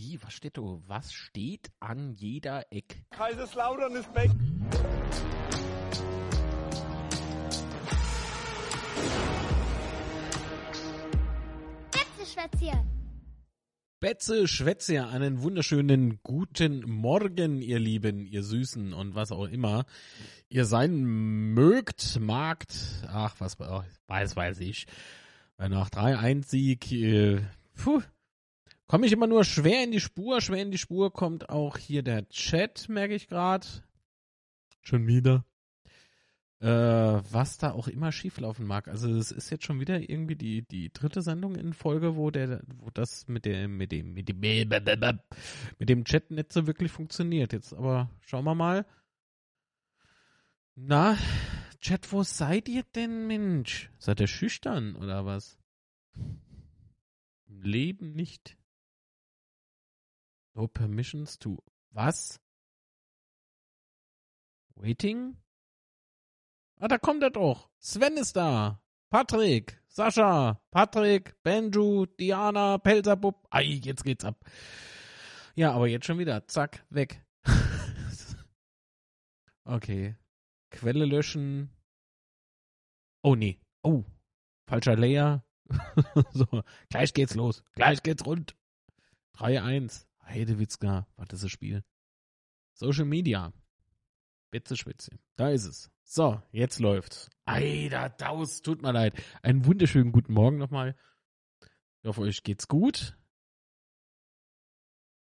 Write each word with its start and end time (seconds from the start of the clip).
Wie, 0.00 0.16
was 0.22 0.32
steht 0.32 0.56
da? 0.56 0.62
Was 0.86 1.12
steht 1.12 1.72
an 1.80 2.12
jeder 2.12 2.64
Eck? 2.70 3.04
Kaiserslautern 3.10 3.96
ist 3.96 4.14
weg. 4.14 4.30
Betzeschwätzchen. 11.90 12.78
Betze 13.98 14.46
Schwätze, 14.46 15.04
einen 15.08 15.42
wunderschönen 15.42 16.20
guten 16.22 16.88
Morgen, 16.88 17.60
ihr 17.60 17.80
Lieben, 17.80 18.24
ihr 18.24 18.44
Süßen 18.44 18.92
und 18.92 19.16
was 19.16 19.32
auch 19.32 19.48
immer 19.48 19.84
ihr 20.48 20.64
sein 20.64 21.02
mögt, 21.02 22.20
magt, 22.20 23.02
ach, 23.08 23.34
was 23.40 23.58
weiß, 23.58 24.36
weiß 24.36 24.60
ich. 24.60 24.86
Nach 25.58 25.90
3-1-Sieg, 25.90 26.92
äh, 26.92 27.40
puh, 27.74 28.00
komme 28.88 29.06
ich 29.06 29.12
immer 29.12 29.28
nur 29.28 29.44
schwer 29.44 29.84
in 29.84 29.92
die 29.92 30.00
Spur. 30.00 30.40
Schwer 30.40 30.62
in 30.62 30.72
die 30.72 30.78
Spur 30.78 31.12
kommt 31.12 31.48
auch 31.48 31.76
hier 31.78 32.02
der 32.02 32.28
Chat, 32.28 32.88
merke 32.88 33.14
ich 33.14 33.28
gerade. 33.28 33.66
Schon 34.82 35.06
wieder 35.06 35.44
äh, 36.60 36.66
was 36.66 37.58
da 37.58 37.70
auch 37.70 37.88
immer 37.88 38.10
schieflaufen 38.10 38.66
mag. 38.66 38.88
Also 38.88 39.10
es 39.14 39.30
ist 39.30 39.50
jetzt 39.50 39.64
schon 39.64 39.80
wieder 39.80 40.08
irgendwie 40.08 40.36
die, 40.36 40.62
die 40.62 40.92
dritte 40.92 41.22
Sendung 41.22 41.54
in 41.54 41.72
Folge, 41.72 42.16
wo 42.16 42.30
der, 42.30 42.62
wo 42.78 42.90
das 42.90 43.28
mit 43.28 43.44
dem, 43.44 43.76
mit 43.76 43.92
dem, 43.92 44.12
mit 44.14 44.28
dem, 44.28 44.40
mit 45.78 45.88
dem 45.88 46.04
Chat 46.04 46.30
nicht 46.30 46.52
so 46.52 46.66
wirklich 46.66 46.90
funktioniert. 46.90 47.52
Jetzt 47.52 47.72
aber 47.72 48.10
schauen 48.20 48.44
wir 48.44 48.54
mal. 48.54 48.86
Na, 50.74 51.16
Chat, 51.80 52.12
wo 52.12 52.22
seid 52.24 52.68
ihr 52.68 52.82
denn, 52.94 53.28
Mensch? 53.28 53.90
Seid 53.98 54.20
ihr 54.20 54.26
schüchtern 54.26 54.96
oder 54.96 55.24
was? 55.24 55.58
Im 57.46 57.62
Leben 57.62 58.12
nicht. 58.12 58.57
No 60.58 60.66
permissions 60.66 61.38
to. 61.38 61.56
Was? 61.94 62.40
Waiting? 64.74 65.36
Ah, 66.80 66.88
da 66.88 66.98
kommt 66.98 67.22
er 67.22 67.30
doch. 67.30 67.68
Sven 67.78 68.16
ist 68.16 68.34
da. 68.34 68.82
Patrick, 69.08 69.80
Sascha, 69.86 70.60
Patrick, 70.72 71.40
Benju, 71.44 72.06
Diana, 72.06 72.78
Pelzerbub. 72.78 73.46
Ei, 73.50 73.80
jetzt 73.84 74.02
geht's 74.02 74.24
ab. 74.24 74.44
Ja, 75.54 75.74
aber 75.74 75.86
jetzt 75.86 76.06
schon 76.06 76.18
wieder. 76.18 76.48
Zack, 76.48 76.84
weg. 76.90 77.24
okay. 79.64 80.16
Quelle 80.70 81.04
löschen. 81.04 81.70
Oh 83.22 83.36
nee. 83.36 83.60
Oh. 83.84 84.02
Falscher 84.66 84.96
Layer. 84.96 85.44
so, 86.32 86.64
gleich 86.90 87.14
geht's 87.14 87.36
los. 87.36 87.62
Gleich 87.76 88.02
geht's 88.02 88.26
rund. 88.26 88.56
3-1. 89.36 90.07
Heidewitzka. 90.28 91.06
Was 91.16 91.28
ist 91.32 91.44
das 91.44 91.50
Spiel? 91.50 91.84
Social 92.74 93.04
Media. 93.04 93.52
Bitze 94.50 94.76
Spitze. 94.76 95.18
Da 95.36 95.50
ist 95.50 95.64
es. 95.64 95.90
So, 96.04 96.40
jetzt 96.52 96.78
läuft's. 96.78 97.28
Eider 97.44 98.08
Daus, 98.08 98.62
tut 98.62 98.82
mir 98.82 98.92
leid. 98.92 99.14
Einen 99.42 99.66
wunderschönen 99.66 100.12
guten 100.12 100.32
Morgen 100.32 100.58
nochmal. 100.58 100.96
Ich 102.02 102.08
hoffe, 102.08 102.22
euch 102.22 102.42
geht's 102.42 102.68
gut. 102.68 103.16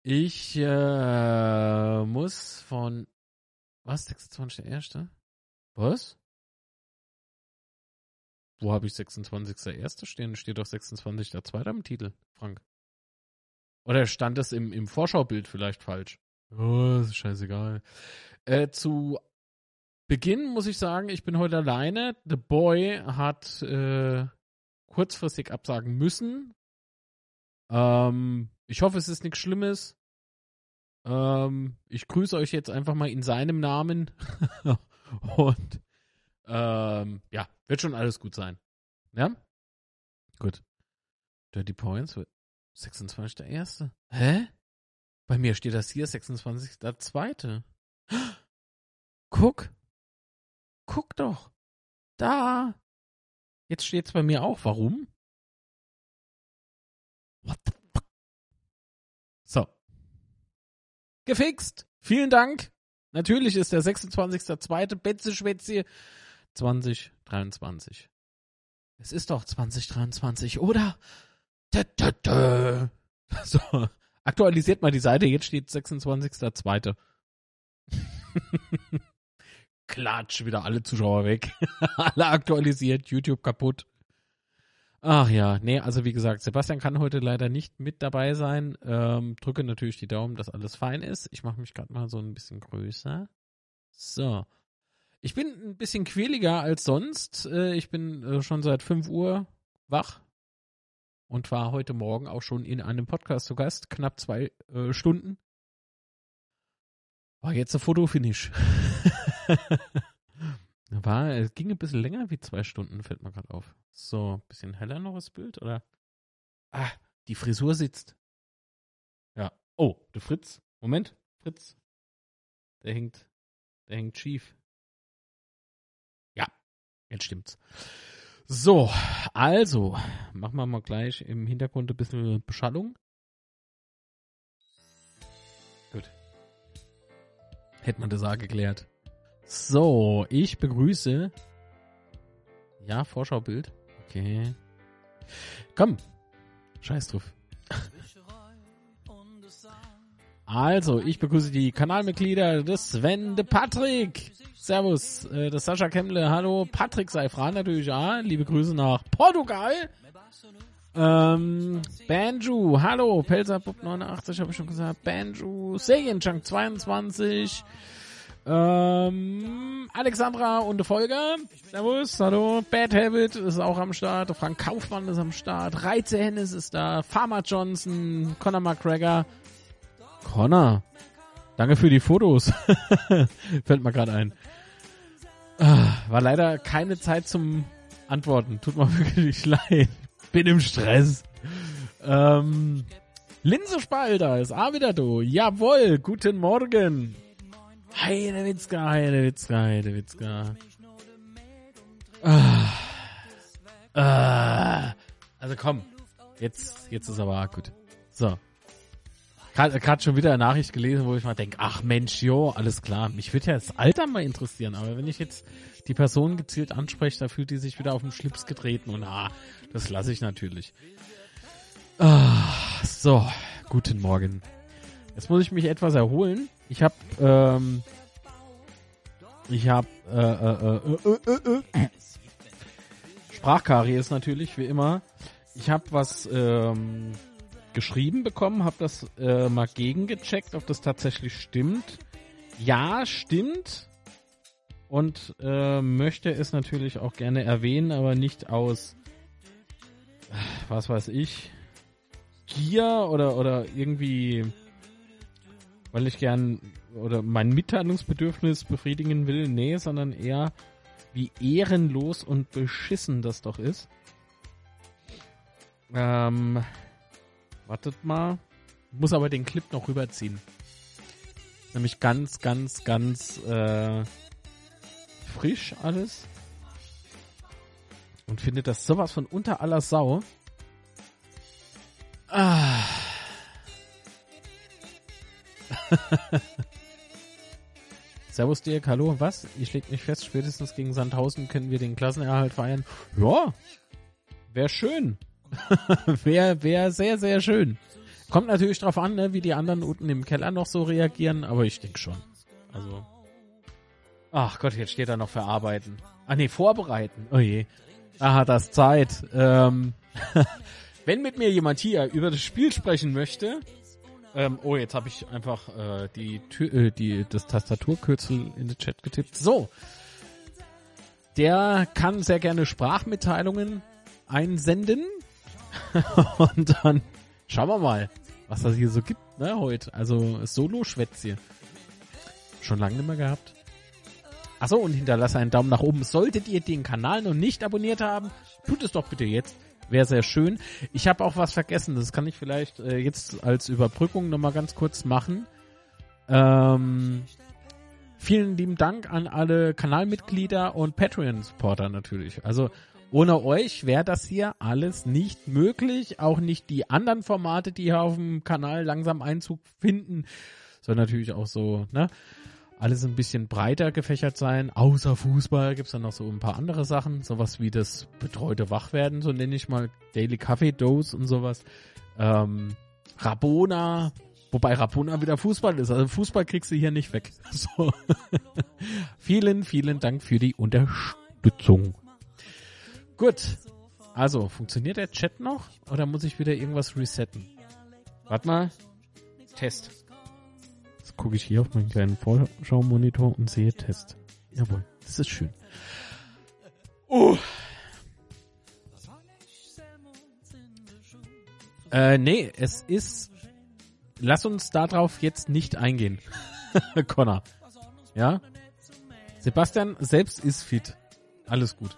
Ich 0.02 0.56
äh, 0.56 2.04
muss 2.04 2.60
von 2.62 3.06
was? 3.84 4.08
26.1.? 4.08 5.08
Was? 5.74 6.18
Wo 8.60 8.72
habe 8.72 8.86
ich 8.86 8.92
26.1. 8.92 10.06
stehen? 10.06 10.36
Steht 10.36 10.58
doch 10.58 10.66
26.2. 10.66 11.70
im 11.70 11.82
Titel, 11.82 12.12
Frank. 12.34 12.60
Oder 13.88 14.04
stand 14.04 14.36
das 14.36 14.52
im, 14.52 14.70
im 14.74 14.86
Vorschaubild 14.86 15.48
vielleicht 15.48 15.82
falsch? 15.82 16.20
Oh, 16.50 16.98
ist 17.00 17.16
scheißegal. 17.16 17.82
Äh, 18.44 18.68
zu 18.68 19.18
Beginn 20.06 20.52
muss 20.52 20.66
ich 20.66 20.76
sagen, 20.76 21.08
ich 21.08 21.24
bin 21.24 21.38
heute 21.38 21.56
alleine. 21.56 22.14
The 22.26 22.36
Boy 22.36 22.98
hat 22.98 23.62
äh, 23.62 24.26
kurzfristig 24.88 25.50
absagen 25.50 25.96
müssen. 25.96 26.54
Ähm, 27.70 28.50
ich 28.66 28.82
hoffe, 28.82 28.98
es 28.98 29.08
ist 29.08 29.24
nichts 29.24 29.38
Schlimmes. 29.38 29.96
Ähm, 31.06 31.78
ich 31.88 32.08
grüße 32.08 32.36
euch 32.36 32.52
jetzt 32.52 32.68
einfach 32.68 32.94
mal 32.94 33.08
in 33.08 33.22
seinem 33.22 33.58
Namen. 33.58 34.10
Und 35.36 35.80
ähm, 36.46 37.22
ja, 37.30 37.48
wird 37.66 37.80
schon 37.80 37.94
alles 37.94 38.20
gut 38.20 38.34
sein. 38.34 38.58
Ja? 39.12 39.30
Gut. 40.38 40.62
Dirty 41.54 41.72
Points 41.72 42.18
26.1. 42.78 43.90
Hä? 44.10 44.48
Bei 45.26 45.36
mir 45.36 45.54
steht 45.54 45.74
das 45.74 45.90
hier 45.90 46.06
26.2. 46.06 47.62
Guck. 49.30 49.70
Guck 50.86 51.16
doch. 51.16 51.50
Da. 52.16 52.74
Jetzt 53.68 53.86
steht's 53.86 54.12
bei 54.12 54.22
mir 54.22 54.42
auch. 54.42 54.64
Warum? 54.64 55.08
What 57.42 57.58
the 57.66 57.72
fuck? 57.92 58.04
So. 59.44 59.66
Gefixt. 61.26 61.86
Vielen 62.00 62.30
Dank. 62.30 62.72
Natürlich 63.12 63.56
ist 63.56 63.72
der 63.72 63.82
26.2. 63.82 64.94
Betze 64.94 65.34
Schwätze 65.34 65.84
2023. 66.54 68.08
Es 68.98 69.12
ist 69.12 69.30
doch 69.30 69.44
2023, 69.44 70.58
oder? 70.58 70.98
So. 73.44 73.88
Aktualisiert 74.24 74.82
mal 74.82 74.90
die 74.90 74.98
Seite. 74.98 75.26
Jetzt 75.26 75.46
steht 75.46 75.68
26.2. 75.68 76.94
Klatsch, 79.86 80.44
wieder 80.44 80.64
alle 80.64 80.82
Zuschauer 80.82 81.24
weg. 81.24 81.50
alle 81.96 82.26
aktualisiert, 82.26 83.08
YouTube 83.08 83.42
kaputt. 83.42 83.86
Ach 85.00 85.30
ja, 85.30 85.58
nee, 85.60 85.78
also 85.78 86.04
wie 86.04 86.12
gesagt, 86.12 86.42
Sebastian 86.42 86.80
kann 86.80 86.98
heute 86.98 87.20
leider 87.20 87.48
nicht 87.48 87.78
mit 87.80 88.02
dabei 88.02 88.34
sein. 88.34 88.76
Ähm, 88.82 89.36
drücke 89.40 89.62
natürlich 89.62 89.96
die 89.96 90.08
Daumen, 90.08 90.36
dass 90.36 90.50
alles 90.50 90.74
fein 90.76 91.02
ist. 91.02 91.28
Ich 91.30 91.44
mache 91.44 91.60
mich 91.60 91.72
gerade 91.72 91.92
mal 91.92 92.08
so 92.08 92.18
ein 92.18 92.34
bisschen 92.34 92.60
größer. 92.60 93.28
So. 93.92 94.44
Ich 95.20 95.34
bin 95.34 95.46
ein 95.46 95.76
bisschen 95.76 96.04
quäliger 96.04 96.60
als 96.60 96.84
sonst. 96.84 97.46
Äh, 97.46 97.74
ich 97.74 97.90
bin 97.90 98.22
äh, 98.24 98.42
schon 98.42 98.62
seit 98.62 98.82
5 98.82 99.08
Uhr 99.08 99.46
wach 99.86 100.20
und 101.28 101.50
war 101.50 101.72
heute 101.72 101.94
Morgen 101.94 102.26
auch 102.26 102.42
schon 102.42 102.64
in 102.64 102.80
einem 102.80 103.06
Podcast 103.06 103.46
zu 103.46 103.54
Gast, 103.54 103.90
knapp 103.90 104.18
zwei 104.18 104.50
äh, 104.68 104.92
Stunden. 104.92 105.38
War 107.40 107.52
jetzt 107.52 107.74
ein 107.74 107.80
Fotofinish. 107.80 108.50
War, 110.90 111.30
es 111.30 111.54
ging 111.54 111.70
ein 111.70 111.78
bisschen 111.78 112.00
länger 112.00 112.30
wie 112.30 112.40
zwei 112.40 112.64
Stunden, 112.64 113.02
fällt 113.02 113.22
mir 113.22 113.30
gerade 113.30 113.50
auf. 113.50 113.74
So, 113.92 114.36
ein 114.36 114.42
bisschen 114.48 114.74
heller 114.74 114.98
noch 114.98 115.14
das 115.14 115.30
Bild, 115.30 115.60
oder? 115.60 115.84
Ah, 116.72 116.90
die 117.28 117.34
Frisur 117.34 117.74
sitzt. 117.74 118.16
Ja. 119.36 119.52
Oh, 119.76 119.96
der 120.14 120.22
Fritz. 120.22 120.62
Moment, 120.80 121.14
Fritz. 121.42 121.76
Der 122.82 122.94
hängt, 122.94 123.26
der 123.88 123.98
hängt 123.98 124.16
schief. 124.16 124.56
Ja, 126.34 126.46
jetzt 127.10 127.24
stimmt's. 127.24 127.58
So, 128.50 128.88
also, 129.34 129.94
machen 130.32 130.56
wir 130.56 130.64
mal 130.64 130.80
gleich 130.80 131.20
im 131.20 131.46
Hintergrund 131.46 131.90
ein 131.90 131.96
bisschen 131.98 132.42
Beschallung. 132.46 132.96
Gut. 135.92 136.10
Hätte 137.82 138.00
man 138.00 138.08
das 138.08 138.22
auch 138.22 138.38
geklärt. 138.38 138.88
So, 139.44 140.24
ich 140.30 140.56
begrüße. 140.56 141.30
Ja, 142.86 143.04
Vorschaubild. 143.04 143.70
Okay. 144.06 144.54
Komm. 145.76 145.98
Scheiß 146.80 147.08
drauf. 147.08 147.30
Also, 150.46 151.00
ich 151.00 151.18
begrüße 151.18 151.50
die 151.50 151.70
Kanalmitglieder 151.70 152.62
des 152.62 152.92
Sven, 152.92 153.36
de 153.36 153.44
Patrick. 153.44 154.32
Servus, 154.68 155.24
äh, 155.32 155.48
des 155.48 155.64
Sascha 155.64 155.88
Kemmle. 155.88 156.28
Hallo, 156.28 156.66
Patrick 156.70 157.10
Seifran 157.10 157.54
natürlich, 157.54 157.86
ja. 157.86 158.20
Liebe 158.20 158.44
Grüße 158.44 158.74
nach 158.74 159.02
Portugal. 159.10 159.72
Ähm, 160.94 161.80
Banju, 162.06 162.78
hallo, 162.82 163.22
Pelzerpup 163.22 163.82
89, 163.82 164.40
habe 164.40 164.50
ich 164.50 164.56
schon 164.58 164.66
gesagt. 164.66 165.02
Banju, 165.04 165.78
Serienjunk 165.78 166.44
22. 166.44 167.64
Ähm, 168.44 169.88
Alexandra 169.94 170.58
und 170.58 170.84
Folger. 170.84 171.36
Servus, 171.70 172.20
hallo. 172.20 172.62
Bad 172.70 172.94
Habit 172.94 173.36
ist 173.36 173.58
auch 173.58 173.78
am 173.78 173.94
Start. 173.94 174.36
Frank 174.36 174.58
Kaufmann 174.58 175.08
ist 175.08 175.18
am 175.18 175.32
Start. 175.32 175.82
Reize 175.82 176.18
Hennis 176.18 176.52
ist 176.52 176.74
da. 176.74 177.02
Farmer 177.02 177.40
Johnson, 177.40 178.36
Conor 178.38 178.60
McGregor. 178.60 179.24
Connor, 180.30 180.82
danke 181.56 181.74
für 181.74 181.88
die 181.88 182.00
Fotos. 182.00 182.52
Fällt 183.64 183.82
mir 183.82 183.92
gerade 183.92 184.12
ein. 184.12 184.34
Ah, 185.58 185.92
war 186.08 186.20
leider 186.20 186.58
keine 186.58 186.98
Zeit 186.98 187.26
zum 187.26 187.64
Antworten. 188.06 188.60
Tut 188.60 188.76
mir 188.76 188.88
wirklich 188.98 189.44
leid. 189.44 189.88
Bin 190.32 190.46
im 190.46 190.60
Stress. 190.60 191.22
Ähm, 192.02 192.84
Linsespalter 193.42 194.40
ist 194.40 194.52
auch 194.52 194.72
wieder 194.72 194.92
du. 194.92 195.20
Jawohl, 195.20 195.98
guten 195.98 196.38
Morgen. 196.38 197.14
Heidewitzka, 197.96 198.90
Heidewitzka, 198.90 199.56
Heidewitzka. 199.56 200.54
Ah. 202.22 202.64
Ah. 203.94 204.94
Also 205.38 205.56
komm, 205.56 205.82
jetzt, 206.40 206.90
jetzt 206.90 207.08
ist 207.08 207.18
aber 207.18 207.46
gut. 207.48 207.72
So. 208.10 208.36
Gerade 209.58 210.00
schon 210.04 210.14
wieder 210.14 210.28
eine 210.30 210.38
Nachricht 210.38 210.72
gelesen, 210.72 211.04
wo 211.04 211.16
ich 211.16 211.24
mal 211.24 211.34
denke, 211.34 211.56
ach 211.58 211.82
Mensch, 211.82 212.22
jo, 212.22 212.50
alles 212.50 212.80
klar. 212.80 213.08
Mich 213.08 213.32
würde 213.32 213.46
ja 213.46 213.54
das 213.54 213.76
Alter 213.76 214.06
mal 214.06 214.22
interessieren, 214.22 214.76
aber 214.76 214.96
wenn 214.96 215.08
ich 215.08 215.18
jetzt 215.18 215.44
die 215.88 215.94
Person 215.94 216.36
gezielt 216.36 216.70
anspreche, 216.70 217.18
da 217.18 217.26
fühlt 217.26 217.50
die 217.50 217.56
sich 217.56 217.76
wieder 217.80 217.92
auf 217.92 218.02
den 218.02 218.12
Schlips 218.12 218.46
getreten 218.46 218.90
und 218.90 219.02
ah, 219.02 219.32
das 219.72 219.90
lasse 219.90 220.12
ich 220.12 220.20
natürlich. 220.20 220.72
Ah, 221.98 222.54
so, 222.84 223.26
guten 223.68 224.00
Morgen. 224.00 224.42
Jetzt 225.16 225.28
muss 225.28 225.42
ich 225.42 225.50
mich 225.50 225.64
etwas 225.64 225.96
erholen. 225.96 226.48
Ich 226.68 226.84
habe, 226.84 226.94
ähm, 227.20 227.82
ich 229.48 229.68
habe, 229.68 229.88
äh, 230.12 230.20
äh, 230.20 230.76
äh, 230.94 231.62
äh, 231.74 231.82
äh, 231.82 231.88
Sprachkaries 233.32 234.10
natürlich, 234.10 234.56
wie 234.56 234.66
immer. 234.66 235.02
Ich 235.56 235.68
habe 235.68 235.82
was 235.90 236.28
ähm, 236.30 237.10
geschrieben 237.78 238.24
bekommen, 238.24 238.64
habe 238.64 238.74
das 238.80 239.06
äh, 239.18 239.48
mal 239.48 239.68
gegengecheckt, 239.68 240.56
ob 240.56 240.66
das 240.66 240.80
tatsächlich 240.80 241.36
stimmt. 241.36 242.00
Ja, 242.58 243.06
stimmt. 243.06 243.88
Und 244.88 245.36
äh, 245.38 245.80
möchte 245.80 246.32
es 246.32 246.52
natürlich 246.52 246.98
auch 246.98 247.12
gerne 247.12 247.44
erwähnen, 247.44 247.92
aber 247.92 248.16
nicht 248.16 248.50
aus, 248.50 248.96
was 250.68 250.88
weiß 250.88 251.06
ich, 251.06 251.52
Gier 252.46 253.06
oder, 253.08 253.36
oder 253.36 253.64
irgendwie, 253.76 254.44
weil 255.92 256.08
ich 256.08 256.18
gern 256.18 256.60
oder 256.96 257.22
mein 257.22 257.50
Mitteilungsbedürfnis 257.50 258.64
befriedigen 258.64 259.28
will. 259.28 259.46
Nee, 259.46 259.76
sondern 259.76 260.12
eher, 260.12 260.52
wie 261.12 261.30
ehrenlos 261.40 262.24
und 262.24 262.50
beschissen 262.50 263.22
das 263.22 263.40
doch 263.40 263.60
ist. 263.60 263.88
Ähm, 265.94 266.64
wartet 267.68 268.02
mal. 268.04 268.38
Muss 268.90 269.12
aber 269.12 269.28
den 269.28 269.44
Clip 269.44 269.70
noch 269.72 269.86
rüberziehen. 269.86 270.40
Nämlich 271.74 272.00
ganz, 272.00 272.40
ganz, 272.40 272.82
ganz 272.84 273.38
äh, 273.44 274.02
frisch 275.34 275.74
alles. 275.82 276.26
Und 278.26 278.40
findet 278.40 278.66
das 278.66 278.86
sowas 278.86 279.12
von 279.12 279.26
unter 279.26 279.60
aller 279.60 279.82
Sau. 279.82 280.20
Ah. 282.28 282.82
Servus 288.30 288.62
Dirk, 288.62 288.86
hallo, 288.86 289.16
was? 289.18 289.46
Ich 289.58 289.72
leg 289.72 289.90
mich 289.90 290.02
fest, 290.02 290.24
spätestens 290.24 290.74
gegen 290.74 290.92
Sandhausen 290.92 291.48
können 291.48 291.70
wir 291.70 291.78
den 291.78 291.96
Klassenerhalt 291.96 292.52
feiern. 292.52 292.84
Ja, 293.16 293.52
wäre 294.52 294.68
schön. 294.68 295.18
wäre 296.24 296.62
wär 296.62 296.90
sehr, 296.90 297.18
sehr 297.18 297.40
schön. 297.40 297.78
Kommt 298.30 298.48
natürlich 298.48 298.78
drauf 298.78 298.98
an, 298.98 299.14
ne, 299.14 299.32
wie 299.32 299.40
die 299.40 299.54
anderen 299.54 299.82
unten 299.82 300.08
im 300.08 300.24
Keller 300.24 300.50
noch 300.50 300.66
so 300.66 300.82
reagieren, 300.82 301.44
aber 301.44 301.64
ich 301.64 301.80
denke 301.80 301.98
schon. 301.98 302.16
Also. 302.72 303.06
Ach 304.30 304.58
Gott, 304.58 304.74
jetzt 304.74 304.92
steht 304.92 305.08
da 305.08 305.16
noch 305.16 305.30
verarbeiten. 305.30 305.96
Ah 306.26 306.36
nee, 306.36 306.48
vorbereiten. 306.48 307.26
Oh 307.30 307.38
je. 307.38 307.64
Aha, 308.18 308.44
das 308.44 308.70
Zeit. 308.70 309.24
Ähm. 309.32 309.94
Wenn 311.06 311.22
mit 311.22 311.38
mir 311.38 311.50
jemand 311.50 311.80
hier 311.80 312.12
über 312.12 312.30
das 312.30 312.42
Spiel 312.42 312.70
sprechen 312.70 313.14
möchte, 313.14 313.60
ähm, 314.34 314.58
oh, 314.62 314.76
jetzt 314.76 314.94
habe 314.94 315.08
ich 315.08 315.26
einfach 315.28 315.68
äh, 315.76 316.08
die, 316.14 316.40
Tür, 316.50 316.74
äh, 316.74 316.90
die 316.90 317.24
das 317.26 317.46
Tastaturkürzel 317.46 318.52
in 318.56 318.68
den 318.68 318.76
Chat 318.76 319.02
getippt. 319.02 319.34
So, 319.34 319.70
der 321.38 321.88
kann 321.94 322.22
sehr 322.22 322.40
gerne 322.40 322.66
Sprachmitteilungen 322.66 323.80
einsenden 324.26 325.04
und 326.38 326.76
dann 326.82 327.02
schauen 327.46 327.68
wir 327.68 327.78
mal, 327.78 328.10
was 328.48 328.62
das 328.62 328.76
hier 328.76 328.88
so 328.88 329.02
gibt, 329.02 329.20
ne, 329.38 329.58
heute. 329.58 329.92
Also 329.94 330.44
Solo-Schwätz 330.44 331.26
Schon 332.60 332.78
lange 332.78 332.96
nicht 332.96 333.06
mehr 333.06 333.16
gehabt. 333.16 333.54
Achso, 334.60 334.76
und 334.76 334.92
hinterlasse 334.92 335.38
einen 335.38 335.50
Daumen 335.50 335.68
nach 335.68 335.80
oben. 335.80 336.02
Solltet 336.02 336.48
ihr 336.48 336.60
den 336.60 336.82
Kanal 336.82 337.22
noch 337.22 337.34
nicht 337.34 337.62
abonniert 337.62 338.00
haben, 338.00 338.30
tut 338.66 338.82
es 338.82 338.92
doch 338.92 339.06
bitte 339.06 339.24
jetzt. 339.24 339.56
Wäre 339.90 340.04
sehr 340.04 340.22
schön. 340.22 340.58
Ich 340.92 341.08
habe 341.08 341.24
auch 341.24 341.36
was 341.36 341.52
vergessen. 341.52 341.94
Das 341.94 342.12
kann 342.12 342.26
ich 342.26 342.36
vielleicht 342.36 342.78
äh, 342.80 342.98
jetzt 342.98 343.42
als 343.42 343.68
Überbrückung 343.68 344.28
nochmal 344.28 344.52
ganz 344.52 344.74
kurz 344.74 345.04
machen. 345.04 345.46
Ähm, 346.28 347.22
vielen 348.18 348.56
lieben 348.56 348.76
Dank 348.76 349.10
an 349.10 349.26
alle 349.26 349.72
Kanalmitglieder 349.72 350.74
und 350.74 350.96
Patreon-Supporter 350.96 351.88
natürlich. 351.88 352.44
Also 352.44 352.70
ohne 353.10 353.42
euch 353.42 353.86
wäre 353.86 354.04
das 354.04 354.24
hier 354.24 354.54
alles 354.58 355.06
nicht 355.06 355.48
möglich. 355.48 356.20
Auch 356.20 356.40
nicht 356.40 356.68
die 356.70 356.90
anderen 356.90 357.22
Formate, 357.22 357.72
die 357.72 357.84
hier 357.84 358.00
auf 358.00 358.16
dem 358.16 358.44
Kanal 358.44 358.84
langsam 358.84 359.22
Einzug 359.22 359.60
finden. 359.80 360.24
Soll 360.80 360.94
natürlich 360.94 361.32
auch 361.32 361.46
so, 361.46 361.86
ne? 361.92 362.08
alles 362.78 363.04
ein 363.04 363.14
bisschen 363.14 363.48
breiter 363.48 363.92
gefächert 363.92 364.36
sein. 364.36 364.70
Außer 364.70 365.16
Fußball 365.16 365.74
gibt's 365.74 365.92
dann 365.92 366.02
noch 366.02 366.12
so 366.12 366.28
ein 366.28 366.38
paar 366.38 366.56
andere 366.56 366.84
Sachen. 366.84 367.22
Sowas 367.22 367.60
wie 367.60 367.70
das 367.70 368.06
betreute 368.20 368.70
Wachwerden, 368.70 369.22
so 369.22 369.32
nenne 369.32 369.54
ich 369.54 369.68
mal 369.68 369.90
Daily 370.14 370.38
Coffee 370.38 370.72
Dose 370.72 371.16
und 371.16 371.26
sowas. 371.26 371.64
Ähm, 372.18 372.76
Rabona, 373.18 374.12
wobei 374.52 374.74
Rabona 374.74 375.20
wieder 375.20 375.36
Fußball 375.36 375.78
ist. 375.78 375.90
Also 375.90 376.06
Fußball 376.08 376.44
kriegst 376.44 376.70
du 376.70 376.76
hier 376.76 376.90
nicht 376.90 377.12
weg. 377.12 377.32
So. 377.50 377.92
vielen, 379.18 379.64
vielen 379.64 379.98
Dank 379.98 380.22
für 380.22 380.38
die 380.38 380.54
Unterstützung. 380.54 381.94
Gut. 383.18 383.58
Also, 384.14 384.48
funktioniert 384.48 384.96
der 384.96 385.10
Chat 385.10 385.38
noch? 385.38 385.68
Oder 385.90 386.06
muss 386.06 386.24
ich 386.24 386.38
wieder 386.38 386.54
irgendwas 386.54 386.96
resetten? 386.96 387.46
Warte 388.24 388.46
mal. 388.46 388.70
Test 389.54 389.90
gucke 391.18 391.36
ich 391.36 391.42
hier 391.42 391.60
auf 391.60 391.74
meinen 391.74 391.90
kleinen 391.90 392.16
Vorschau-Monitor 392.16 393.38
und 393.38 393.50
sehe 393.50 393.72
Test. 393.74 394.16
Jawohl, 394.52 394.82
das 395.04 395.18
ist 395.18 395.28
schön. 395.28 395.50
Uh. 397.10 397.36
Äh, 401.90 402.18
nee, 402.18 402.50
es 402.56 402.82
ist. 402.86 403.30
Lass 404.20 404.46
uns 404.46 404.70
darauf 404.70 405.22
jetzt 405.22 405.48
nicht 405.48 405.76
eingehen. 405.76 406.18
Connor. 407.06 407.42
Ja? 408.14 408.40
Sebastian 409.38 409.96
selbst 410.00 410.44
ist 410.44 410.62
fit. 410.62 410.96
Alles 411.46 411.76
gut. 411.76 411.96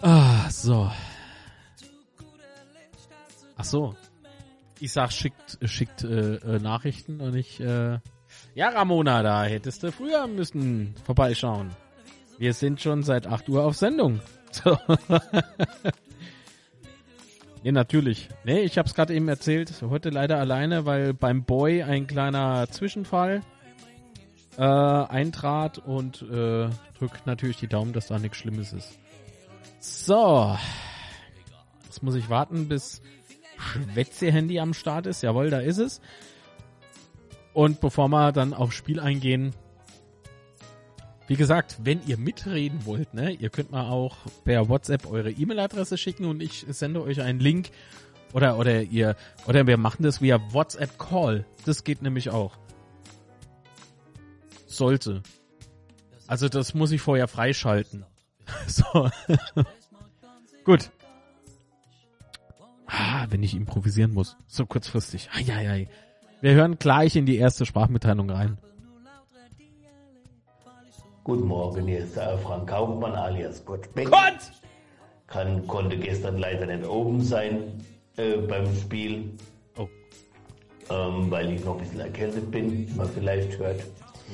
Ah, 0.00 0.48
so. 0.50 0.90
Ach 3.56 3.64
so. 3.64 3.94
Ich 4.80 4.92
sag, 4.92 5.12
schickt, 5.12 5.58
schickt 5.64 6.04
äh, 6.04 6.36
äh, 6.36 6.60
Nachrichten 6.60 7.20
und 7.20 7.34
ich, 7.34 7.58
äh, 7.58 7.98
ja, 8.54 8.68
Ramona, 8.68 9.22
da 9.24 9.44
hättest 9.44 9.82
du 9.82 9.90
früher 9.90 10.28
müssen 10.28 10.94
vorbeischauen. 11.04 11.70
Wir 12.38 12.54
sind 12.54 12.80
schon 12.80 13.02
seit 13.02 13.26
8 13.26 13.48
Uhr 13.48 13.64
auf 13.64 13.76
Sendung. 13.76 14.20
So. 14.50 14.78
nee, 17.62 17.70
natürlich. 17.70 18.30
Nee, 18.44 18.60
ich 18.60 18.78
hab's 18.78 18.94
gerade 18.94 19.14
eben 19.14 19.28
erzählt. 19.28 19.70
Heute 19.82 20.08
leider 20.08 20.38
alleine, 20.38 20.86
weil 20.86 21.12
beim 21.12 21.44
Boy 21.44 21.82
ein 21.82 22.06
kleiner 22.06 22.66
Zwischenfall 22.70 23.42
äh, 24.56 24.62
eintrat 24.62 25.76
und 25.76 26.22
äh, 26.22 26.70
drückt 26.98 27.26
natürlich 27.26 27.58
die 27.58 27.68
Daumen, 27.68 27.92
dass 27.92 28.06
da 28.06 28.18
nichts 28.18 28.38
Schlimmes 28.38 28.72
ist. 28.72 28.98
So. 29.80 30.56
Jetzt 31.84 32.02
muss 32.02 32.14
ich 32.14 32.28
warten, 32.28 32.68
bis 32.68 33.02
Schwätze-Handy 33.58 34.60
am 34.60 34.74
Start 34.74 35.06
ist. 35.06 35.22
Jawohl, 35.22 35.50
da 35.50 35.60
ist 35.60 35.78
es. 35.78 36.00
Und 37.52 37.80
bevor 37.80 38.08
wir 38.08 38.32
dann 38.32 38.54
aufs 38.54 38.76
Spiel 38.76 39.00
eingehen, 39.00 39.52
wie 41.26 41.36
gesagt, 41.36 41.78
wenn 41.82 42.00
ihr 42.06 42.16
mitreden 42.16 42.86
wollt, 42.86 43.12
ne, 43.12 43.32
ihr 43.32 43.50
könnt 43.50 43.70
mal 43.70 43.90
auch 43.90 44.16
per 44.44 44.68
WhatsApp 44.68 45.06
eure 45.06 45.30
E-Mail-Adresse 45.30 45.98
schicken 45.98 46.24
und 46.24 46.42
ich 46.42 46.64
sende 46.68 47.02
euch 47.02 47.20
einen 47.20 47.38
Link 47.38 47.70
oder 48.32 48.58
oder 48.58 48.82
ihr 48.82 49.14
oder 49.46 49.66
wir 49.66 49.76
machen 49.76 50.02
das 50.02 50.22
via 50.22 50.40
WhatsApp 50.52 50.98
Call. 50.98 51.44
Das 51.66 51.84
geht 51.84 52.00
nämlich 52.00 52.30
auch. 52.30 52.56
Sollte. 54.66 55.22
Also 56.26 56.48
das 56.48 56.74
muss 56.74 56.92
ich 56.92 57.00
vorher 57.00 57.28
freischalten. 57.28 58.06
so. 58.66 59.08
Gut. 60.64 60.90
Ah, 62.86 63.26
wenn 63.28 63.42
ich 63.42 63.54
improvisieren 63.54 64.12
muss. 64.14 64.36
So 64.46 64.64
kurzfristig. 64.66 65.28
Eieiei. 65.34 65.88
Wir 66.40 66.52
hören 66.54 66.78
gleich 66.78 67.16
in 67.16 67.26
die 67.26 67.36
erste 67.36 67.66
Sprachmitteilung 67.66 68.30
rein. 68.30 68.58
Guten 71.24 71.46
Morgen, 71.46 71.86
hier 71.86 71.98
ist 71.98 72.16
der 72.16 72.38
Frank 72.38 72.68
Kaufmann 72.70 73.12
alias 73.14 73.62
Kurt 73.64 73.92
Beck. 73.94 74.10
Gott! 74.10 74.38
Kann, 75.26 75.66
konnte 75.66 75.98
gestern 75.98 76.38
leider 76.38 76.64
nicht 76.64 76.88
oben 76.88 77.20
sein. 77.22 77.84
äh, 78.16 78.38
beim 78.38 78.74
Spiel, 78.74 79.30
Oh. 79.76 79.86
ähm, 80.90 81.30
weil 81.30 81.52
ich 81.52 81.64
noch 81.64 81.74
ein 81.74 81.80
bisschen 81.80 82.00
erkältet 82.00 82.50
bin, 82.50 82.72
wie 82.72 82.92
man 82.94 83.08
vielleicht 83.10 83.58
hört. 83.58 83.82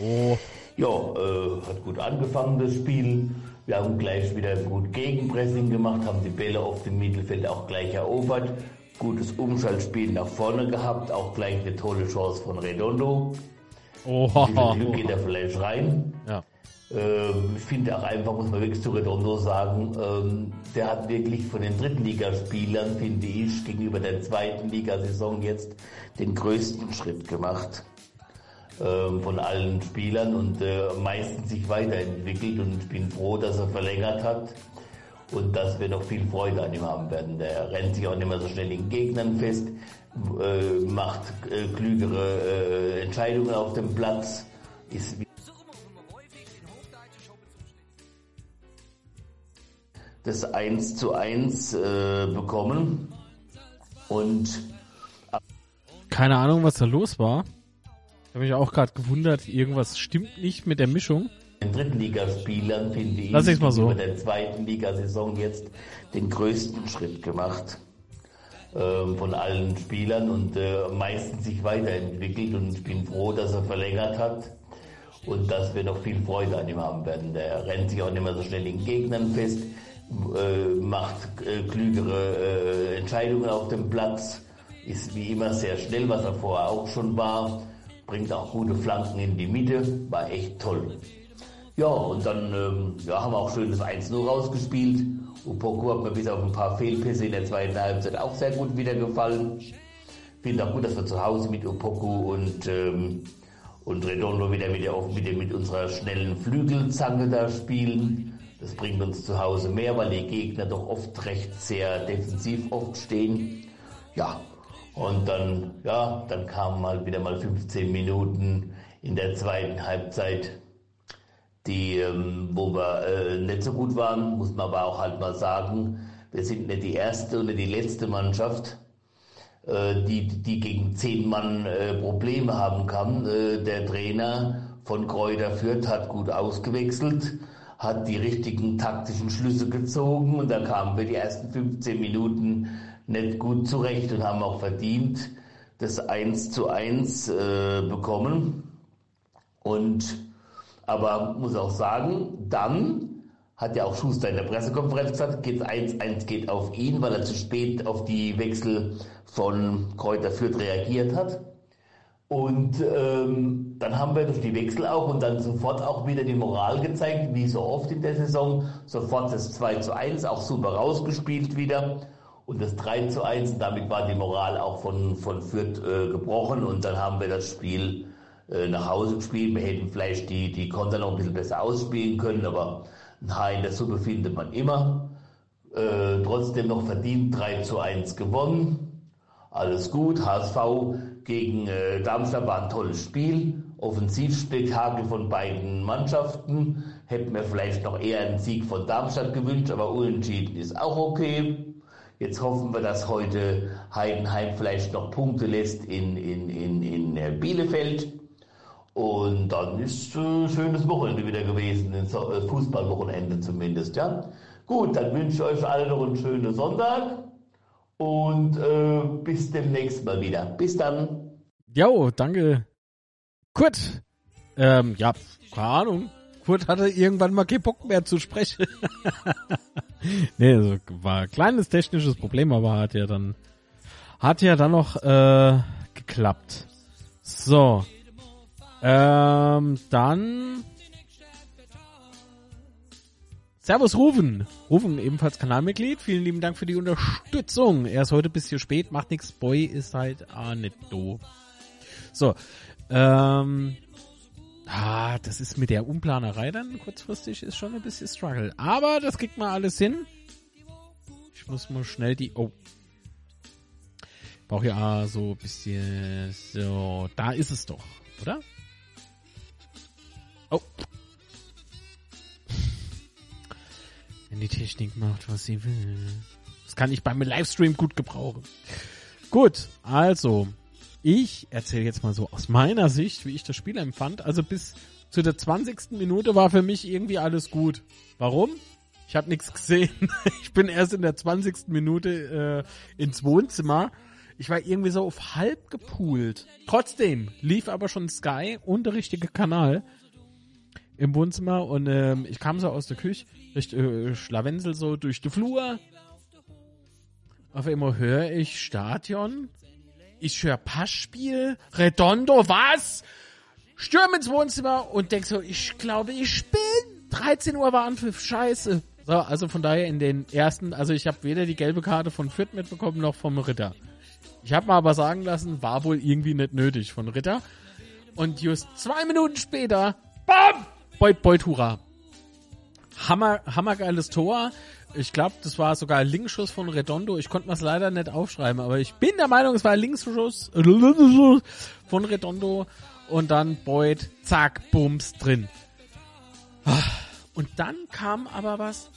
Oh. 0.01 0.39
Ja, 0.77 0.87
äh, 0.87 1.61
hat 1.67 1.83
gut 1.85 1.99
angefangen 1.99 2.59
das 2.61 2.75
Spiel. 2.75 3.29
Wir 3.67 3.77
haben 3.77 3.97
gleich 3.97 4.37
wieder 4.37 4.57
gut 4.57 4.93
Gegenpressing 4.93 5.71
gemacht, 5.71 6.05
haben 6.05 6.23
die 6.23 6.29
Bälle 6.29 6.61
auf 6.61 6.83
dem 6.83 6.99
Mittelfeld 6.99 7.47
auch 7.47 7.67
gleich 7.67 7.95
erobert. 7.95 8.51
Gutes 8.99 9.33
Umschaltspiel 9.33 10.13
nach 10.13 10.27
vorne 10.27 10.69
gehabt, 10.69 11.11
auch 11.11 11.35
gleich 11.35 11.61
eine 11.61 11.75
tolle 11.75 12.07
Chance 12.07 12.43
von 12.43 12.59
Redondo. 12.59 13.33
Oh. 14.05 14.29
Wie 14.29 14.53
viel 14.53 14.85
Glück 14.85 14.97
geht 14.97 15.11
er 15.11 15.19
vielleicht 15.19 15.59
rein? 15.59 16.13
Ja. 16.29 16.45
Ähm, 16.91 17.55
ich 17.57 17.63
finde 17.63 17.97
auch 17.97 18.03
einfach, 18.03 18.35
muss 18.35 18.51
man 18.51 18.61
wirklich 18.61 18.83
zu 18.83 18.91
Redondo 18.91 19.39
sagen, 19.39 19.93
ähm, 19.99 20.53
der 20.75 20.91
hat 20.91 21.09
wirklich 21.09 21.47
von 21.47 21.63
den 21.63 21.77
Drittligaspielern, 21.79 22.99
finde 22.99 23.27
ich, 23.27 23.65
gegenüber 23.65 23.99
der 23.99 24.21
zweiten 24.21 24.69
Ligasaison 24.69 25.41
jetzt 25.41 25.75
den 26.19 26.35
größten 26.35 26.93
Schritt 26.93 27.27
gemacht 27.27 27.83
von 28.79 29.39
allen 29.39 29.81
Spielern 29.83 30.35
und 30.35 30.61
äh, 30.61 30.89
meistens 31.01 31.51
sich 31.51 31.69
weiterentwickelt 31.69 32.59
und 32.59 32.83
ich 32.83 32.89
bin 32.89 33.11
froh, 33.11 33.37
dass 33.37 33.59
er 33.59 33.69
verlängert 33.69 34.23
hat 34.23 34.55
und 35.33 35.55
dass 35.55 35.79
wir 35.79 35.89
noch 35.89 36.03
viel 36.03 36.27
Freude 36.27 36.63
an 36.63 36.75
ihm 36.75 36.83
haben 36.83 37.11
werden. 37.11 37.39
Der 37.39 37.71
rennt 37.71 37.95
sich 37.95 38.07
auch 38.07 38.17
nicht 38.17 38.29
mehr 38.29 38.41
so 38.41 38.49
schnell 38.49 38.73
in 38.73 38.89
Gegnern 38.89 39.37
fest, 39.37 39.69
äh, 40.41 40.85
macht 40.87 41.23
äh, 41.51 41.67
klügere 41.75 43.01
Entscheidungen 43.03 43.55
auf 43.55 43.75
dem 43.75 43.95
Platz, 43.95 44.45
ist 44.91 45.17
das 50.25 50.45
1 50.45 50.97
zu 50.97 51.13
1 51.13 51.75
äh, 51.75 52.27
bekommen 52.33 53.13
und 54.09 54.49
Keine 56.09 56.37
Ahnung, 56.37 56.63
was 56.63 56.75
da 56.75 56.87
los 56.87 57.19
war. 57.19 57.45
Ich 58.35 58.37
habe 58.37 58.47
mich 58.47 58.55
auch 58.55 58.73
gerade 58.73 58.91
gewundert, 58.93 59.47
irgendwas 59.47 59.97
stimmt 59.97 60.43
nicht 60.43 60.67
mit 60.67 60.81
der 60.81 60.89
Mischung. 60.89 61.31
den 61.63 61.71
Drittligaspielern, 61.71 62.93
finde 62.93 63.23
ich, 63.23 63.31
Lass 63.31 63.47
mal 63.61 63.71
so. 63.71 63.87
gegenüber 63.87 64.07
der 64.07 64.17
zweiten 64.17 64.67
Ligasaison 64.67 65.37
jetzt 65.37 65.71
den 66.15 66.31
größten 66.31 66.89
Schritt 66.89 67.23
gemacht 67.23 67.79
ähm, 68.75 69.17
von 69.19 69.35
allen 69.35 69.77
Spielern 69.77 70.31
und 70.31 70.57
äh, 70.57 70.89
meistens 70.89 71.45
sich 71.45 71.63
weiterentwickelt 71.63 72.57
und 72.57 72.73
ich 72.75 72.83
bin 72.83 73.07
froh, 73.07 73.33
dass 73.33 73.53
er 73.53 73.63
verlängert 73.63 74.19
hat 74.19 74.51
und 75.27 75.49
dass 75.49 75.73
wir 75.73 75.85
noch 75.85 76.03
viel 76.03 76.21
Freude 76.23 76.59
an 76.59 76.69
ihm 76.69 76.81
haben 76.81 77.07
werden. 77.07 77.35
Der 77.35 77.65
rennt 77.65 77.89
sich 77.89 78.03
auch 78.03 78.11
nicht 78.11 78.25
mehr 78.25 78.35
so 78.35 78.43
schnell 78.43 78.67
in 78.67 78.85
Gegnern 78.85 79.33
fest, 79.33 79.61
äh, 80.11 80.75
macht 80.81 81.15
äh, 81.47 81.63
klügere 81.69 82.37
äh, 82.37 82.97
Entscheidungen 82.97 83.49
auf 83.49 83.69
dem 83.69 83.89
Platz, 83.89 84.43
ist 84.85 85.15
wie 85.15 85.31
immer 85.31 85.55
sehr 85.55 85.79
schnell, 85.79 86.09
was 86.09 86.25
er 86.25 86.35
vorher 86.35 86.69
auch 86.69 86.89
schon 86.89 87.17
war, 87.17 87.63
bringt 88.07 88.33
auch 88.33 88.53
gute 88.53 88.75
Flanken 88.75 89.19
in 89.19 89.37
die 89.37 89.47
Mitte, 89.47 89.83
war 90.11 90.31
echt 90.31 90.59
toll. 90.61 90.99
Ja, 91.77 91.87
und 91.87 92.25
dann 92.25 92.53
ähm, 92.55 92.95
ja, 93.05 93.23
haben 93.23 93.33
wir 93.33 93.39
auch 93.39 93.53
schön 93.53 93.71
das 93.71 93.81
1-0 93.81 94.15
rausgespielt. 94.27 95.05
Upoko 95.45 95.95
hat 95.95 96.03
mir 96.05 96.11
bis 96.13 96.29
auf 96.29 96.43
ein 96.43 96.53
paar 96.53 96.79
Fehlpässe 96.79 97.27
in 97.27 97.33
der 97.33 97.45
zweiten 97.45 97.79
Halbzeit 97.79 98.17
auch 98.17 98.35
sehr 98.35 98.53
gut 98.53 98.77
wieder 98.77 98.95
gefallen. 98.95 99.61
Finde 100.43 100.67
auch 100.67 100.73
gut, 100.73 100.85
dass 100.85 100.97
wir 100.97 101.05
zu 101.05 101.23
Hause 101.23 101.51
mit 101.51 101.67
Upoko 101.67 102.33
und, 102.35 102.67
ähm, 102.69 103.25
und 103.85 104.07
Redondo 104.07 104.53
wieder 104.53 104.69
mit, 104.69 104.85
der, 104.85 104.93
mit, 105.03 105.27
der, 105.27 105.35
mit 105.35 105.53
unserer 105.53 105.89
schnellen 105.89 106.37
Flügelzange 106.37 107.29
da 107.29 107.49
spielen. 107.49 108.39
Das 108.61 108.75
bringt 108.75 109.03
uns 109.03 109.25
zu 109.25 109.39
Hause 109.39 109.69
mehr, 109.69 109.97
weil 109.97 110.11
die 110.11 110.27
Gegner 110.27 110.67
doch 110.67 110.87
oft 110.89 111.27
recht 111.27 111.61
sehr 111.61 112.07
defensiv 112.07 112.71
oft 112.71 112.97
stehen. 112.97 113.65
Ja, 114.15 114.41
und 114.95 115.29
dann, 115.29 115.75
ja, 115.85 116.25
dann 116.29 116.47
kamen 116.47 116.81
mal 116.81 117.05
wieder 117.05 117.21
mal 117.21 117.39
15 117.39 117.91
Minuten 117.91 118.75
in 119.03 119.17
der 119.17 119.35
zweiten 119.35 119.85
Halbzeit 119.85 120.61
die, 121.67 121.99
ähm, 121.99 122.51
wo 122.53 122.75
wir 122.75 123.07
äh, 123.07 123.39
nicht 123.39 123.63
so 123.63 123.73
gut 123.73 123.97
waren, 123.97 124.37
muss 124.37 124.55
man 124.55 124.67
aber 124.69 124.85
auch 124.85 124.99
halt 124.99 125.21
mal 125.21 125.35
sagen, 125.35 125.99
wir 126.33 126.45
sind 126.45 126.67
nicht 126.67 126.83
die 126.83 126.95
erste 126.95 127.41
oder 127.41 127.55
die 127.55 127.67
letzte 127.67 128.07
Mannschaft, 128.07 128.77
äh, 129.67 130.03
die, 130.05 130.27
die 130.29 130.61
gegen 130.61 130.95
zehn 130.95 131.29
Mann 131.29 131.65
äh, 131.67 131.95
Probleme 131.95 132.55
haben 132.55 132.87
kann. 132.87 133.27
Äh, 133.27 133.63
der 133.63 133.87
Trainer 133.87 134.79
von 134.85 135.07
Kräuter 135.07 135.53
Fürth 135.53 135.89
hat 135.89 136.09
gut 136.11 136.29
ausgewechselt, 136.29 137.39
hat 137.79 138.07
die 138.09 138.17
richtigen 138.17 138.77
taktischen 138.77 139.31
Schlüsse 139.31 139.69
gezogen 139.69 140.35
und 140.35 140.51
da 140.51 140.61
kamen 140.61 140.99
wir 140.99 141.07
die 141.07 141.15
ersten 141.15 141.51
15 141.51 141.99
Minuten 141.99 142.69
nicht 143.07 143.39
gut 143.39 143.69
zurecht 143.69 144.13
und 144.13 144.23
haben 144.23 144.43
auch 144.43 144.61
verdient 144.61 145.31
das 145.79 145.99
1 145.99 146.53
zu 146.53 146.69
1 146.69 147.29
äh, 147.29 147.83
bekommen. 147.89 148.63
Und 149.63 150.19
aber 150.87 151.35
muss 151.39 151.57
auch 151.57 151.71
sagen, 151.71 152.47
dann 152.49 153.09
hat 153.57 153.77
ja 153.77 153.85
auch 153.85 153.95
Schuster 153.95 154.29
in 154.29 154.37
der 154.37 154.43
Pressekonferenz 154.45 155.13
gesagt, 155.13 155.43
geht 155.43 155.63
1-1 155.63 156.27
geht 156.27 156.49
auf 156.49 156.77
ihn, 156.77 157.01
weil 157.01 157.15
er 157.15 157.23
zu 157.23 157.35
spät 157.35 157.87
auf 157.87 158.05
die 158.05 158.39
Wechsel 158.39 158.99
von 159.25 159.89
Kräuter 159.97 160.31
Fürth 160.31 160.59
reagiert 160.59 161.15
hat. 161.15 161.41
Und 162.29 162.81
ähm, 162.81 163.77
dann 163.79 163.99
haben 163.99 164.17
wir 164.17 164.25
durch 164.25 164.41
die 164.41 164.55
Wechsel 164.55 164.87
auch 164.87 165.09
und 165.09 165.23
dann 165.23 165.41
sofort 165.41 165.81
auch 165.83 166.07
wieder 166.07 166.25
die 166.25 166.35
Moral 166.35 166.81
gezeigt, 166.81 167.35
wie 167.35 167.47
so 167.47 167.63
oft 167.63 167.91
in 167.93 168.03
der 168.03 168.17
Saison. 168.17 168.69
Sofort 168.87 169.33
das 169.33 169.53
2 169.53 169.77
zu 169.77 169.95
1, 169.95 170.25
auch 170.25 170.43
super 170.43 170.71
rausgespielt 170.71 171.57
wieder. 171.57 172.01
Und 172.47 172.61
das 172.61 172.77
3 172.77 173.09
zu 173.09 173.23
1, 173.23 173.53
und 173.53 173.59
damit 173.59 173.89
war 173.89 174.07
die 174.07 174.15
Moral 174.15 174.59
auch 174.59 174.81
von, 174.83 175.17
von 175.17 175.41
Fürth 175.41 175.79
äh, 175.79 176.09
gebrochen. 176.11 176.63
Und 176.65 176.85
dann 176.85 176.97
haben 176.97 177.21
wir 177.21 177.29
das 177.29 177.51
Spiel 177.51 178.07
äh, 178.51 178.69
nach 178.69 178.89
Hause 178.89 179.17
gespielt. 179.17 179.55
Wir 179.55 179.63
hätten 179.63 179.89
vielleicht 179.89 180.29
die, 180.29 180.53
die 180.53 180.69
Konter 180.69 180.99
noch 180.99 181.13
ein 181.13 181.17
bisschen 181.17 181.33
besser 181.33 181.63
ausspielen 181.63 182.19
können, 182.19 182.45
aber 182.45 182.85
ein 183.23 183.35
Haar 183.35 183.53
in 183.53 183.63
der 183.63 183.73
Suppe 183.73 183.99
findet 183.99 184.35
man 184.35 184.53
immer. 184.53 185.09
Äh, 185.75 186.23
trotzdem 186.23 186.69
noch 186.69 186.85
verdient 186.85 187.39
3 187.39 187.63
zu 187.63 187.81
1 187.81 188.17
gewonnen. 188.17 189.11
Alles 189.51 189.91
gut. 189.91 190.25
HSV 190.25 190.57
gegen 191.25 191.67
äh, 191.67 192.03
Darmstadt 192.03 192.47
war 192.47 192.65
ein 192.65 192.71
tolles 192.71 193.05
Spiel. 193.05 193.63
Offensivspektakel 193.79 195.07
von 195.07 195.31
beiden 195.31 195.83
Mannschaften. 195.83 196.85
Hätten 197.07 197.33
wir 197.33 197.43
vielleicht 197.43 197.83
noch 197.85 197.99
eher 197.99 198.21
einen 198.21 198.39
Sieg 198.39 198.67
von 198.67 198.87
Darmstadt 198.87 199.33
gewünscht, 199.33 199.71
aber 199.71 199.91
unentschieden 199.91 200.57
ist 200.57 200.79
auch 200.79 200.97
okay. 200.97 201.74
Jetzt 202.25 202.41
hoffen 202.41 202.73
wir, 202.73 202.81
dass 202.81 203.07
heute 203.07 203.71
Heidenheim 203.95 204.57
vielleicht 204.57 204.95
noch 204.95 205.11
Punkte 205.11 205.45
lässt 205.45 205.85
in, 205.85 206.17
in, 206.17 206.49
in, 206.49 206.83
in 206.83 207.17
äh, 207.19 207.37
Bielefeld. 207.39 208.09
Und 208.95 209.51
dann 209.51 209.79
ist 209.79 210.17
äh, 210.17 210.49
schönes 210.49 210.89
Wochenende 210.89 211.27
wieder 211.27 211.43
gewesen, 211.43 211.95
ein 211.95 212.07
äh, 212.07 212.49
Fußballwochenende 212.49 213.41
zumindest, 213.41 213.97
ja. 213.97 214.25
Gut, 214.65 214.97
dann 214.97 215.13
wünsche 215.13 215.35
ich 215.35 215.43
euch 215.43 215.69
alle 215.69 215.87
noch 215.87 216.03
einen 216.03 216.17
schönen 216.17 216.55
Sonntag 216.55 217.25
und 217.99 218.57
äh, 218.57 219.03
bis 219.23 219.51
demnächst 219.51 220.07
mal 220.07 220.19
wieder. 220.19 220.47
Bis 220.47 220.79
dann. 220.79 221.31
Jo, 221.75 222.11
danke. 222.11 222.65
Kurt. 223.53 224.03
Ähm, 224.57 224.95
ja, 224.97 225.13
keine 225.53 225.67
Ahnung. 225.69 226.11
Kurt 226.45 226.69
hatte 226.69 226.89
irgendwann 226.89 227.35
mal 227.35 227.45
keinen 227.45 227.63
Bock 227.63 227.85
mehr 227.85 228.05
zu 228.05 228.19
sprechen. 228.19 228.67
nee, 230.39 230.55
also 230.55 230.77
war 231.03 231.23
ein 231.23 231.31
kleines 231.31 231.69
technisches 231.69 232.15
Problem, 232.17 232.53
aber 232.53 232.77
hat 232.79 232.95
ja 232.95 233.07
dann, 233.07 233.35
hat 234.19 234.43
ja 234.43 234.57
dann 234.57 234.73
noch, 234.73 234.97
äh, 235.03 235.59
geklappt. 235.95 236.67
So. 237.23 237.85
Ähm, 238.83 239.79
dann. 239.91 240.65
Servus 243.59 243.97
Rufen. 243.97 244.47
Rufen 244.69 244.99
ebenfalls 244.99 245.39
Kanalmitglied. 245.39 246.03
Vielen 246.03 246.23
lieben 246.23 246.41
Dank 246.43 246.59
für 246.59 246.67
die 246.67 246.77
Unterstützung. 246.77 247.87
Er 247.87 248.03
ist 248.03 248.13
heute 248.13 248.29
ein 248.29 248.33
bisschen 248.33 248.59
spät, 248.59 248.93
macht 248.93 249.11
nix. 249.11 249.33
Boy 249.33 249.65
ist 249.65 249.95
halt 249.95 250.27
ah, 250.35 250.55
nicht 250.55 250.77
doof. 250.91 251.21
So. 252.13 252.35
Ähm. 252.91 253.77
Ah, 254.67 255.19
das 255.19 255.41
ist 255.41 255.59
mit 255.59 255.71
der 255.71 255.87
Umplanerei 255.87 256.51
dann 256.51 256.79
kurzfristig 256.79 257.43
ist 257.43 257.57
schon 257.57 257.75
ein 257.75 257.83
bisschen 257.83 258.09
Struggle. 258.09 258.53
Aber 258.57 259.01
das 259.01 259.19
kriegt 259.19 259.37
man 259.37 259.51
alles 259.51 259.79
hin. 259.79 260.07
Ich 261.35 261.47
muss 261.47 261.69
mal 261.69 261.85
schnell 261.85 262.17
die. 262.17 262.33
Oh. 262.35 262.51
Brauche 264.49 264.69
ja 264.69 265.07
so 265.07 265.33
ein 265.33 265.37
bisschen. 265.37 266.33
So, 266.33 267.09
da 267.17 267.33
ist 267.33 267.51
es 267.51 267.67
doch, 267.67 267.85
oder? 268.23 268.41
Oh. 270.51 270.61
Wenn 274.31 274.41
die 274.41 274.49
Technik 274.49 274.97
macht, 274.97 275.29
was 275.29 275.45
sie 275.45 275.63
will. 275.65 275.99
Das 276.65 276.77
kann 276.77 276.91
ich 276.91 277.03
beim 277.03 277.21
Livestream 277.21 277.77
gut 277.77 277.97
gebrauchen. 277.97 278.43
Gut, 279.31 279.69
also. 279.83 280.49
Ich 281.07 281.49
erzähle 281.51 281.85
jetzt 281.85 282.03
mal 282.03 282.15
so 282.15 282.31
aus 282.31 282.49
meiner 282.49 282.89
Sicht, 282.89 283.27
wie 283.27 283.35
ich 283.35 283.45
das 283.45 283.55
Spiel 283.55 283.77
empfand. 283.77 284.25
Also 284.25 284.43
bis 284.43 284.75
zu 285.11 285.21
der 285.21 285.37
20. 285.37 285.91
Minute 285.91 286.35
war 286.35 286.49
für 286.49 286.63
mich 286.63 286.89
irgendwie 286.89 287.19
alles 287.19 287.51
gut. 287.51 287.83
Warum? 288.17 288.53
Ich 289.07 289.15
habe 289.15 289.29
nichts 289.29 289.53
gesehen. 289.53 289.91
Ich 290.43 290.55
bin 290.55 290.69
erst 290.69 290.95
in 290.95 291.03
der 291.03 291.15
20. 291.15 291.69
Minute 291.69 292.65
äh, 292.99 293.03
ins 293.03 293.23
Wohnzimmer. 293.23 293.93
Ich 294.39 294.49
war 294.49 294.65
irgendwie 294.65 294.89
so 294.89 295.05
auf 295.05 295.37
halb 295.37 295.69
gepoolt. 295.69 296.47
Trotzdem 296.67 297.29
lief 297.43 297.69
aber 297.69 297.91
schon 297.91 298.09
Sky 298.09 298.59
und 298.65 298.85
der 298.85 298.95
richtige 298.95 299.29
Kanal 299.29 299.85
im 300.97 301.15
Wohnzimmer 301.15 301.67
und 301.67 301.87
ähm, 301.87 302.25
ich 302.27 302.39
kam 302.39 302.61
so 302.61 302.71
aus 302.71 302.87
der 302.87 302.97
Küche, 302.97 303.27
durch 303.53 303.75
äh, 303.75 304.15
Schlawensel 304.15 304.73
so 304.75 304.97
durch 304.97 305.21
die 305.21 305.29
Flur. 305.29 305.79
Auf 307.53 307.67
einmal 307.67 307.99
höre 307.99 308.31
ich 308.31 308.59
Stadion. 308.59 309.51
Ich 310.25 310.43
höre 310.43 310.57
Passspiel. 310.57 311.59
Redondo, 311.75 312.49
was? 312.49 313.03
Stürm 313.77 314.15
ins 314.15 314.31
Wohnzimmer 314.31 314.91
und 314.91 315.13
denk 315.13 315.27
so, 315.27 315.43
ich 315.43 315.77
glaube, 315.77 316.13
ich 316.13 316.47
bin. 316.47 317.11
13 317.11 317.55
Uhr 317.57 317.71
war 317.75 317.85
Anpfiff, 317.85 318.23
scheiße. 318.23 318.81
So, 319.05 319.13
also 319.13 319.49
von 319.49 319.61
daher 319.61 319.85
in 319.87 319.99
den 319.99 320.25
ersten, 320.33 320.73
also 320.73 320.95
ich 320.95 321.07
habe 321.07 321.19
weder 321.25 321.45
die 321.45 321.57
gelbe 321.57 321.83
Karte 321.83 322.11
von 322.11 322.31
Fürth 322.31 322.55
mitbekommen 322.55 323.03
noch 323.03 323.15
vom 323.15 323.37
Ritter. 323.37 323.75
Ich 324.45 324.55
habe 324.55 324.67
mal 324.67 324.79
aber 324.79 324.95
sagen 324.95 325.21
lassen, 325.21 325.61
war 325.61 325.85
wohl 325.85 326.01
irgendwie 326.01 326.33
nicht 326.33 326.55
nötig 326.55 326.95
von 326.95 327.09
Ritter. 327.09 327.43
Und 328.17 328.41
just 328.41 328.67
zwei 328.79 329.05
Minuten 329.05 329.37
später, 329.37 329.95
BAM! 330.25 330.65
Beut, 330.99 331.21
Beut, 331.21 331.45
hurra. 331.45 331.81
Hammer, 333.09 333.43
hammergeiles 333.45 334.09
Tor. 334.09 334.53
Ich 334.97 335.13
glaube, 335.13 335.35
das 335.43 335.59
war 335.59 335.75
sogar 335.75 335.99
ein 335.99 336.07
Linksschuss 336.07 336.51
von 336.51 336.69
Redondo. 336.69 337.19
Ich 337.19 337.29
konnte 337.29 337.51
es 337.51 337.61
leider 337.61 337.91
nicht 337.91 338.09
aufschreiben, 338.09 338.61
aber 338.61 338.79
ich 338.79 338.95
bin 338.95 339.11
der 339.19 339.29
Meinung, 339.29 339.55
es 339.55 339.65
war 339.65 339.73
ein 339.73 339.81
Linksschuss 339.81 340.51
von 341.89 342.05
Redondo. 342.05 342.67
Und 343.09 343.31
dann 343.31 343.57
Beut, 343.65 344.09
zack, 344.23 344.71
bums, 344.71 345.13
drin. 345.15 345.49
Und 347.35 347.49
dann 347.57 347.77
kam 347.91 348.27
aber 348.27 348.59
was, 348.59 348.89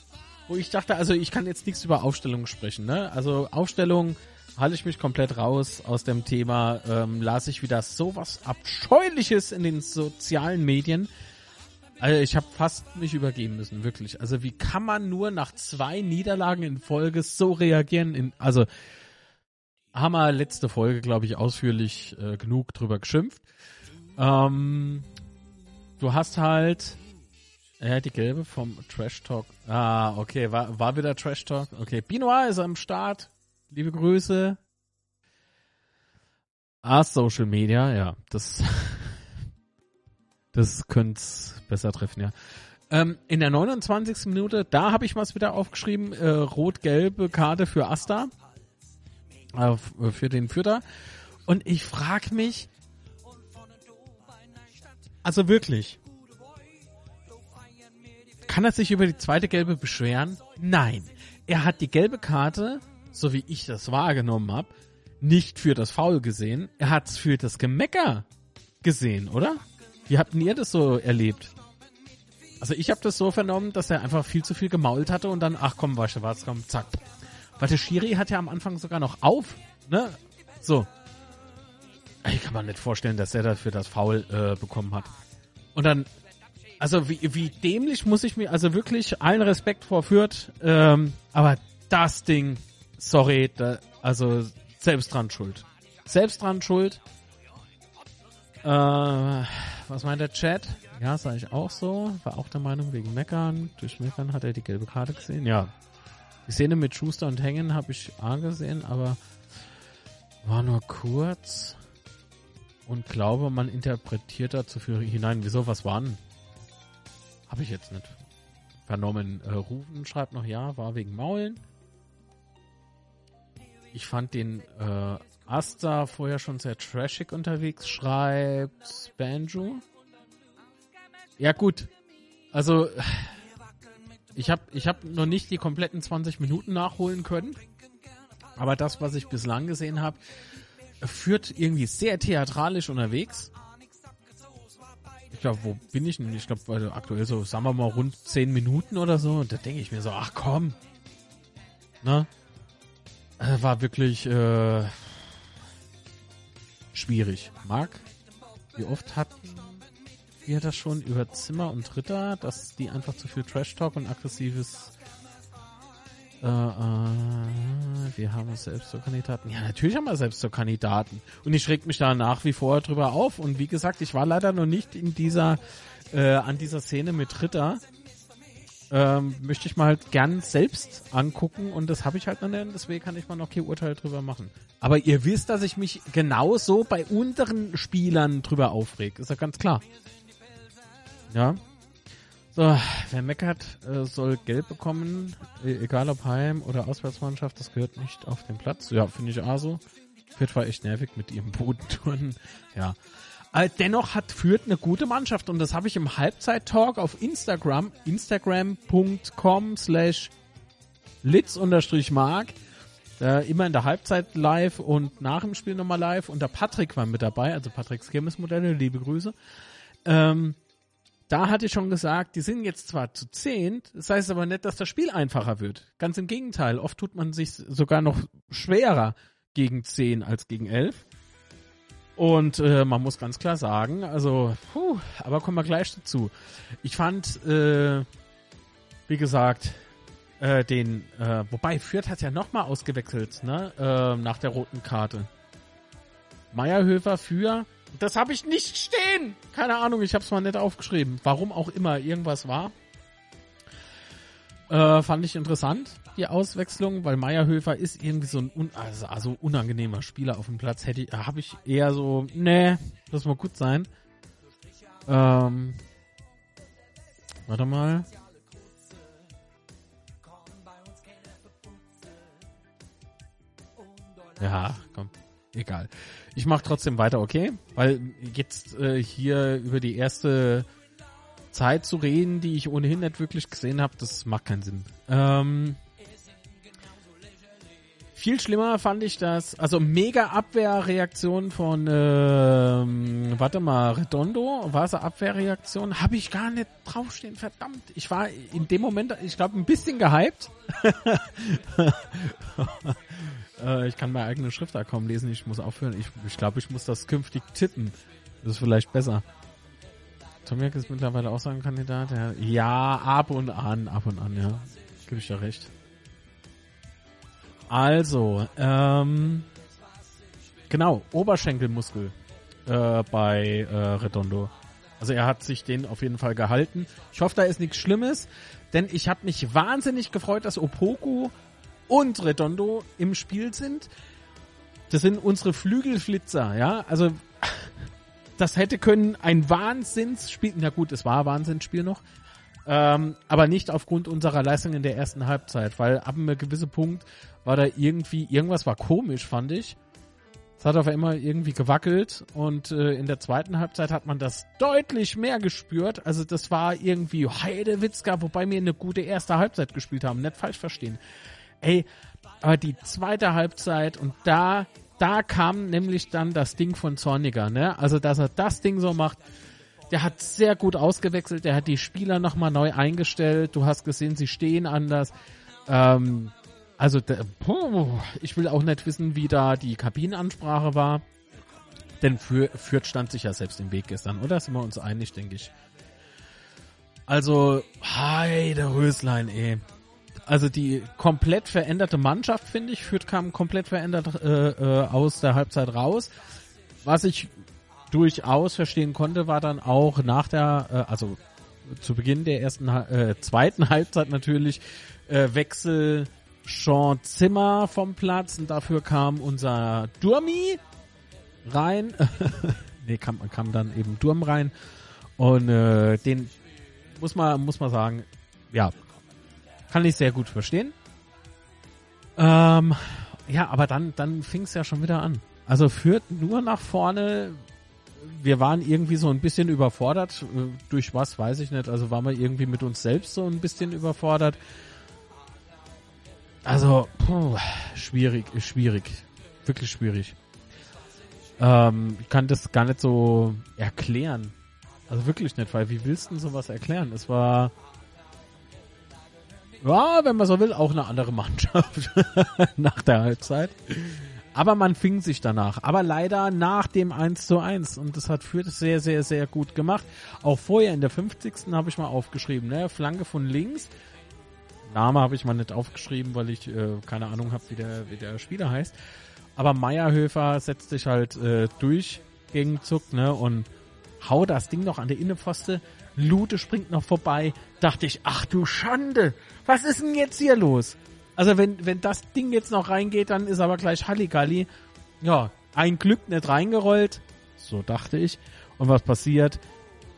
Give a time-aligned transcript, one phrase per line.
[0.46, 2.86] wo ich dachte, also ich kann jetzt nichts über Aufstellung sprechen.
[2.86, 3.12] Ne?
[3.12, 4.16] Also Aufstellung
[4.56, 6.80] halte ich mich komplett raus aus dem Thema.
[6.88, 11.08] Ähm, las ich wieder sowas Abscheuliches in den sozialen Medien.
[12.00, 14.20] Also ich habe fast mich übergeben müssen, wirklich.
[14.20, 18.14] Also wie kann man nur nach zwei Niederlagen in Folge so reagieren?
[18.14, 18.66] In, also
[19.92, 23.42] haben wir letzte Folge, glaube ich, ausführlich äh, genug drüber geschimpft.
[24.16, 25.02] Ähm,
[25.98, 26.96] du hast halt
[27.80, 29.46] ja, die gelbe vom Trash Talk.
[29.66, 31.68] Ah, okay, war, war wieder Trash Talk.
[31.80, 33.30] Okay, Binoir ist am Start.
[33.70, 34.56] Liebe Grüße.
[36.82, 38.62] Ah, Social Media, ja, das,
[40.52, 41.20] das könnte
[41.68, 42.30] besser treffen, ja.
[42.90, 44.26] Ähm, in der 29.
[44.26, 48.28] Minute, da habe ich was wieder aufgeschrieben, äh, rot-gelbe Karte für Asta,
[49.54, 49.76] äh,
[50.10, 50.80] für den Fütter.
[51.44, 52.68] Und ich frage mich,
[55.22, 55.98] also wirklich,
[58.46, 60.38] kann er sich über die zweite gelbe beschweren?
[60.58, 61.04] Nein.
[61.46, 62.80] Er hat die gelbe Karte,
[63.12, 64.68] so wie ich das wahrgenommen habe,
[65.20, 66.68] nicht für das Foul gesehen.
[66.78, 68.24] Er hat es für das Gemecker
[68.82, 69.56] gesehen, oder?
[70.08, 71.50] Wie habt ihr das so erlebt?
[72.60, 75.40] Also ich habe das so vernommen, dass er einfach viel zu viel gemault hatte und
[75.40, 76.86] dann, ach komm, weißt du was, komm, zack.
[77.58, 79.54] Weil der Schiri hat ja am Anfang sogar noch auf,
[79.88, 80.10] ne?
[80.60, 80.86] So.
[82.26, 85.04] Ich kann mir nicht vorstellen, dass er dafür das Foul äh, bekommen hat.
[85.74, 86.04] Und dann
[86.78, 91.56] also wie, wie dämlich muss ich mir, also wirklich allen Respekt vorführt, ähm, aber
[91.88, 92.56] das Ding,
[92.98, 94.44] sorry, da, also
[94.78, 95.64] selbst dran schuld.
[96.04, 97.00] Selbst dran schuld.
[98.62, 99.42] Äh,
[99.90, 100.68] was meint der Chat?
[101.00, 102.12] Ja, sage ich auch so.
[102.24, 103.70] War auch der Meinung wegen Meckern.
[103.80, 105.46] Durch Meckern hat er die gelbe Karte gesehen.
[105.46, 105.68] Ja.
[106.46, 109.16] Die Szene mit Schuster und Hängen habe ich A gesehen, aber
[110.46, 111.76] war nur kurz
[112.86, 115.44] und glaube, man interpretiert da zu viel hinein.
[115.44, 116.16] Wieso, was waren?
[117.48, 118.08] Habe ich jetzt nicht
[118.86, 119.42] vernommen.
[119.44, 121.60] Äh, Rufen schreibt noch ja, war wegen Maulen.
[123.92, 129.76] Ich fand den äh, Asta vorher schon sehr trashig unterwegs, schreibt Banjo.
[131.38, 131.88] Ja gut,
[132.52, 132.88] also
[134.34, 137.56] ich habe ich hab noch nicht die kompletten 20 Minuten nachholen können,
[138.56, 140.16] aber das, was ich bislang gesehen habe,
[141.02, 143.52] führt irgendwie sehr theatralisch unterwegs
[145.38, 146.34] ich glaube, wo bin ich denn?
[146.34, 149.34] Ich glaube, also aktuell so, sagen wir mal, rund 10 Minuten oder so.
[149.34, 150.74] Und da denke ich mir so, ach komm.
[152.02, 152.26] Ne?
[153.38, 154.82] Äh, war wirklich äh,
[156.98, 157.50] schwierig.
[157.66, 158.00] Marc,
[158.76, 159.36] wie oft hatten
[160.44, 164.92] wir das schon über Zimmer und Ritter, dass die einfach zu viel Trash-Talk und aggressives
[166.42, 169.50] äh, äh, wir haben selbst so Kandidaten.
[169.50, 171.20] Ja, natürlich haben wir selbst so Kandidaten.
[171.44, 173.38] Und ich reg mich da nach wie vor drüber auf.
[173.38, 175.58] Und wie gesagt, ich war leider noch nicht in dieser,
[176.12, 177.78] äh, an dieser Szene mit Ritter.
[178.90, 182.68] Ähm, möchte ich mal halt gern selbst angucken und das habe ich halt noch nicht,
[182.72, 184.50] deswegen kann ich mal noch kein Urteil drüber machen.
[184.80, 189.58] Aber ihr wisst, dass ich mich genauso bei unteren Spielern drüber aufreg, ist ja ganz
[189.58, 189.82] klar.
[191.34, 191.54] Ja.
[192.56, 192.76] So,
[193.10, 198.26] wer meckert, äh, soll Geld bekommen, e egal ob Heim- oder Auswärtsmannschaft, das gehört nicht
[198.26, 198.90] auf den Platz.
[198.90, 199.78] Ja, finde ich also.
[200.36, 202.34] Fürth war echt nervig mit ihrem Bodentouren.
[202.74, 202.94] Ja.
[203.52, 207.92] Äh, dennoch hat Fürth eine gute Mannschaft und das habe ich im Halbzeit-Talk auf Instagram,
[208.04, 210.30] instagram.com slash
[211.22, 212.48] litz-mark,
[213.20, 216.96] äh, immer in der Halbzeit live und nach dem Spiel nochmal live und der Patrick
[216.96, 219.32] war mit dabei, also Patricks Kirmesmodelle, liebe Grüße.
[220.04, 220.54] Ähm,
[221.28, 224.64] da hatte ich schon gesagt, die sind jetzt zwar zu zehn, das heißt aber nicht,
[224.64, 225.86] dass das Spiel einfacher wird.
[225.98, 228.18] Ganz im Gegenteil, oft tut man sich sogar noch
[228.50, 229.14] schwerer
[229.54, 231.06] gegen zehn als gegen elf.
[232.18, 236.32] Und äh, man muss ganz klar sagen, also, puh, aber kommen wir gleich dazu.
[236.82, 238.04] Ich fand, äh,
[239.06, 239.70] wie gesagt,
[240.40, 245.26] äh, den, äh, wobei Fürth hat ja nochmal ausgewechselt, ne, äh, nach der roten Karte.
[246.52, 247.64] Meierhöfer für,
[248.00, 249.36] das habe ich nicht stehen.
[249.54, 251.20] Keine Ahnung, ich habe es mal nicht aufgeschrieben.
[251.22, 252.72] Warum auch immer irgendwas war.
[254.70, 259.36] Äh, fand ich interessant, die Auswechslung, weil Meierhöfer ist irgendwie so ein un also, also
[259.40, 260.84] unangenehmer Spieler auf dem Platz.
[260.84, 262.76] Hätte ich, habe ich eher so, nee,
[263.10, 263.86] das muss gut sein.
[265.06, 265.74] Ähm,
[267.46, 268.04] warte mal.
[274.40, 275.10] Ja, komm,
[275.54, 275.88] egal.
[276.34, 277.52] Ich mache trotzdem weiter, okay?
[277.74, 278.00] Weil
[278.34, 280.64] jetzt äh, hier über die erste
[281.50, 284.84] Zeit zu reden, die ich ohnehin nicht wirklich gesehen habe, das macht keinen Sinn.
[285.08, 285.76] Ähm,
[288.18, 294.94] viel schlimmer fand ich das, also mega Abwehrreaktion von, ähm, warte mal, Redondo, war es
[294.94, 296.00] eine Abwehrreaktion?
[296.00, 297.80] Habe ich gar nicht draufstehen, verdammt.
[297.94, 300.50] Ich war in dem Moment, ich glaube, ein bisschen gehypt.
[303.64, 305.94] äh, ich kann meine eigene Schriftart kaum lesen, ich muss aufhören.
[305.98, 307.92] Ich, ich glaube, ich muss das künftig tippen.
[308.42, 309.22] Das ist vielleicht besser.
[310.44, 312.10] Tomiak ist mittlerweile auch so ein Kandidat.
[312.10, 314.60] Ja, ja, ab und an, ab und an, ja.
[315.06, 315.70] Gebe ich ja recht.
[317.68, 319.44] Also, ähm,
[320.68, 322.10] genau, Oberschenkelmuskel
[322.66, 324.48] äh, bei äh, Redondo.
[325.00, 326.86] Also er hat sich den auf jeden Fall gehalten.
[327.12, 328.28] Ich hoffe, da ist nichts Schlimmes,
[328.72, 331.30] denn ich habe mich wahnsinnig gefreut, dass Opoku
[331.86, 333.88] und Redondo im Spiel sind.
[334.90, 336.84] Das sind unsere Flügelflitzer, ja.
[336.88, 337.10] Also
[338.38, 342.02] das hätte können ein Wahnsinnsspiel, na gut, es war ein Wahnsinnsspiel noch,
[342.66, 347.04] ähm, aber nicht aufgrund unserer Leistung in der ersten Halbzeit, weil ab einem gewissen Punkt
[347.48, 349.78] war da irgendwie, irgendwas war komisch, fand ich.
[350.58, 354.44] Es hat auf einmal irgendwie gewackelt und äh, in der zweiten Halbzeit hat man das
[354.58, 356.04] deutlich mehr gespürt.
[356.04, 360.58] Also das war irgendwie Heidewitzka, wobei wir eine gute erste Halbzeit gespielt haben, nicht falsch
[360.58, 360.98] verstehen.
[361.62, 361.86] Ey,
[362.42, 364.66] aber die zweite Halbzeit und da
[364.98, 367.78] da kam nämlich dann das Ding von Zorniger, ne?
[367.78, 369.16] Also, dass er das Ding so macht,
[369.90, 374.16] der hat sehr gut ausgewechselt, der hat die Spieler nochmal neu eingestellt, du hast gesehen,
[374.16, 375.14] sie stehen anders.
[375.66, 376.30] Ähm,
[376.78, 377.00] also,
[378.22, 381.02] ich will auch nicht wissen, wie da die Kabinenansprache war.
[382.02, 384.38] Denn für, Fürth stand sich ja selbst im Weg gestern, oder?
[384.38, 385.50] Sind wir uns einig, denke ich.
[387.04, 389.58] Also, hi, der Röslein, ey.
[390.24, 395.34] Also die komplett veränderte Mannschaft, finde ich, Fürth kam komplett verändert äh, äh, aus der
[395.34, 396.10] Halbzeit raus.
[396.84, 397.28] Was ich
[397.90, 401.16] durchaus verstehen konnte, war dann auch nach der, äh, also
[401.80, 404.60] zu Beginn der ersten, äh, zweiten Halbzeit natürlich,
[405.08, 406.04] äh, Wechsel
[406.48, 410.58] Sean Zimmer vom Platz und dafür kam unser Durmi
[411.50, 411.92] rein.
[412.86, 414.50] nee, kam, kam dann eben Durm rein
[415.18, 416.30] und äh, den
[417.00, 418.04] muss man, muss man sagen,
[418.52, 418.70] ja,
[419.70, 420.72] kann ich sehr gut verstehen.
[422.16, 422.74] Ähm,
[423.28, 425.20] ja, aber dann, dann fing es ja schon wieder an.
[425.46, 427.32] Also führt nur nach vorne.
[428.22, 430.24] Wir waren irgendwie so ein bisschen überfordert.
[430.34, 431.68] Äh, durch was, weiß ich nicht.
[431.68, 434.36] Also waren wir irgendwie mit uns selbst so ein bisschen überfordert.
[436.48, 437.36] Also, puh,
[437.74, 438.84] schwierig, schwierig.
[439.44, 440.14] Wirklich schwierig.
[441.38, 444.32] Ähm, ich kann das gar nicht so erklären.
[444.88, 446.90] Also wirklich nicht, weil wie willst du denn sowas erklären?
[446.94, 447.52] Es war,
[449.62, 451.90] ja, wenn man so will, auch eine andere Mannschaft
[452.56, 453.50] nach der Halbzeit.
[454.32, 455.62] Aber man fing sich danach.
[455.62, 457.76] Aber leider nach dem 1 zu 1.
[457.76, 459.84] Und das hat Fürth sehr, sehr, sehr gut gemacht.
[460.22, 461.52] Auch vorher in der 50.
[461.52, 462.70] habe ich mal aufgeschrieben, ne?
[462.70, 463.68] Flanke von links.
[464.74, 467.96] Name habe ich mal nicht aufgeschrieben, weil ich äh, keine Ahnung habe, wie der, wie
[467.96, 468.74] der Spieler heißt.
[469.36, 472.00] Aber Meierhöfer setzt sich halt äh, durch
[472.32, 473.12] gegen Zuck, ne?
[473.14, 473.44] Und
[474.08, 475.60] hau das Ding noch an der Innenpfoste.
[475.96, 477.32] Lute springt noch vorbei.
[477.60, 479.14] Dachte ich, ach du Schande,
[479.46, 480.76] was ist denn jetzt hier los?
[481.16, 484.46] Also wenn, wenn das Ding jetzt noch reingeht, dann ist aber gleich Halligalli.
[485.00, 487.00] Ja, ein Glück nicht reingerollt.
[487.36, 488.18] So dachte ich.
[488.58, 489.40] Und was passiert?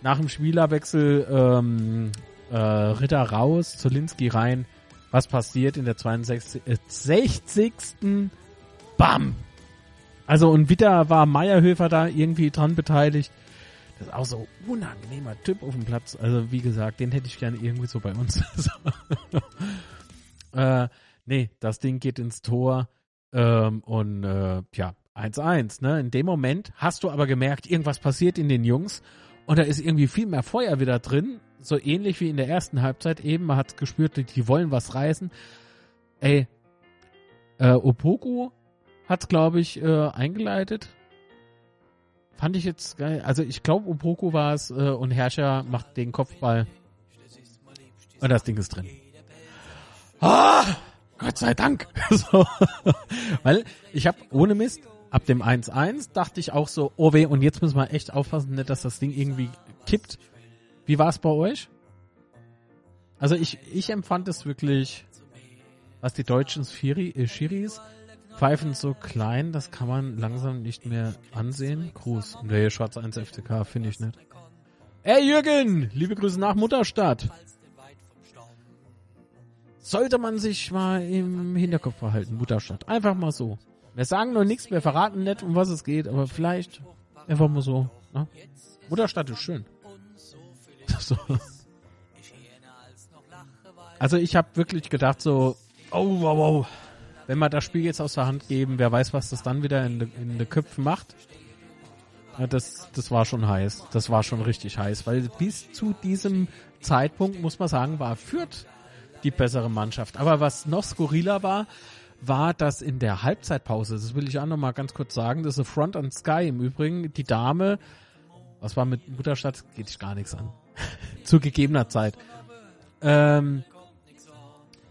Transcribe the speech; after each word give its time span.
Nach 0.02 0.18
dem 0.18 0.28
Spielerwechsel 0.28 1.26
ähm, 1.30 2.12
äh, 2.50 2.56
Ritter 2.56 3.22
raus, 3.22 3.76
Zolinski 3.76 4.28
rein. 4.28 4.66
Was 5.10 5.26
passiert 5.26 5.76
in 5.76 5.84
der 5.84 5.96
62. 5.96 6.62
Äh, 6.66 6.76
60. 6.86 7.72
Bam! 8.96 9.34
Also 10.26 10.50
und 10.50 10.68
wieder 10.68 11.08
war 11.08 11.26
Meierhöfer 11.26 11.88
da 11.88 12.06
irgendwie 12.06 12.50
dran 12.50 12.76
beteiligt. 12.76 13.32
Das 13.98 14.08
ist 14.08 14.14
auch 14.14 14.24
so 14.24 14.48
unangenehmer 14.66 15.34
Typ 15.42 15.62
auf 15.62 15.74
dem 15.74 15.84
Platz. 15.84 16.16
Also 16.20 16.52
wie 16.52 16.60
gesagt, 16.60 17.00
den 17.00 17.10
hätte 17.10 17.26
ich 17.26 17.38
gerne 17.38 17.58
irgendwie 17.60 17.86
so 17.86 18.00
bei 18.00 18.14
uns. 18.14 18.42
äh, 20.52 20.88
nee, 21.26 21.50
das 21.60 21.80
Ding 21.80 21.98
geht 21.98 22.18
ins 22.18 22.42
Tor 22.42 22.88
ähm, 23.32 23.80
und 23.80 24.24
äh, 24.24 24.62
ja, 24.74 24.94
1-1. 25.16 25.82
Ne? 25.82 26.00
In 26.00 26.10
dem 26.10 26.26
Moment 26.26 26.72
hast 26.76 27.02
du 27.02 27.10
aber 27.10 27.26
gemerkt, 27.26 27.68
irgendwas 27.68 27.98
passiert 27.98 28.38
in 28.38 28.48
den 28.48 28.64
Jungs 28.64 29.02
und 29.46 29.58
da 29.58 29.64
ist 29.64 29.80
irgendwie 29.80 30.06
viel 30.06 30.26
mehr 30.26 30.42
Feuer 30.42 30.80
wieder 30.80 30.98
drin. 30.98 31.40
So 31.60 31.78
ähnlich 31.78 32.20
wie 32.20 32.30
in 32.30 32.36
der 32.36 32.48
ersten 32.48 32.82
Halbzeit 32.82 33.20
eben. 33.20 33.44
Man 33.44 33.56
hat 33.56 33.76
gespürt, 33.76 34.16
die 34.34 34.48
wollen 34.48 34.70
was 34.70 34.94
reißen. 34.94 35.30
Ey, 36.20 36.46
äh, 37.58 37.72
Opoku 37.72 38.50
hat 39.08 39.28
glaube 39.28 39.60
ich, 39.60 39.82
äh, 39.82 40.08
eingeleitet 40.08 40.90
Fand 42.40 42.56
ich 42.56 42.64
jetzt 42.64 42.96
geil. 42.96 43.20
Also 43.22 43.42
ich 43.42 43.62
glaube, 43.62 43.86
Opoku 43.86 44.32
war 44.32 44.54
es 44.54 44.70
äh, 44.70 44.74
und 44.74 45.10
Herrscher 45.10 45.62
macht 45.62 45.98
den 45.98 46.10
Kopfball. 46.10 46.66
Und 48.18 48.30
das 48.30 48.44
Ding 48.44 48.56
ist 48.56 48.70
drin. 48.70 48.86
Ah, 50.20 50.64
Gott 51.18 51.36
sei 51.36 51.52
Dank. 51.52 51.86
so. 52.10 52.46
Weil 53.42 53.64
ich 53.92 54.06
habe 54.06 54.16
ohne 54.30 54.54
Mist 54.54 54.80
ab 55.10 55.26
dem 55.26 55.42
1-1 55.42 56.14
dachte 56.14 56.40
ich 56.40 56.52
auch 56.52 56.68
so, 56.68 56.92
oh 56.96 57.12
weh, 57.12 57.26
und 57.26 57.42
jetzt 57.42 57.60
müssen 57.60 57.76
wir 57.76 57.92
echt 57.92 58.10
aufpassen, 58.10 58.54
nicht, 58.54 58.70
dass 58.70 58.80
das 58.80 58.98
Ding 58.98 59.10
irgendwie 59.10 59.50
kippt. 59.84 60.18
Wie 60.90 60.98
war 60.98 61.06
es 61.06 61.20
bei 61.20 61.28
euch? 61.28 61.68
Also 63.20 63.36
ich, 63.36 63.60
ich 63.72 63.90
empfand 63.90 64.26
es 64.26 64.44
wirklich, 64.44 65.06
was 66.00 66.14
die 66.14 66.24
deutschen 66.24 66.64
Schiri, 66.64 67.10
äh, 67.10 67.28
Schiris 67.28 67.80
pfeifen 68.36 68.74
so 68.74 68.94
klein, 68.94 69.52
das 69.52 69.70
kann 69.70 69.86
man 69.86 70.18
langsam 70.18 70.62
nicht 70.62 70.86
mehr 70.86 71.14
ansehen. 71.30 71.92
Gruß. 71.94 72.38
Nee, 72.42 72.70
Schwarz 72.70 72.96
1 72.96 73.16
FCK 73.20 73.64
finde 73.64 73.88
ich 73.90 74.00
nicht. 74.00 74.18
Ey 75.04 75.24
Jürgen, 75.28 75.90
liebe 75.94 76.16
Grüße 76.16 76.40
nach 76.40 76.56
Mutterstadt. 76.56 77.28
Sollte 79.78 80.18
man 80.18 80.38
sich 80.38 80.72
mal 80.72 81.04
im 81.04 81.54
Hinterkopf 81.54 81.98
verhalten, 81.98 82.34
Mutterstadt. 82.34 82.88
Einfach 82.88 83.14
mal 83.14 83.30
so. 83.30 83.58
Wir 83.94 84.06
sagen 84.06 84.32
noch 84.32 84.42
nichts, 84.42 84.72
wir 84.72 84.80
verraten 84.80 85.22
nicht, 85.22 85.44
um 85.44 85.54
was 85.54 85.68
es 85.68 85.84
geht, 85.84 86.08
aber 86.08 86.26
vielleicht 86.26 86.82
einfach 87.28 87.46
mal 87.48 87.62
so. 87.62 87.88
Ne? 88.12 88.26
Mutterstadt 88.88 89.30
ist 89.30 89.38
schön. 89.38 89.64
So. 91.10 91.16
Also 93.98 94.16
ich 94.16 94.36
habe 94.36 94.48
wirklich 94.54 94.88
gedacht 94.88 95.20
so, 95.20 95.56
oh 95.90 96.20
wow, 96.20 96.38
wow, 96.38 96.66
wenn 97.26 97.38
wir 97.38 97.48
das 97.48 97.64
Spiel 97.64 97.84
jetzt 97.84 98.00
aus 98.00 98.14
der 98.14 98.26
Hand 98.26 98.46
geben, 98.48 98.78
wer 98.78 98.90
weiß, 98.90 99.12
was 99.12 99.30
das 99.30 99.42
dann 99.42 99.62
wieder 99.62 99.84
in 99.84 99.98
den 99.98 100.12
in 100.20 100.38
de 100.38 100.46
Köpfen 100.46 100.84
macht. 100.84 101.14
Ja, 102.38 102.46
das, 102.46 102.88
das 102.94 103.10
war 103.10 103.24
schon 103.24 103.46
heiß. 103.46 103.86
Das 103.92 104.08
war 104.08 104.22
schon 104.22 104.40
richtig 104.40 104.78
heiß, 104.78 105.06
weil 105.06 105.28
bis 105.38 105.72
zu 105.72 105.94
diesem 106.02 106.48
Zeitpunkt, 106.80 107.42
muss 107.42 107.58
man 107.58 107.68
sagen, 107.68 107.98
war 107.98 108.16
Fürth 108.16 108.66
die 109.24 109.30
bessere 109.30 109.68
Mannschaft. 109.68 110.16
Aber 110.16 110.40
was 110.40 110.64
noch 110.64 110.84
skurriler 110.84 111.42
war, 111.42 111.66
war, 112.22 112.54
dass 112.54 112.82
in 112.82 113.00
der 113.00 113.22
Halbzeitpause, 113.22 113.94
das 113.94 114.14
will 114.14 114.28
ich 114.28 114.38
auch 114.38 114.46
noch 114.46 114.56
mal 114.56 114.72
ganz 114.72 114.94
kurz 114.94 115.14
sagen, 115.14 115.42
das 115.42 115.58
ist 115.58 115.68
Front 115.68 115.96
on 115.96 116.10
Sky 116.10 116.48
im 116.48 116.60
Übrigen, 116.60 117.12
die 117.12 117.24
Dame, 117.24 117.78
was 118.60 118.76
war 118.76 118.84
mit 118.84 119.08
Mutterstadt, 119.08 119.64
geht 119.74 119.88
sich 119.88 119.98
gar 119.98 120.14
nichts 120.14 120.34
an. 120.34 120.50
Zu 121.24 121.40
gegebener 121.40 121.88
Zeit. 121.88 122.16
Ähm, 123.02 123.64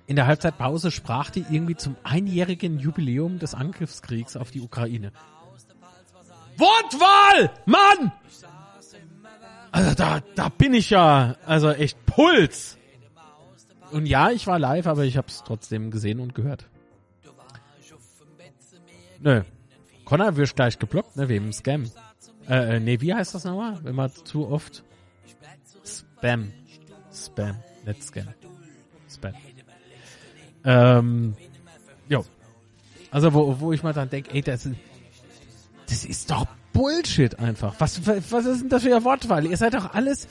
in 0.07 0.15
der 0.15 0.25
Halbzeitpause 0.25 0.89
sprach 0.89 1.29
die 1.29 1.45
irgendwie 1.49 1.75
zum 1.75 1.95
einjährigen 2.03 2.79
Jubiläum 2.79 3.37
des 3.37 3.53
Angriffskriegs 3.53 4.35
auf 4.35 4.49
die 4.51 4.61
Ukraine. 4.61 5.11
Wortwahl! 6.57 7.51
Mann! 7.65 8.11
Also 9.71 9.93
da, 9.93 10.21
da 10.35 10.49
bin 10.49 10.73
ich 10.73 10.89
ja, 10.89 11.35
also 11.45 11.69
echt 11.69 12.05
Puls. 12.05 12.77
Und 13.91 14.07
ja, 14.07 14.31
ich 14.31 14.47
war 14.47 14.57
live, 14.57 14.87
aber 14.87 15.03
ich 15.03 15.15
habe 15.17 15.27
es 15.27 15.43
trotzdem 15.43 15.91
gesehen 15.91 16.19
und 16.19 16.33
gehört. 16.33 16.65
Nö. 19.19 19.43
Connor 20.05 20.35
wirst 20.37 20.55
gleich 20.55 20.79
geblockt, 20.79 21.17
ne, 21.17 21.29
wegen 21.29 21.53
Scam. 21.53 21.85
Äh, 22.47 22.79
nee, 22.79 22.99
wie 22.99 23.13
heißt 23.13 23.35
das 23.35 23.43
nochmal? 23.43 23.77
Wenn 23.83 23.95
man 23.95 24.11
zu 24.11 24.47
oft 24.47 24.83
Spam. 26.19 26.51
Spam, 27.13 27.55
nicht 27.85 28.03
Scam. 28.03 28.27
Spam. 29.09 29.33
Ähm, 30.65 31.35
jo. 32.09 32.25
Also 33.09 33.33
wo, 33.33 33.59
wo 33.59 33.71
ich 33.71 33.81
mal 33.81 33.93
dann 33.93 34.09
denke, 34.09 34.31
ey, 34.33 34.41
das 34.41 34.65
ist, 34.65 34.75
das 35.87 36.03
ist 36.03 36.29
doch 36.29 36.45
Bullshit 36.73 37.39
einfach. 37.39 37.75
Was, 37.79 38.05
was 38.05 38.45
ist 38.45 38.61
denn 38.61 38.69
das 38.69 38.83
für 38.83 38.93
eine 38.93 39.03
Wortwahl? 39.05 39.45
Ihr 39.45 39.55
seid 39.55 39.73
doch 39.73 39.93
alles 39.93 40.27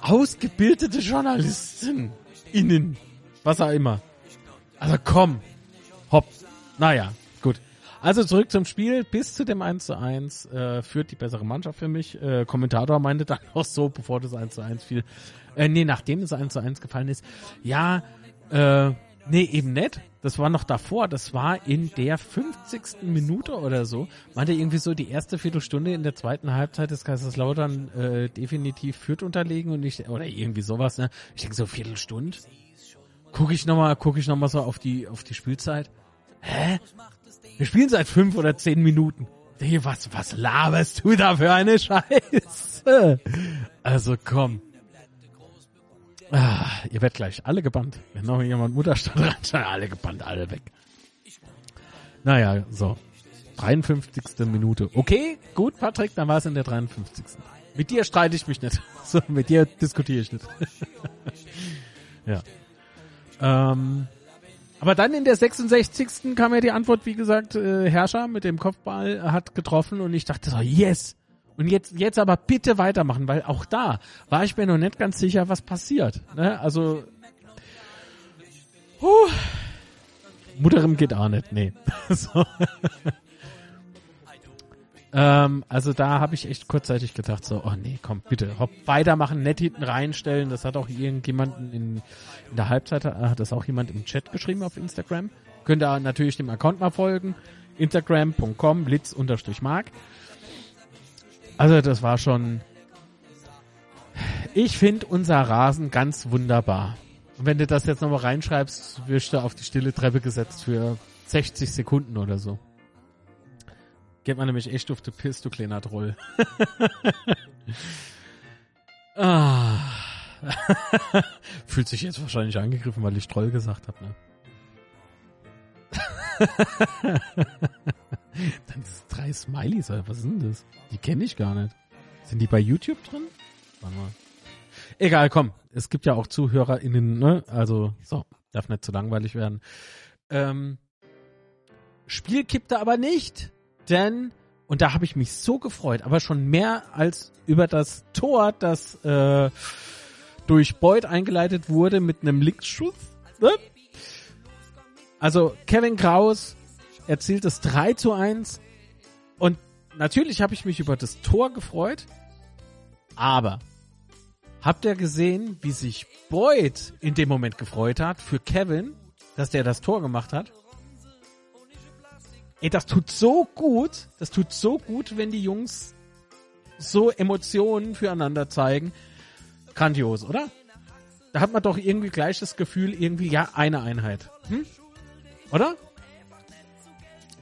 ausgebildete 0.00 0.98
Journalisten. 0.98 2.10
Innen. 2.52 2.96
Was 3.44 3.60
auch 3.60 3.70
immer. 3.70 4.02
Also 4.80 4.96
komm. 5.02 5.40
Hopp. 6.10 6.26
Naja. 6.78 7.12
Also 8.02 8.24
zurück 8.24 8.50
zum 8.50 8.64
Spiel. 8.64 9.04
Bis 9.04 9.34
zu 9.34 9.44
dem 9.44 9.62
1 9.62 9.86
zu 9.86 9.96
1 9.96 10.46
äh, 10.46 10.82
führt 10.82 11.12
die 11.12 11.16
bessere 11.16 11.46
Mannschaft 11.46 11.78
für 11.78 11.86
mich. 11.86 12.20
Äh, 12.20 12.44
Kommentator 12.44 12.98
meinte 12.98 13.24
dann 13.24 13.38
auch 13.54 13.64
so, 13.64 13.88
bevor 13.88 14.20
das 14.20 14.34
1 14.34 14.56
zu 14.56 14.60
1 14.60 14.82
fiel. 14.82 15.04
Äh, 15.54 15.68
nee, 15.68 15.84
nachdem 15.84 16.20
das 16.20 16.32
1 16.32 16.52
zu 16.52 16.58
1 16.58 16.80
gefallen 16.80 17.06
ist. 17.06 17.24
Ja, 17.62 18.02
äh, 18.50 18.90
nee, 19.28 19.44
eben 19.44 19.72
nicht. 19.72 20.00
Das 20.20 20.36
war 20.40 20.50
noch 20.50 20.64
davor. 20.64 21.06
Das 21.06 21.32
war 21.32 21.64
in 21.68 21.92
der 21.96 22.18
50. 22.18 23.02
Minute 23.02 23.52
oder 23.52 23.86
so. 23.86 24.08
Meinte 24.34 24.52
irgendwie 24.52 24.78
so 24.78 24.94
die 24.94 25.08
erste 25.08 25.38
Viertelstunde 25.38 25.94
in 25.94 26.02
der 26.02 26.16
zweiten 26.16 26.52
Halbzeit 26.54 26.90
des 26.90 27.04
Kaiserslautern 27.04 27.88
äh, 27.90 28.28
definitiv 28.28 28.96
führt 28.96 29.22
unterlegen 29.22 29.70
und 29.70 29.84
ich, 29.84 30.08
oder 30.08 30.24
irgendwie 30.24 30.62
sowas, 30.62 30.98
ne? 30.98 31.08
Ich 31.36 31.42
denke 31.42 31.54
so 31.54 31.66
Viertelstunde. 31.66 32.36
Guck 33.30 33.52
ich 33.52 33.64
nochmal, 33.64 33.94
guck 33.94 34.18
ich 34.18 34.26
nochmal 34.26 34.48
so 34.48 34.58
auf 34.60 34.80
die, 34.80 35.06
auf 35.06 35.22
die 35.22 35.34
Spielzeit. 35.34 35.88
Hä? 36.40 36.80
Wir 37.58 37.66
spielen 37.66 37.88
seit 37.88 38.08
fünf 38.08 38.36
oder 38.36 38.56
zehn 38.56 38.82
Minuten. 38.82 39.26
Was, 39.82 40.12
was 40.12 40.36
laberst 40.36 41.04
du 41.04 41.14
da 41.14 41.36
für 41.36 41.52
eine 41.52 41.78
Scheiße? 41.78 43.20
Also 43.84 44.16
komm. 44.22 44.60
Ah, 46.32 46.66
ihr 46.90 47.02
werdet 47.02 47.14
gleich 47.14 47.46
alle 47.46 47.62
gebannt. 47.62 48.00
Wenn 48.14 48.24
noch 48.24 48.42
jemand 48.42 48.74
Mutterstadt 48.74 49.16
reinschaut, 49.20 49.66
alle 49.66 49.88
gebannt, 49.88 50.26
alle 50.26 50.50
weg. 50.50 50.62
Naja, 52.24 52.64
so. 52.70 52.96
53. 53.58 54.46
Minute. 54.46 54.90
Okay, 54.94 55.38
gut, 55.54 55.78
Patrick, 55.78 56.14
dann 56.14 56.26
war 56.26 56.38
es 56.38 56.46
in 56.46 56.54
der 56.54 56.64
53. 56.64 57.24
Mit 57.74 57.90
dir 57.90 58.04
streite 58.04 58.34
ich 58.34 58.46
mich 58.46 58.60
nicht. 58.62 58.80
So, 59.04 59.20
mit 59.28 59.48
dir 59.48 59.66
diskutiere 59.66 60.20
ich 60.20 60.32
nicht. 60.32 60.46
ja. 62.26 62.40
Ähm, 63.40 64.06
aber 64.82 64.96
dann 64.96 65.14
in 65.14 65.24
der 65.24 65.36
66. 65.36 66.34
kam 66.34 66.52
ja 66.52 66.60
die 66.60 66.72
Antwort, 66.72 67.06
wie 67.06 67.14
gesagt, 67.14 67.54
äh, 67.54 67.88
Herrscher 67.88 68.26
mit 68.26 68.42
dem 68.42 68.58
Kopfball 68.58 69.30
hat 69.30 69.54
getroffen 69.54 70.00
und 70.00 70.12
ich 70.12 70.24
dachte 70.24 70.50
so, 70.50 70.58
yes. 70.58 71.14
Und 71.56 71.68
jetzt, 71.68 71.92
jetzt 72.00 72.18
aber 72.18 72.36
bitte 72.36 72.78
weitermachen, 72.78 73.28
weil 73.28 73.44
auch 73.44 73.64
da 73.64 74.00
war 74.28 74.42
ich 74.42 74.56
mir 74.56 74.66
noch 74.66 74.78
nicht 74.78 74.98
ganz 74.98 75.20
sicher, 75.20 75.48
was 75.48 75.62
passiert. 75.62 76.20
Ne? 76.34 76.58
Also, 76.58 77.04
huh, 79.00 79.28
Mutterim 80.58 80.96
geht 80.96 81.14
auch 81.14 81.28
nicht, 81.28 81.52
nee. 81.52 81.72
so. 82.08 82.44
Ähm, 85.14 85.64
also 85.68 85.92
da 85.92 86.20
habe 86.20 86.34
ich 86.34 86.48
echt 86.48 86.68
kurzzeitig 86.68 87.12
gedacht, 87.12 87.44
so, 87.44 87.62
oh 87.64 87.74
nee, 87.80 87.98
komm, 88.00 88.22
bitte, 88.28 88.58
hopp, 88.58 88.70
weitermachen, 88.86 89.42
nett 89.42 89.60
hinten 89.60 89.82
reinstellen. 89.82 90.48
Das 90.48 90.64
hat 90.64 90.76
auch 90.76 90.88
irgendjemanden 90.88 91.72
in, 91.72 91.96
in 92.50 92.56
der 92.56 92.68
Halbzeit, 92.68 93.04
hat 93.04 93.38
das 93.38 93.52
auch 93.52 93.64
jemand 93.66 93.90
im 93.90 94.04
Chat 94.04 94.32
geschrieben 94.32 94.62
auf 94.62 94.76
Instagram. 94.76 95.30
Könnt 95.64 95.82
ihr 95.82 96.00
natürlich 96.00 96.36
dem 96.36 96.48
Account 96.48 96.80
mal 96.80 96.90
folgen. 96.90 97.34
Instagram.com, 97.78 98.84
blitz-mark. 98.84 99.86
Also 101.58 101.80
das 101.80 102.02
war 102.02 102.18
schon. 102.18 102.60
Ich 104.54 104.76
finde 104.76 105.06
unser 105.06 105.40
Rasen 105.40 105.90
ganz 105.90 106.30
wunderbar. 106.30 106.96
Und 107.38 107.46
wenn 107.46 107.58
du 107.58 107.66
das 107.66 107.86
jetzt 107.86 108.02
nochmal 108.02 108.20
reinschreibst, 108.20 109.06
wirst 109.06 109.32
du 109.32 109.38
auf 109.38 109.54
die 109.54 109.64
stille 109.64 109.92
Treppe 109.92 110.20
gesetzt 110.20 110.64
für 110.64 110.98
60 111.26 111.70
Sekunden 111.70 112.18
oder 112.18 112.38
so. 112.38 112.58
Geht 114.24 114.36
man 114.36 114.46
nämlich 114.46 114.72
echt 114.72 114.90
auf 114.90 115.00
die 115.00 115.10
Piss, 115.10 115.42
du 115.42 115.50
kleiner 115.50 115.80
Troll. 115.80 116.16
ah. 119.16 119.78
Fühlt 121.66 121.88
sich 121.88 122.02
jetzt 122.02 122.20
wahrscheinlich 122.20 122.58
angegriffen, 122.58 123.02
weil 123.02 123.16
ich 123.16 123.28
Troll 123.28 123.50
gesagt 123.50 123.88
habe, 123.88 124.04
ne? 124.04 124.14
Dann 127.02 128.82
sind 128.82 129.04
drei 129.08 129.32
Smileys, 129.32 129.90
was 129.90 130.22
sind 130.22 130.42
das? 130.42 130.64
Die 130.90 130.98
kenne 130.98 131.24
ich 131.24 131.36
gar 131.36 131.54
nicht. 131.54 131.74
Sind 132.24 132.40
die 132.40 132.46
bei 132.46 132.58
YouTube 132.58 133.02
drin? 133.04 133.22
Warte 133.80 133.96
mal. 133.96 134.08
Egal, 134.98 135.30
komm. 135.30 135.52
Es 135.72 135.90
gibt 135.90 136.06
ja 136.06 136.14
auch 136.14 136.26
ZuhörerInnen, 136.26 137.18
ne? 137.18 137.44
Also, 137.46 137.94
so, 138.02 138.24
darf 138.52 138.68
nicht 138.68 138.84
zu 138.84 138.92
langweilig 138.92 139.34
werden. 139.34 139.60
Ähm, 140.30 140.78
Spiel 142.06 142.44
kippte 142.44 142.78
aber 142.78 142.96
nicht, 142.96 143.52
denn, 143.88 144.32
und 144.66 144.80
da 144.80 144.94
habe 144.94 145.04
ich 145.04 145.16
mich 145.16 145.32
so 145.32 145.58
gefreut, 145.58 146.02
aber 146.02 146.20
schon 146.20 146.46
mehr 146.48 146.84
als 146.92 147.32
über 147.46 147.66
das 147.66 148.04
Tor, 148.12 148.52
das 148.52 148.96
äh, 149.04 149.50
durch 150.46 150.76
Boyd 150.76 151.04
eingeleitet 151.04 151.68
wurde 151.68 152.00
mit 152.00 152.22
einem 152.22 152.40
Linksschuss. 152.40 152.94
Ne? 153.40 153.50
Also 155.18 155.56
Kevin 155.66 155.96
Kraus 155.96 156.56
erzielt 157.06 157.44
es 157.44 157.60
3 157.60 157.94
zu 157.94 158.12
1 158.12 158.60
und 159.38 159.58
natürlich 159.96 160.42
habe 160.42 160.54
ich 160.54 160.64
mich 160.64 160.80
über 160.80 160.96
das 160.96 161.20
Tor 161.20 161.52
gefreut, 161.52 162.06
aber 163.14 163.58
habt 164.62 164.84
ihr 164.84 164.94
gesehen, 164.94 165.58
wie 165.62 165.72
sich 165.72 166.06
Boyd 166.28 166.94
in 167.00 167.14
dem 167.14 167.28
Moment 167.28 167.58
gefreut 167.58 168.00
hat 168.00 168.20
für 168.20 168.38
Kevin, 168.38 168.94
dass 169.36 169.50
der 169.50 169.64
das 169.64 169.80
Tor 169.80 170.00
gemacht 170.00 170.32
hat? 170.32 170.52
Ey, 172.62 172.70
das 172.70 172.86
tut 172.86 173.10
so 173.10 173.44
gut, 173.56 174.06
das 174.20 174.30
tut 174.30 174.52
so 174.52 174.78
gut, 174.78 175.16
wenn 175.16 175.32
die 175.32 175.42
Jungs 175.42 175.94
so 176.78 177.10
Emotionen 177.10 177.96
füreinander 177.96 178.48
zeigen. 178.48 178.92
Grandios, 179.74 180.24
oder? 180.24 180.48
Da 181.32 181.40
hat 181.40 181.52
man 181.52 181.60
doch 181.62 181.76
irgendwie 181.76 182.10
gleich 182.10 182.38
das 182.38 182.54
Gefühl, 182.54 182.94
irgendwie, 182.94 183.28
ja, 183.28 183.48
eine 183.54 183.82
Einheit. 183.82 184.30
Hm? 184.48 184.64
Oder? 185.50 185.74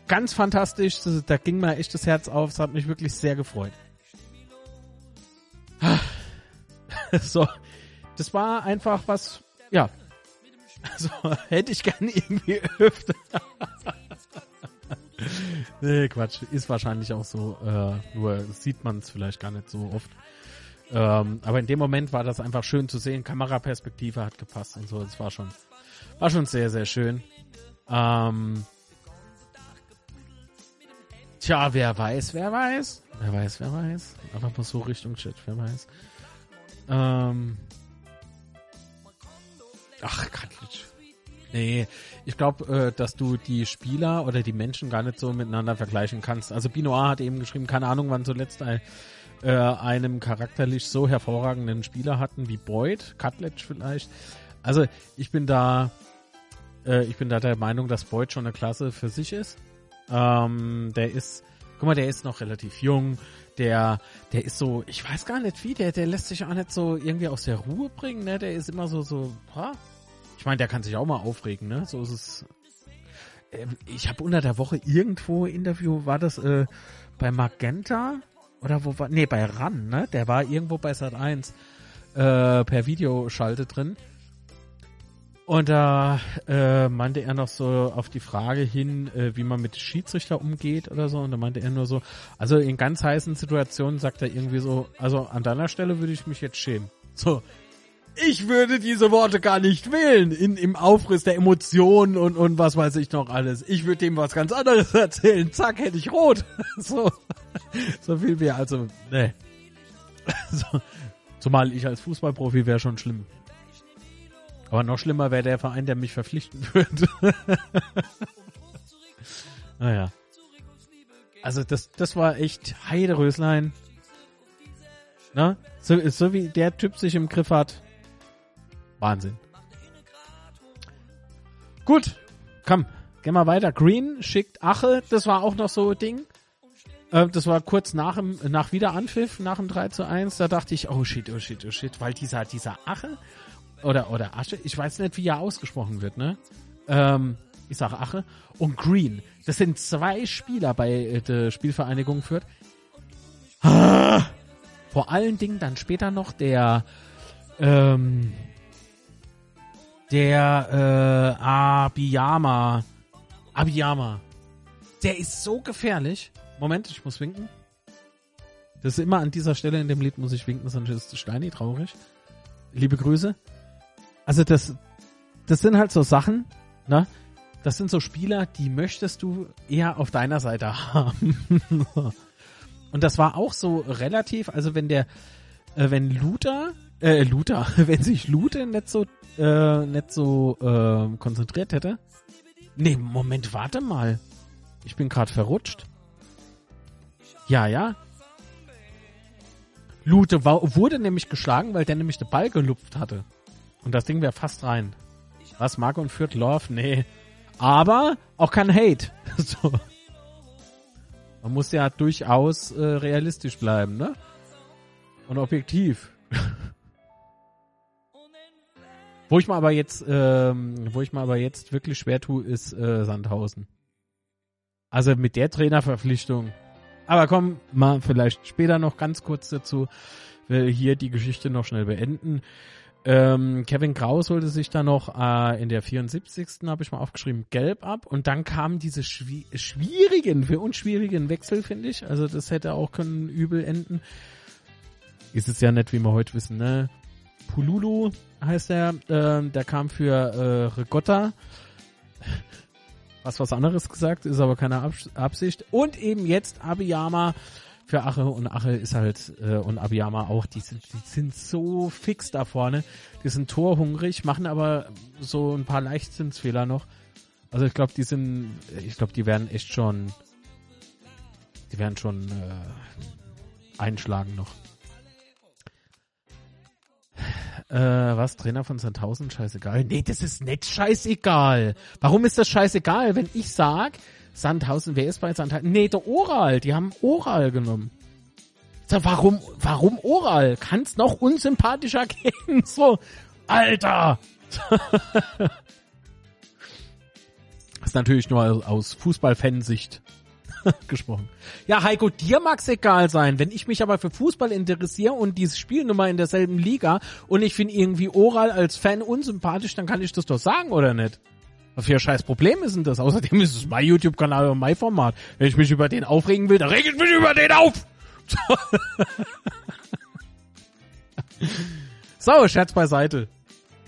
Ganz 0.09 0.33
fantastisch. 0.33 1.01
Da 1.27 1.37
ging 1.37 1.59
mir 1.59 1.77
echt 1.77 1.93
das 1.93 2.07
Herz 2.07 2.29
auf. 2.29 2.51
Es 2.51 2.59
hat 2.59 2.73
mich 2.73 2.89
wirklich 2.89 3.13
sehr 3.15 3.37
gefreut. 3.37 3.73
So. 7.23 7.47
Das 8.17 8.33
war 8.33 8.63
einfach 8.63 9.03
was, 9.07 9.43
ja. 9.71 9.91
Also, 10.93 11.11
hätte 11.49 11.73
ich 11.73 11.83
gerne 11.83 12.11
irgendwie 12.11 12.63
öfter. 12.79 13.15
nee, 15.81 16.09
Quatsch. 16.09 16.43
Ist 16.51 16.69
wahrscheinlich 16.69 17.13
auch 17.13 17.25
so. 17.25 17.57
Äh, 17.65 18.17
nur 18.17 18.41
sieht 18.53 18.85
man 18.85 18.99
es 18.99 19.11
vielleicht 19.11 19.41
gar 19.41 19.51
nicht 19.51 19.71
so 19.71 19.91
oft. 19.93 20.11
Ähm, 20.93 21.41
aber 21.45 21.61
in 21.61 21.67
dem 21.67 21.79
Moment 21.79 22.13
war 22.13 22.25
das 22.25 22.41
einfach 22.41 22.65
schön 22.65 22.89
zu 22.89 22.99
sehen. 22.99 23.23
Kameraperspektive 23.23 24.25
hat 24.25 24.39
gepasst 24.39 24.77
und 24.77 24.89
so. 24.89 25.03
Das 25.03 25.21
war 25.21 25.31
schon, 25.31 25.49
war 26.19 26.31
schon 26.31 26.47
sehr, 26.47 26.69
sehr 26.71 26.85
schön. 26.85 27.23
Ähm, 27.89 28.65
tja, 31.39 31.73
wer 31.73 31.97
weiß, 31.97 32.35
wer 32.35 32.51
weiß. 32.51 33.03
Wer 33.21 33.33
weiß, 33.33 33.61
wer 33.61 33.73
weiß. 33.73 34.15
Einfach 34.35 34.57
mal 34.57 34.65
so 34.65 34.81
Richtung 34.81 35.15
Chat, 35.15 35.37
wer 35.47 35.59
weiß. 35.59 35.87
Ähm, 36.89 37.57
ach, 40.01 40.31
Katlitsch. 40.31 40.85
Nee, 41.53 41.89
ich 42.25 42.37
glaube, 42.37 42.89
äh, 42.89 42.93
dass 42.93 43.15
du 43.15 43.37
die 43.37 43.67
Spieler 43.67 44.27
oder 44.27 44.43
die 44.43 44.53
Menschen 44.53 44.89
gar 44.91 45.03
nicht 45.03 45.19
so 45.19 45.33
miteinander 45.33 45.77
vergleichen 45.77 46.21
kannst. 46.21 46.53
Also 46.53 46.69
Binoir 46.69 47.09
hat 47.09 47.21
eben 47.21 47.41
geschrieben, 47.41 47.67
keine 47.67 47.89
Ahnung, 47.89 48.11
wann 48.11 48.25
zuletzt 48.25 48.63
ein, 48.63 48.81
äh, 49.43 49.51
einem 49.51 50.21
charakterlich 50.21 50.87
so 50.87 51.09
hervorragenden 51.09 51.83
Spieler 51.83 52.19
hatten 52.19 52.49
wie 52.49 52.57
Boyd, 52.57 53.17
Cutledge 53.19 53.65
vielleicht. 53.67 54.11
Also 54.63 54.85
ich 55.17 55.31
bin 55.31 55.47
da, 55.47 55.91
äh, 56.87 57.05
ich 57.05 57.17
bin 57.17 57.29
da 57.29 57.41
der 57.41 57.57
Meinung, 57.57 57.89
dass 57.89 58.05
Boyd 58.05 58.33
schon 58.33 58.47
eine 58.47 58.53
Klasse 58.53 58.93
für 58.93 59.09
sich 59.09 59.33
ist. 59.33 59.59
Ähm, 60.11 60.93
der 60.95 61.11
ist, 61.13 61.45
guck 61.79 61.87
mal, 61.87 61.95
der 61.95 62.09
ist 62.09 62.25
noch 62.25 62.41
relativ 62.41 62.83
jung. 62.83 63.19
Der, 63.59 63.99
der 64.33 64.45
ist 64.45 64.59
so, 64.59 64.85
ich 64.87 65.09
weiß 65.09 65.27
gar 65.27 65.41
nicht 65.41 65.65
wie, 65.65 65.75
der, 65.75 65.93
der 65.93 66.07
lässt 66.07 66.29
sich 66.29 66.45
auch 66.45 66.55
nicht 66.55 66.71
so 66.71 66.97
irgendwie 66.97 67.29
aus 67.29 67.45
der 67.45 67.57
Ruhe 67.57 67.91
bringen, 67.91 68.25
ne? 68.25 68.39
Der 68.39 68.55
ist 68.55 68.69
immer 68.69 68.89
so, 68.89 69.03
so, 69.03 69.33
ha? 69.55 69.73
Ich 70.41 70.47
meine, 70.47 70.57
der 70.57 70.69
kann 70.69 70.83
sich 70.83 70.97
auch 70.97 71.05
mal 71.05 71.17
aufregen, 71.17 71.69
ne? 71.69 71.85
So 71.85 72.01
ist 72.01 72.11
es. 72.11 72.45
Äh, 73.51 73.67
ich 73.85 74.09
habe 74.09 74.25
unter 74.25 74.41
der 74.41 74.57
Woche 74.57 74.81
irgendwo 74.87 75.45
Interview, 75.45 76.07
war 76.07 76.19
das 76.19 76.39
äh, 76.39 76.65
bei 77.19 77.31
Magenta 77.31 78.21
oder 78.63 78.87
wo 78.87 78.99
war? 78.99 79.11
Nee, 79.11 79.27
bei 79.27 79.45
RAN, 79.45 79.91
ne? 79.91 80.09
Der 80.15 80.29
war 80.29 80.43
irgendwo 80.43 80.79
bei 80.79 80.95
Sat 80.95 81.13
1 81.13 81.51
äh, 82.15 82.65
per 82.65 82.87
Videoschalte 82.87 83.67
drin. 83.67 83.99
Und 85.45 85.69
da 85.69 86.21
äh, 86.49 86.89
meinte 86.89 87.21
er 87.21 87.35
noch 87.35 87.49
so 87.49 87.93
auf 87.95 88.09
die 88.09 88.21
Frage 88.21 88.63
hin, 88.63 89.15
äh, 89.15 89.37
wie 89.37 89.45
man 89.45 89.61
mit 89.61 89.77
Schiedsrichter 89.77 90.41
umgeht 90.41 90.91
oder 90.91 91.11
so. 91.11 91.19
Und 91.19 91.33
da 91.33 91.37
meinte 91.37 91.61
er 91.61 91.69
nur 91.69 91.85
so, 91.85 92.01
also 92.39 92.57
in 92.57 92.79
ganz 92.79 93.05
heißen 93.05 93.35
Situationen 93.35 93.99
sagt 93.99 94.23
er 94.23 94.29
irgendwie 94.29 94.61
so, 94.61 94.89
also 94.97 95.27
an 95.27 95.43
deiner 95.43 95.69
Stelle 95.69 95.99
würde 95.99 96.15
ich 96.15 96.27
mich 96.27 96.41
jetzt 96.41 96.57
schämen. 96.57 96.91
So, 97.13 97.43
ich 98.17 98.49
würde 98.49 98.79
diese 98.81 99.11
Worte 99.11 99.41
gar 99.41 99.61
nicht 99.61 99.93
wählen 99.93 100.33
in, 100.33 100.57
im 100.57 100.77
Aufriss 100.77 101.25
der 101.25 101.37
Emotionen 101.37 102.17
und, 102.17 102.37
und 102.37 102.59
was 102.59 102.77
weiß 102.77 102.97
ich 102.97 103.11
noch 103.13 103.29
alles. 103.31 103.65
Ich 103.67 103.87
würde 103.87 103.99
dem 103.99 104.17
was 104.17 104.33
ganz 104.33 104.53
anderes 104.53 104.95
erzählen. 104.95 105.53
Zack, 105.53 105.79
hätte 105.79 105.97
ich 105.97 106.13
rot. 106.13 106.45
So, 106.77 107.11
so 108.01 108.17
viel 108.19 108.41
wie 108.41 108.51
also, 108.51 108.87
ne. 109.11 109.35
So, 110.51 110.81
zumal 111.41 111.73
ich 111.73 111.87
als 111.87 112.01
Fußballprofi 112.01 112.67
wäre 112.67 112.79
schon 112.79 112.99
schlimm. 112.99 113.27
Aber 114.71 114.83
noch 114.83 114.99
schlimmer 114.99 115.31
wäre 115.31 115.43
der 115.43 115.59
Verein, 115.59 115.87
der 115.87 115.97
mich 115.97 116.13
verpflichten 116.13 116.67
würde. 116.73 117.09
naja. 119.79 120.13
Also 121.43 121.65
das, 121.65 121.91
das 121.91 122.15
war 122.15 122.37
echt 122.37 122.77
Heideröslein. 122.89 123.73
So, 125.81 126.09
so 126.09 126.33
wie 126.33 126.49
der 126.49 126.77
Typ 126.77 126.99
sich 126.99 127.15
im 127.15 127.29
Griff 127.29 127.51
hat. 127.51 127.83
Wahnsinn. 129.01 129.37
Gut, 131.85 132.17
komm, 132.67 132.87
gehen 133.23 133.35
wir 133.35 133.47
weiter. 133.47 133.73
Green 133.73 134.23
schickt 134.23 134.63
Ache, 134.63 135.03
das 135.11 135.27
war 135.27 135.43
auch 135.43 135.57
noch 135.57 135.69
so 135.69 135.91
ein 135.91 135.99
Ding. 135.99 136.21
Äh, 137.11 137.29
das 137.29 137.47
war 137.47 137.61
kurz 137.61 137.95
nach, 137.95 138.17
dem, 138.17 138.39
nach 138.49 138.73
Wiederanpfiff, 138.73 139.41
nach 139.41 139.57
dem 139.57 139.69
3 139.69 139.89
zu 139.89 140.07
1. 140.07 140.37
Da 140.37 140.49
dachte 140.49 140.75
ich, 140.75 140.89
oh 140.91 141.05
shit, 141.05 141.31
oh 141.31 141.39
shit, 141.39 141.65
oh 141.67 141.71
shit, 141.71 142.01
weil 142.01 142.15
dieser, 142.15 142.45
dieser 142.45 142.79
Ache 142.85 143.19
oder, 143.83 144.11
oder 144.11 144.37
Asche, 144.37 144.59
ich 144.63 144.77
weiß 144.77 144.99
nicht, 145.01 145.17
wie 145.17 145.27
er 145.27 145.41
ausgesprochen 145.41 146.03
wird, 146.03 146.17
ne? 146.17 146.37
Ähm, 146.87 147.37
ich 147.69 147.79
sage 147.79 147.99
Ache 147.99 148.25
und 148.59 148.77
Green. 148.77 149.23
Das 149.47 149.57
sind 149.57 149.79
zwei 149.79 150.27
Spieler 150.27 150.75
bei 150.75 150.91
äh, 150.91 151.21
der 151.21 151.51
Spielvereinigung 151.51 152.23
Fürth. 152.23 152.45
Ah, 153.63 154.23
vor 154.91 155.11
allen 155.11 155.39
Dingen 155.39 155.59
dann 155.59 155.77
später 155.77 156.11
noch 156.11 156.33
der, 156.33 156.85
ähm, 157.59 158.33
der 160.11 161.37
äh, 161.39 161.43
Abiyama. 161.43 162.85
Abiyama. 163.55 164.21
Der 165.03 165.19
ist 165.19 165.45
so 165.45 165.61
gefährlich. 165.61 166.33
Moment, 166.59 166.91
ich 166.91 167.05
muss 167.05 167.21
winken. 167.21 167.49
Das 168.83 168.95
ist 168.95 168.99
immer 168.99 169.19
an 169.19 169.31
dieser 169.31 169.55
Stelle 169.55 169.81
in 169.81 169.89
dem 169.89 170.01
Lied 170.01 170.19
muss 170.19 170.33
ich 170.33 170.47
winken, 170.47 170.69
sonst 170.69 170.89
ist 170.89 171.17
Steini 171.19 171.51
traurig. 171.51 171.95
Liebe 172.73 172.97
Grüße. 172.97 173.35
Also 174.25 174.45
das, 174.45 174.75
das 175.47 175.61
sind 175.61 175.77
halt 175.77 175.93
so 175.93 176.03
Sachen, 176.03 176.47
ne? 176.87 177.07
Das 177.63 177.77
sind 177.77 177.91
so 177.91 178.01
Spieler, 178.01 178.47
die 178.47 178.71
möchtest 178.71 179.23
du 179.23 179.49
eher 179.69 179.99
auf 179.99 180.11
deiner 180.11 180.41
Seite 180.41 180.95
haben. 180.95 181.37
Und 182.93 183.05
das 183.05 183.19
war 183.19 183.37
auch 183.37 183.53
so 183.53 183.79
relativ, 183.81 184.49
also 184.49 184.75
wenn 184.75 184.89
der, 184.89 185.07
äh, 185.77 185.91
wenn 185.91 186.11
Luther, 186.11 186.73
äh, 187.01 187.23
Luther, 187.23 187.67
wenn 187.77 188.03
sich 188.03 188.29
Luther 188.29 188.67
nicht 188.67 188.89
so 188.89 189.07
äh, 189.39 189.87
nicht 189.87 190.13
so 190.13 190.59
äh, 190.61 191.17
konzentriert 191.17 191.73
hätte. 191.73 191.99
Nee, 192.77 192.97
Moment, 192.97 193.53
warte 193.53 193.81
mal. 193.81 194.19
Ich 194.85 194.97
bin 194.97 195.09
gerade 195.09 195.33
verrutscht. 195.33 195.85
Ja, 197.49 197.67
ja. 197.67 197.97
Lute 200.05 200.45
wurde 200.45 200.99
nämlich 200.99 201.29
geschlagen, 201.29 201.75
weil 201.75 201.85
der 201.85 201.97
nämlich 201.97 202.19
den 202.19 202.31
Ball 202.31 202.49
gelupft 202.49 202.97
hatte. 202.97 203.25
Und 203.83 203.95
das 203.95 204.05
Ding 204.05 204.23
wäre 204.23 204.33
fast 204.33 204.63
rein. 204.63 204.95
Was, 205.59 205.79
Marco 205.79 206.01
und 206.01 206.11
Fürth 206.11 206.35
Love? 206.35 206.73
Nee. 206.73 207.05
Aber 207.59 208.17
auch 208.37 208.51
kein 208.51 208.75
Hate. 208.75 209.11
so. 209.37 209.73
Man 211.43 211.53
muss 211.53 211.73
ja 211.73 211.91
durchaus 211.91 212.71
äh, 212.71 212.83
realistisch 212.83 213.59
bleiben, 213.59 213.97
ne? 213.97 214.15
Und 215.29 215.39
objektiv. 215.39 216.11
Wo 219.31 219.39
ich 219.39 219.47
mal 219.47 219.57
aber 219.57 219.71
jetzt, 219.71 220.05
ähm, 220.09 220.93
wo 220.93 221.03
ich 221.03 221.13
mal 221.13 221.23
aber 221.23 221.37
jetzt 221.37 221.73
wirklich 221.73 221.99
schwer 221.99 222.21
tue, 222.21 222.45
ist 222.45 222.73
äh, 222.73 223.05
Sandhausen. 223.05 223.69
Also 224.91 225.15
mit 225.15 225.37
der 225.37 225.51
Trainerverpflichtung. 225.51 226.53
Aber 227.07 227.29
komm, 227.29 227.61
mal 227.73 228.01
vielleicht 228.01 228.45
später 228.47 228.81
noch 228.81 228.97
ganz 228.97 229.23
kurz 229.23 229.49
dazu. 229.49 229.87
Will 230.49 230.69
hier 230.69 230.97
die 230.97 231.11
Geschichte 231.11 231.49
noch 231.49 231.65
schnell 231.65 231.85
beenden. 231.85 232.43
Ähm, 233.05 233.65
Kevin 233.67 233.95
Kraus 233.95 234.31
holte 234.31 234.49
sich 234.49 234.69
da 234.69 234.83
noch 234.83 235.17
äh, 235.17 235.63
in 235.63 235.69
der 235.69 235.83
74. 235.83 236.67
habe 236.67 236.83
ich 236.83 236.91
mal 236.91 236.99
aufgeschrieben, 236.99 237.47
gelb 237.51 237.87
ab 237.87 238.07
und 238.07 238.27
dann 238.27 238.43
kamen 238.43 238.81
diese 238.81 239.05
schwi 239.05 239.47
schwierigen, 239.55 240.43
für 240.43 240.59
uns 240.59 240.77
schwierigen 240.77 241.29
Wechsel, 241.29 241.63
finde 241.63 241.89
ich. 241.89 242.05
Also 242.05 242.27
das 242.27 242.51
hätte 242.51 242.75
auch 242.75 242.91
können 242.91 243.29
übel 243.29 243.65
enden. 243.65 244.03
Ist 245.33 245.49
es 245.49 245.61
ja 245.61 245.71
nicht, 245.71 245.93
wie 245.93 246.01
wir 246.01 246.11
heute 246.11 246.35
wissen, 246.35 246.59
ne? 246.59 246.91
Pululu 247.55 248.11
heißt 248.45 248.71
er, 248.71 248.95
äh, 249.09 249.43
der 249.49 249.65
kam 249.65 249.89
für 249.89 250.15
äh, 250.15 250.81
Ricotta. 250.81 251.33
Was 253.23 253.39
was 253.39 253.53
anderes 253.53 253.89
gesagt, 253.89 254.25
ist 254.25 254.41
aber 254.41 254.57
keine 254.57 254.81
Abs 254.81 255.11
Absicht. 255.15 255.65
Und 255.71 255.99
eben 255.99 256.27
jetzt 256.27 256.65
Abiyama 256.65 257.35
für 257.87 258.05
Ache 258.05 258.25
und 258.25 258.47
Ache 258.47 258.71
ist 258.71 258.95
halt 258.95 259.33
äh, 259.43 259.57
und 259.57 259.79
Abiyama 259.79 260.29
auch, 260.29 260.47
die 260.47 260.61
sind, 260.61 260.83
die 260.93 260.99
sind 261.05 261.35
so 261.35 261.91
fix 261.91 262.31
da 262.31 262.45
vorne. 262.45 262.85
Die 263.25 263.29
sind 263.29 263.51
torhungrig, 263.51 264.25
machen 264.25 264.47
aber 264.47 264.89
so 265.21 265.55
ein 265.55 265.65
paar 265.65 265.81
Leichtsinnsfehler 265.81 266.67
noch. 266.67 266.87
Also 267.51 267.67
ich 267.67 267.75
glaube, 267.75 267.93
die 267.95 268.05
sind, 268.05 268.51
ich 268.87 268.97
glaube, 268.97 269.13
die 269.13 269.27
werden 269.27 269.51
echt 269.51 269.73
schon, 269.73 270.13
die 271.73 271.79
werden 271.79 271.97
schon 271.97 272.23
äh, 272.29 273.79
einschlagen 273.79 274.37
noch. 274.37 274.51
Äh, 277.69 277.77
was? 277.77 278.37
Trainer 278.37 278.65
von 278.65 278.79
Sandhausen? 278.79 279.31
Scheißegal. 279.31 279.85
Nee, 279.85 280.03
das 280.03 280.23
ist 280.23 280.45
nicht 280.45 280.65
scheißegal. 280.65 281.75
Warum 282.01 282.25
ist 282.25 282.37
das 282.37 282.49
scheißegal, 282.49 283.15
wenn 283.15 283.29
ich 283.33 283.53
sag, 283.53 283.93
Sandhausen, 284.35 284.97
wer 284.97 285.07
ist 285.07 285.21
bei 285.21 285.33
Sandhausen? 285.33 285.71
Nee, 285.71 285.89
der 285.89 286.07
Oral. 286.07 286.61
Die 286.61 286.75
haben 286.75 286.93
Oral 287.03 287.53
genommen. 287.53 287.91
So, 288.87 289.05
warum, 289.05 289.39
warum 289.61 290.01
Oral? 290.01 290.57
Kann's 290.59 290.97
noch 290.97 291.15
unsympathischer 291.21 292.07
gehen? 292.47 292.63
So. 292.65 292.99
Alter! 293.47 294.19
das 294.69 295.51
ist 297.85 297.95
natürlich 297.95 298.31
nur 298.31 298.69
aus 298.69 298.95
Fußballfansicht 298.95 300.03
gesprochen. 300.89 301.29
Ja, 301.67 301.83
Heiko, 301.83 302.11
dir 302.11 302.41
mag's 302.41 302.69
egal 302.69 303.11
sein. 303.11 303.39
Wenn 303.39 303.51
ich 303.51 303.67
mich 303.67 303.83
aber 303.83 303.99
für 303.99 304.11
Fußball 304.11 304.53
interessiere 304.53 305.13
und 305.13 305.39
diese 305.39 305.57
Spielnummer 305.57 306.09
in 306.09 306.17
derselben 306.17 306.59
Liga 306.59 307.01
und 307.27 307.43
ich 307.43 307.55
finde 307.55 307.75
irgendwie 307.75 308.09
Oral 308.09 308.51
als 308.51 308.77
Fan 308.77 309.03
unsympathisch, 309.03 309.75
dann 309.75 309.87
kann 309.87 310.03
ich 310.03 310.13
das 310.13 310.27
doch 310.27 310.39
sagen, 310.39 310.71
oder 310.71 310.95
nicht? 310.95 311.21
Was 311.75 311.87
für 311.87 311.95
ein 311.95 312.01
scheiß 312.01 312.25
Problem 312.25 312.63
ist 312.63 312.77
denn 312.77 312.85
das? 312.85 313.01
Außerdem 313.01 313.41
ist 313.41 313.57
es 313.57 313.67
mein 313.67 313.85
YouTube-Kanal 313.85 314.51
und 314.51 314.59
mein 314.59 314.77
Format. 314.77 315.15
Wenn 315.39 315.49
ich 315.49 315.57
mich 315.57 315.71
über 315.71 315.89
den 315.89 316.05
aufregen 316.05 316.49
will, 316.49 316.59
dann 316.59 316.69
reg 316.69 316.85
ich 316.85 316.99
mich 316.99 317.11
über 317.11 317.33
den 317.35 317.53
auf! 317.53 317.87
so, 322.19 322.49
Scherz 322.49 322.73
beiseite. 322.73 323.29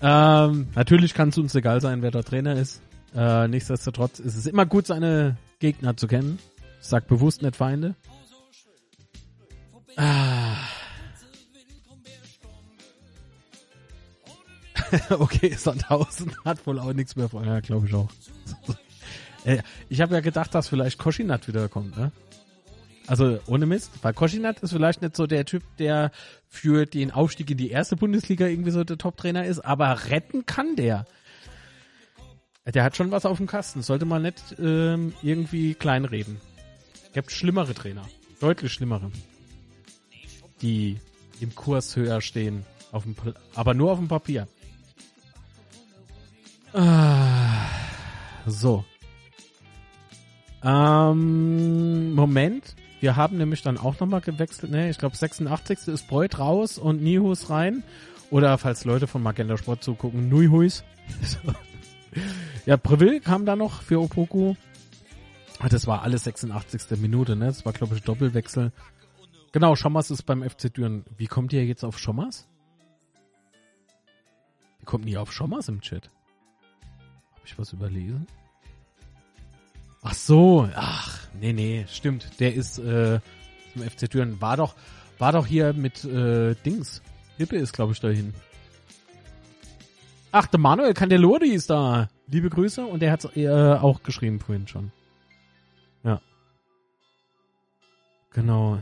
Ähm, 0.01 0.67
natürlich 0.75 1.13
kann 1.13 1.29
es 1.29 1.37
uns 1.37 1.55
egal 1.55 1.81
sein, 1.81 2.01
wer 2.01 2.11
der 2.11 2.23
Trainer 2.23 2.55
ist. 2.55 2.81
Äh, 3.15 3.47
nichtsdestotrotz 3.47 4.19
ist 4.19 4.35
es 4.35 4.47
immer 4.47 4.65
gut, 4.65 4.87
seine 4.87 5.37
Gegner 5.59 5.95
zu 5.95 6.07
kennen. 6.07 6.39
Sag 6.83 7.07
bewusst 7.07 7.41
nicht 7.41 7.55
Feinde. 7.55 7.95
Ah. 9.95 10.57
okay, 15.09 15.53
Sandhausen 15.55 16.33
hat 16.43 16.67
wohl 16.67 16.79
auch 16.79 16.91
nichts 16.91 17.15
mehr 17.15 17.29
vor. 17.29 17.45
Ja, 17.45 17.61
glaube 17.61 17.87
ich 17.87 17.93
auch. 17.93 18.09
Äh, 19.45 19.61
ich 19.89 19.99
habe 19.99 20.13
ja 20.15 20.21
gedacht, 20.21 20.55
dass 20.55 20.69
vielleicht 20.69 20.97
Koschinat 20.97 21.49
wiederkommt, 21.49 21.97
ne? 21.97 22.13
Also 23.07 23.39
ohne 23.45 23.65
Mist, 23.65 23.91
weil 24.01 24.13
Koschinat 24.13 24.61
ist 24.61 24.71
vielleicht 24.71 25.01
nicht 25.01 25.17
so 25.17 25.27
der 25.27 25.43
Typ, 25.43 25.63
der 25.79 26.11
für 26.47 26.85
den 26.85 27.11
Aufstieg 27.11 27.51
in 27.51 27.57
die 27.57 27.69
erste 27.69 27.97
Bundesliga 27.97 28.47
irgendwie 28.47 28.71
so 28.71 28.85
der 28.85 28.97
Top-Trainer 28.97 29.45
ist, 29.45 29.59
aber 29.59 30.05
retten 30.09 30.45
kann 30.45 30.77
der. 30.77 31.03
Der 32.65 32.85
hat 32.85 32.95
schon 32.95 33.11
was 33.11 33.25
auf 33.25 33.35
dem 33.35 33.47
Kasten. 33.47 33.81
Sollte 33.81 34.05
man 34.05 34.21
nicht 34.21 34.55
ähm, 34.59 35.11
irgendwie 35.21 35.73
kleinreden. 35.73 36.39
Gibt 37.13 37.31
schlimmere 37.31 37.73
Trainer. 37.73 38.07
Deutlich 38.39 38.73
schlimmere. 38.73 39.11
Die 40.61 40.97
im 41.39 41.53
Kurs 41.55 41.95
höher 41.95 42.21
stehen. 42.21 42.65
Auf 42.91 43.03
dem, 43.03 43.15
aber 43.55 43.73
nur 43.73 43.91
auf 43.91 43.99
dem 43.99 44.07
Papier. 44.07 44.47
Ah, 46.73 47.67
so. 48.45 48.83
Ähm, 50.63 52.13
Moment. 52.13 52.75
Wir 52.99 53.15
haben 53.17 53.37
nämlich 53.37 53.61
dann 53.61 53.77
auch 53.77 53.99
nochmal 53.99 54.21
gewechselt. 54.21 54.71
Ne, 54.71 54.89
ich 54.89 54.97
glaube 54.97 55.15
86. 55.15 55.89
ist 55.89 56.07
Beut 56.07 56.39
raus 56.39 56.77
und 56.77 57.03
Nihus 57.03 57.49
rein. 57.49 57.83
Oder 58.29 58.57
falls 58.57 58.85
Leute 58.85 59.07
von 59.07 59.21
Magenta 59.21 59.57
Sport 59.57 59.83
zugucken, 59.83 60.29
Nuihuis. 60.29 60.83
ja, 62.65 62.77
Preville 62.77 63.19
kam 63.19 63.45
da 63.45 63.55
noch 63.55 63.81
für 63.81 63.99
Opoku. 63.99 64.55
Ah, 65.63 65.69
das 65.69 65.87
war 65.87 66.01
alles 66.01 66.25
86. 66.25 66.99
Minute, 66.99 67.37
ne? 67.37 67.45
Das 67.45 67.63
war, 67.63 67.71
glaube 67.71 67.95
ich, 67.95 68.03
Doppelwechsel. 68.03 68.73
Genau, 69.53 69.77
Schommers 69.77 70.11
ist 70.11 70.23
beim 70.23 70.43
FC 70.43 70.73
Düren. 70.73 71.05
Wie 71.15 71.27
kommt 71.27 71.53
ihr 71.53 71.65
jetzt 71.65 71.85
auf 71.85 71.97
Schommers? 71.97 72.49
Wie 74.79 74.85
kommt 74.85 75.05
ihr 75.05 75.21
auf 75.21 75.31
Schommers 75.31 75.69
im 75.69 75.79
Chat? 75.79 76.11
Hab 77.31 77.45
ich 77.45 77.57
was 77.57 77.71
überlesen? 77.71 78.27
Ach 80.01 80.13
so, 80.13 80.67
ach, 80.75 81.29
nee, 81.39 81.53
nee, 81.53 81.85
stimmt. 81.87 82.41
Der 82.41 82.53
ist 82.53 82.79
äh, 82.79 83.21
zum 83.71 83.83
FC 83.83 84.11
Düren. 84.11 84.41
War 84.41 84.57
doch, 84.57 84.75
war 85.17 85.31
doch 85.31 85.47
hier 85.47 85.71
mit 85.71 86.03
äh, 86.03 86.55
Dings. 86.65 87.01
Hippe 87.37 87.55
ist, 87.55 87.71
glaube 87.71 87.93
ich, 87.93 88.01
dahin. 88.01 88.33
Ach, 90.33 90.45
der 90.45 90.59
Manuel 90.59 90.93
Candelori 90.93 91.51
ist 91.51 91.69
da. 91.69 92.09
Liebe 92.27 92.49
Grüße. 92.49 92.85
Und 92.85 93.01
der 93.01 93.13
hat 93.13 93.37
äh, 93.37 93.47
auch 93.47 94.03
geschrieben 94.03 94.41
vorhin 94.41 94.67
schon. 94.67 94.91
Genau. 98.33 98.79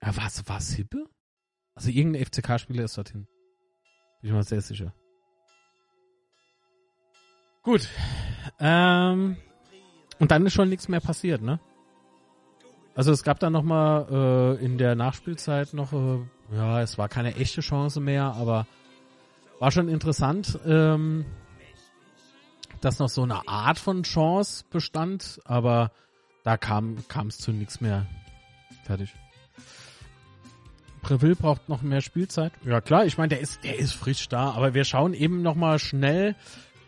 Ja, 0.00 0.16
was, 0.16 0.42
was, 0.46 0.72
Hippe? 0.74 1.06
Also 1.74 1.90
irgendein 1.90 2.24
FCK-Spieler 2.24 2.84
ist 2.84 2.96
dorthin. 2.96 3.26
Bin 4.20 4.30
ich 4.30 4.32
mal 4.32 4.44
sehr 4.44 4.60
sicher. 4.60 4.94
Gut. 7.62 7.88
Ähm, 8.60 9.36
und 10.18 10.30
dann 10.30 10.46
ist 10.46 10.52
schon 10.52 10.68
nichts 10.68 10.88
mehr 10.88 11.00
passiert, 11.00 11.42
ne? 11.42 11.58
Also 12.94 13.10
es 13.10 13.24
gab 13.24 13.40
dann 13.40 13.52
nochmal 13.52 14.06
äh, 14.60 14.64
in 14.64 14.78
der 14.78 14.94
Nachspielzeit 14.94 15.72
noch, 15.74 15.92
äh, 15.92 16.20
ja, 16.52 16.80
es 16.80 16.96
war 16.96 17.08
keine 17.08 17.34
echte 17.34 17.60
Chance 17.60 18.00
mehr, 18.00 18.34
aber 18.34 18.66
war 19.58 19.72
schon 19.72 19.88
interessant, 19.88 20.60
ähm, 20.64 21.24
dass 22.80 23.00
noch 23.00 23.08
so 23.08 23.22
eine 23.22 23.48
Art 23.48 23.78
von 23.78 24.04
Chance 24.04 24.64
bestand, 24.70 25.40
aber 25.44 25.90
da 26.44 26.56
kam 26.56 26.98
es 27.28 27.38
zu 27.38 27.52
nichts 27.52 27.80
mehr. 27.80 28.06
Fertig. 28.84 29.12
Preville 31.02 31.36
braucht 31.36 31.68
noch 31.68 31.82
mehr 31.82 32.00
Spielzeit. 32.00 32.52
Ja 32.64 32.80
klar, 32.80 33.04
ich 33.04 33.18
meine, 33.18 33.30
der 33.30 33.40
ist, 33.40 33.64
der 33.64 33.78
ist 33.78 33.92
frisch 33.92 34.28
da, 34.28 34.52
aber 34.52 34.72
wir 34.72 34.84
schauen 34.84 35.12
eben 35.12 35.42
nochmal 35.42 35.78
schnell 35.78 36.36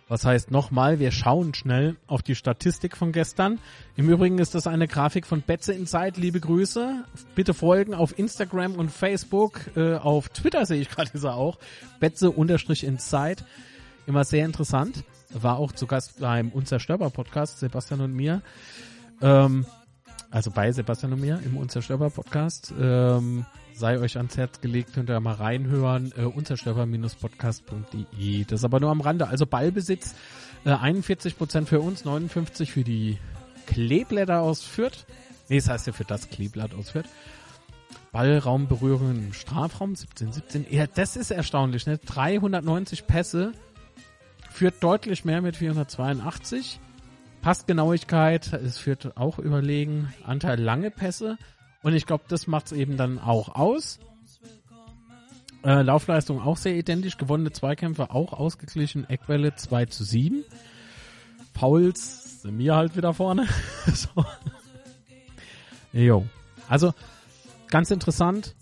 was 0.08 0.24
heißt 0.24 0.52
nochmal, 0.52 1.00
wir 1.00 1.10
schauen 1.10 1.52
schnell 1.52 1.96
auf 2.06 2.22
die 2.22 2.36
Statistik 2.36 2.96
von 2.96 3.10
gestern. 3.10 3.58
Im 3.96 4.08
Übrigen 4.08 4.38
ist 4.38 4.54
das 4.54 4.68
eine 4.68 4.86
Grafik 4.86 5.26
von 5.26 5.42
Betze 5.42 5.72
Inside. 5.72 6.20
Liebe 6.20 6.38
Grüße. 6.38 7.04
Bitte 7.34 7.54
folgen 7.54 7.92
auf 7.92 8.16
Instagram 8.16 8.76
und 8.76 8.92
Facebook. 8.92 9.60
Äh, 9.76 9.96
auf 9.96 10.28
Twitter 10.28 10.64
sehe 10.64 10.80
ich 10.80 10.90
gerade 10.90 11.10
ist 11.12 11.24
er 11.24 11.34
auch. 11.34 11.58
Betze-Inside. 11.98 13.42
Immer 14.06 14.24
sehr 14.24 14.44
interessant. 14.44 15.02
War 15.30 15.58
auch 15.58 15.72
zu 15.72 15.88
Gast 15.88 16.20
beim 16.20 16.50
Unzerstörbar 16.50 17.10
Podcast, 17.10 17.58
Sebastian 17.58 18.00
und 18.00 18.14
mir. 18.14 18.42
Ähm, 19.20 19.66
also 20.30 20.50
bei 20.50 20.72
Sebastian 20.72 21.12
und 21.12 21.20
mir 21.20 21.40
im 21.44 21.56
Unzerstörbar 21.56 22.10
Podcast. 22.10 22.74
Ähm, 22.78 23.46
sei 23.74 23.98
euch 23.98 24.16
ans 24.16 24.36
Herz 24.36 24.60
gelegt, 24.60 24.94
könnt 24.94 25.10
ihr 25.10 25.20
mal 25.20 25.34
reinhören, 25.34 26.12
äh, 26.16 26.24
unterstörper-podcast.de. 26.24 28.44
Das 28.44 28.60
ist 28.60 28.64
aber 28.64 28.80
nur 28.80 28.90
am 28.90 29.00
Rande. 29.00 29.28
Also 29.28 29.46
Ballbesitz, 29.46 30.14
äh, 30.64 30.70
41% 30.70 31.66
für 31.66 31.80
uns, 31.80 32.04
59% 32.04 32.70
für 32.70 32.84
die 32.84 33.18
Kleeblätter 33.66 34.40
aus 34.40 34.62
Fürth. 34.62 35.06
Nee, 35.48 35.58
das 35.58 35.68
heißt 35.68 35.86
ja 35.86 35.92
für 35.92 36.04
das 36.04 36.28
Kleeblatt 36.28 36.74
aus 36.74 36.90
Fürth. 36.90 37.08
Ballraumberührungen 38.12 39.26
im 39.26 39.32
Strafraum, 39.32 39.94
17, 39.94 40.32
17. 40.32 40.66
Ja, 40.70 40.86
das 40.86 41.16
ist 41.16 41.30
erstaunlich, 41.30 41.86
ne? 41.86 41.98
390 41.98 43.06
Pässe, 43.06 43.52
führt 44.50 44.82
deutlich 44.82 45.24
mehr 45.24 45.42
mit 45.42 45.56
482. 45.56 46.80
Passgenauigkeit, 47.46 48.52
es 48.54 48.76
führt 48.76 49.16
auch 49.16 49.38
überlegen. 49.38 50.12
Anteil 50.24 50.60
lange 50.60 50.90
Pässe, 50.90 51.38
und 51.84 51.94
ich 51.94 52.04
glaube, 52.04 52.24
das 52.26 52.48
macht 52.48 52.66
es 52.66 52.72
eben 52.72 52.96
dann 52.96 53.20
auch 53.20 53.54
aus. 53.54 54.00
Äh, 55.62 55.82
Laufleistung 55.82 56.40
auch 56.40 56.56
sehr 56.56 56.74
identisch. 56.74 57.18
Gewonnene 57.18 57.52
Zweikämpfe 57.52 58.10
auch 58.10 58.32
ausgeglichen. 58.32 59.08
Eckwelle 59.08 59.54
2 59.54 59.86
zu 59.86 60.02
7. 60.02 60.42
Fouls 61.54 62.42
sind 62.42 62.56
mir 62.56 62.74
halt 62.74 62.96
wieder 62.96 63.14
vorne. 63.14 63.46
so. 63.94 64.26
Jo. 65.92 66.26
Also, 66.68 66.94
ganz 67.68 67.92
interessant, 67.92 68.56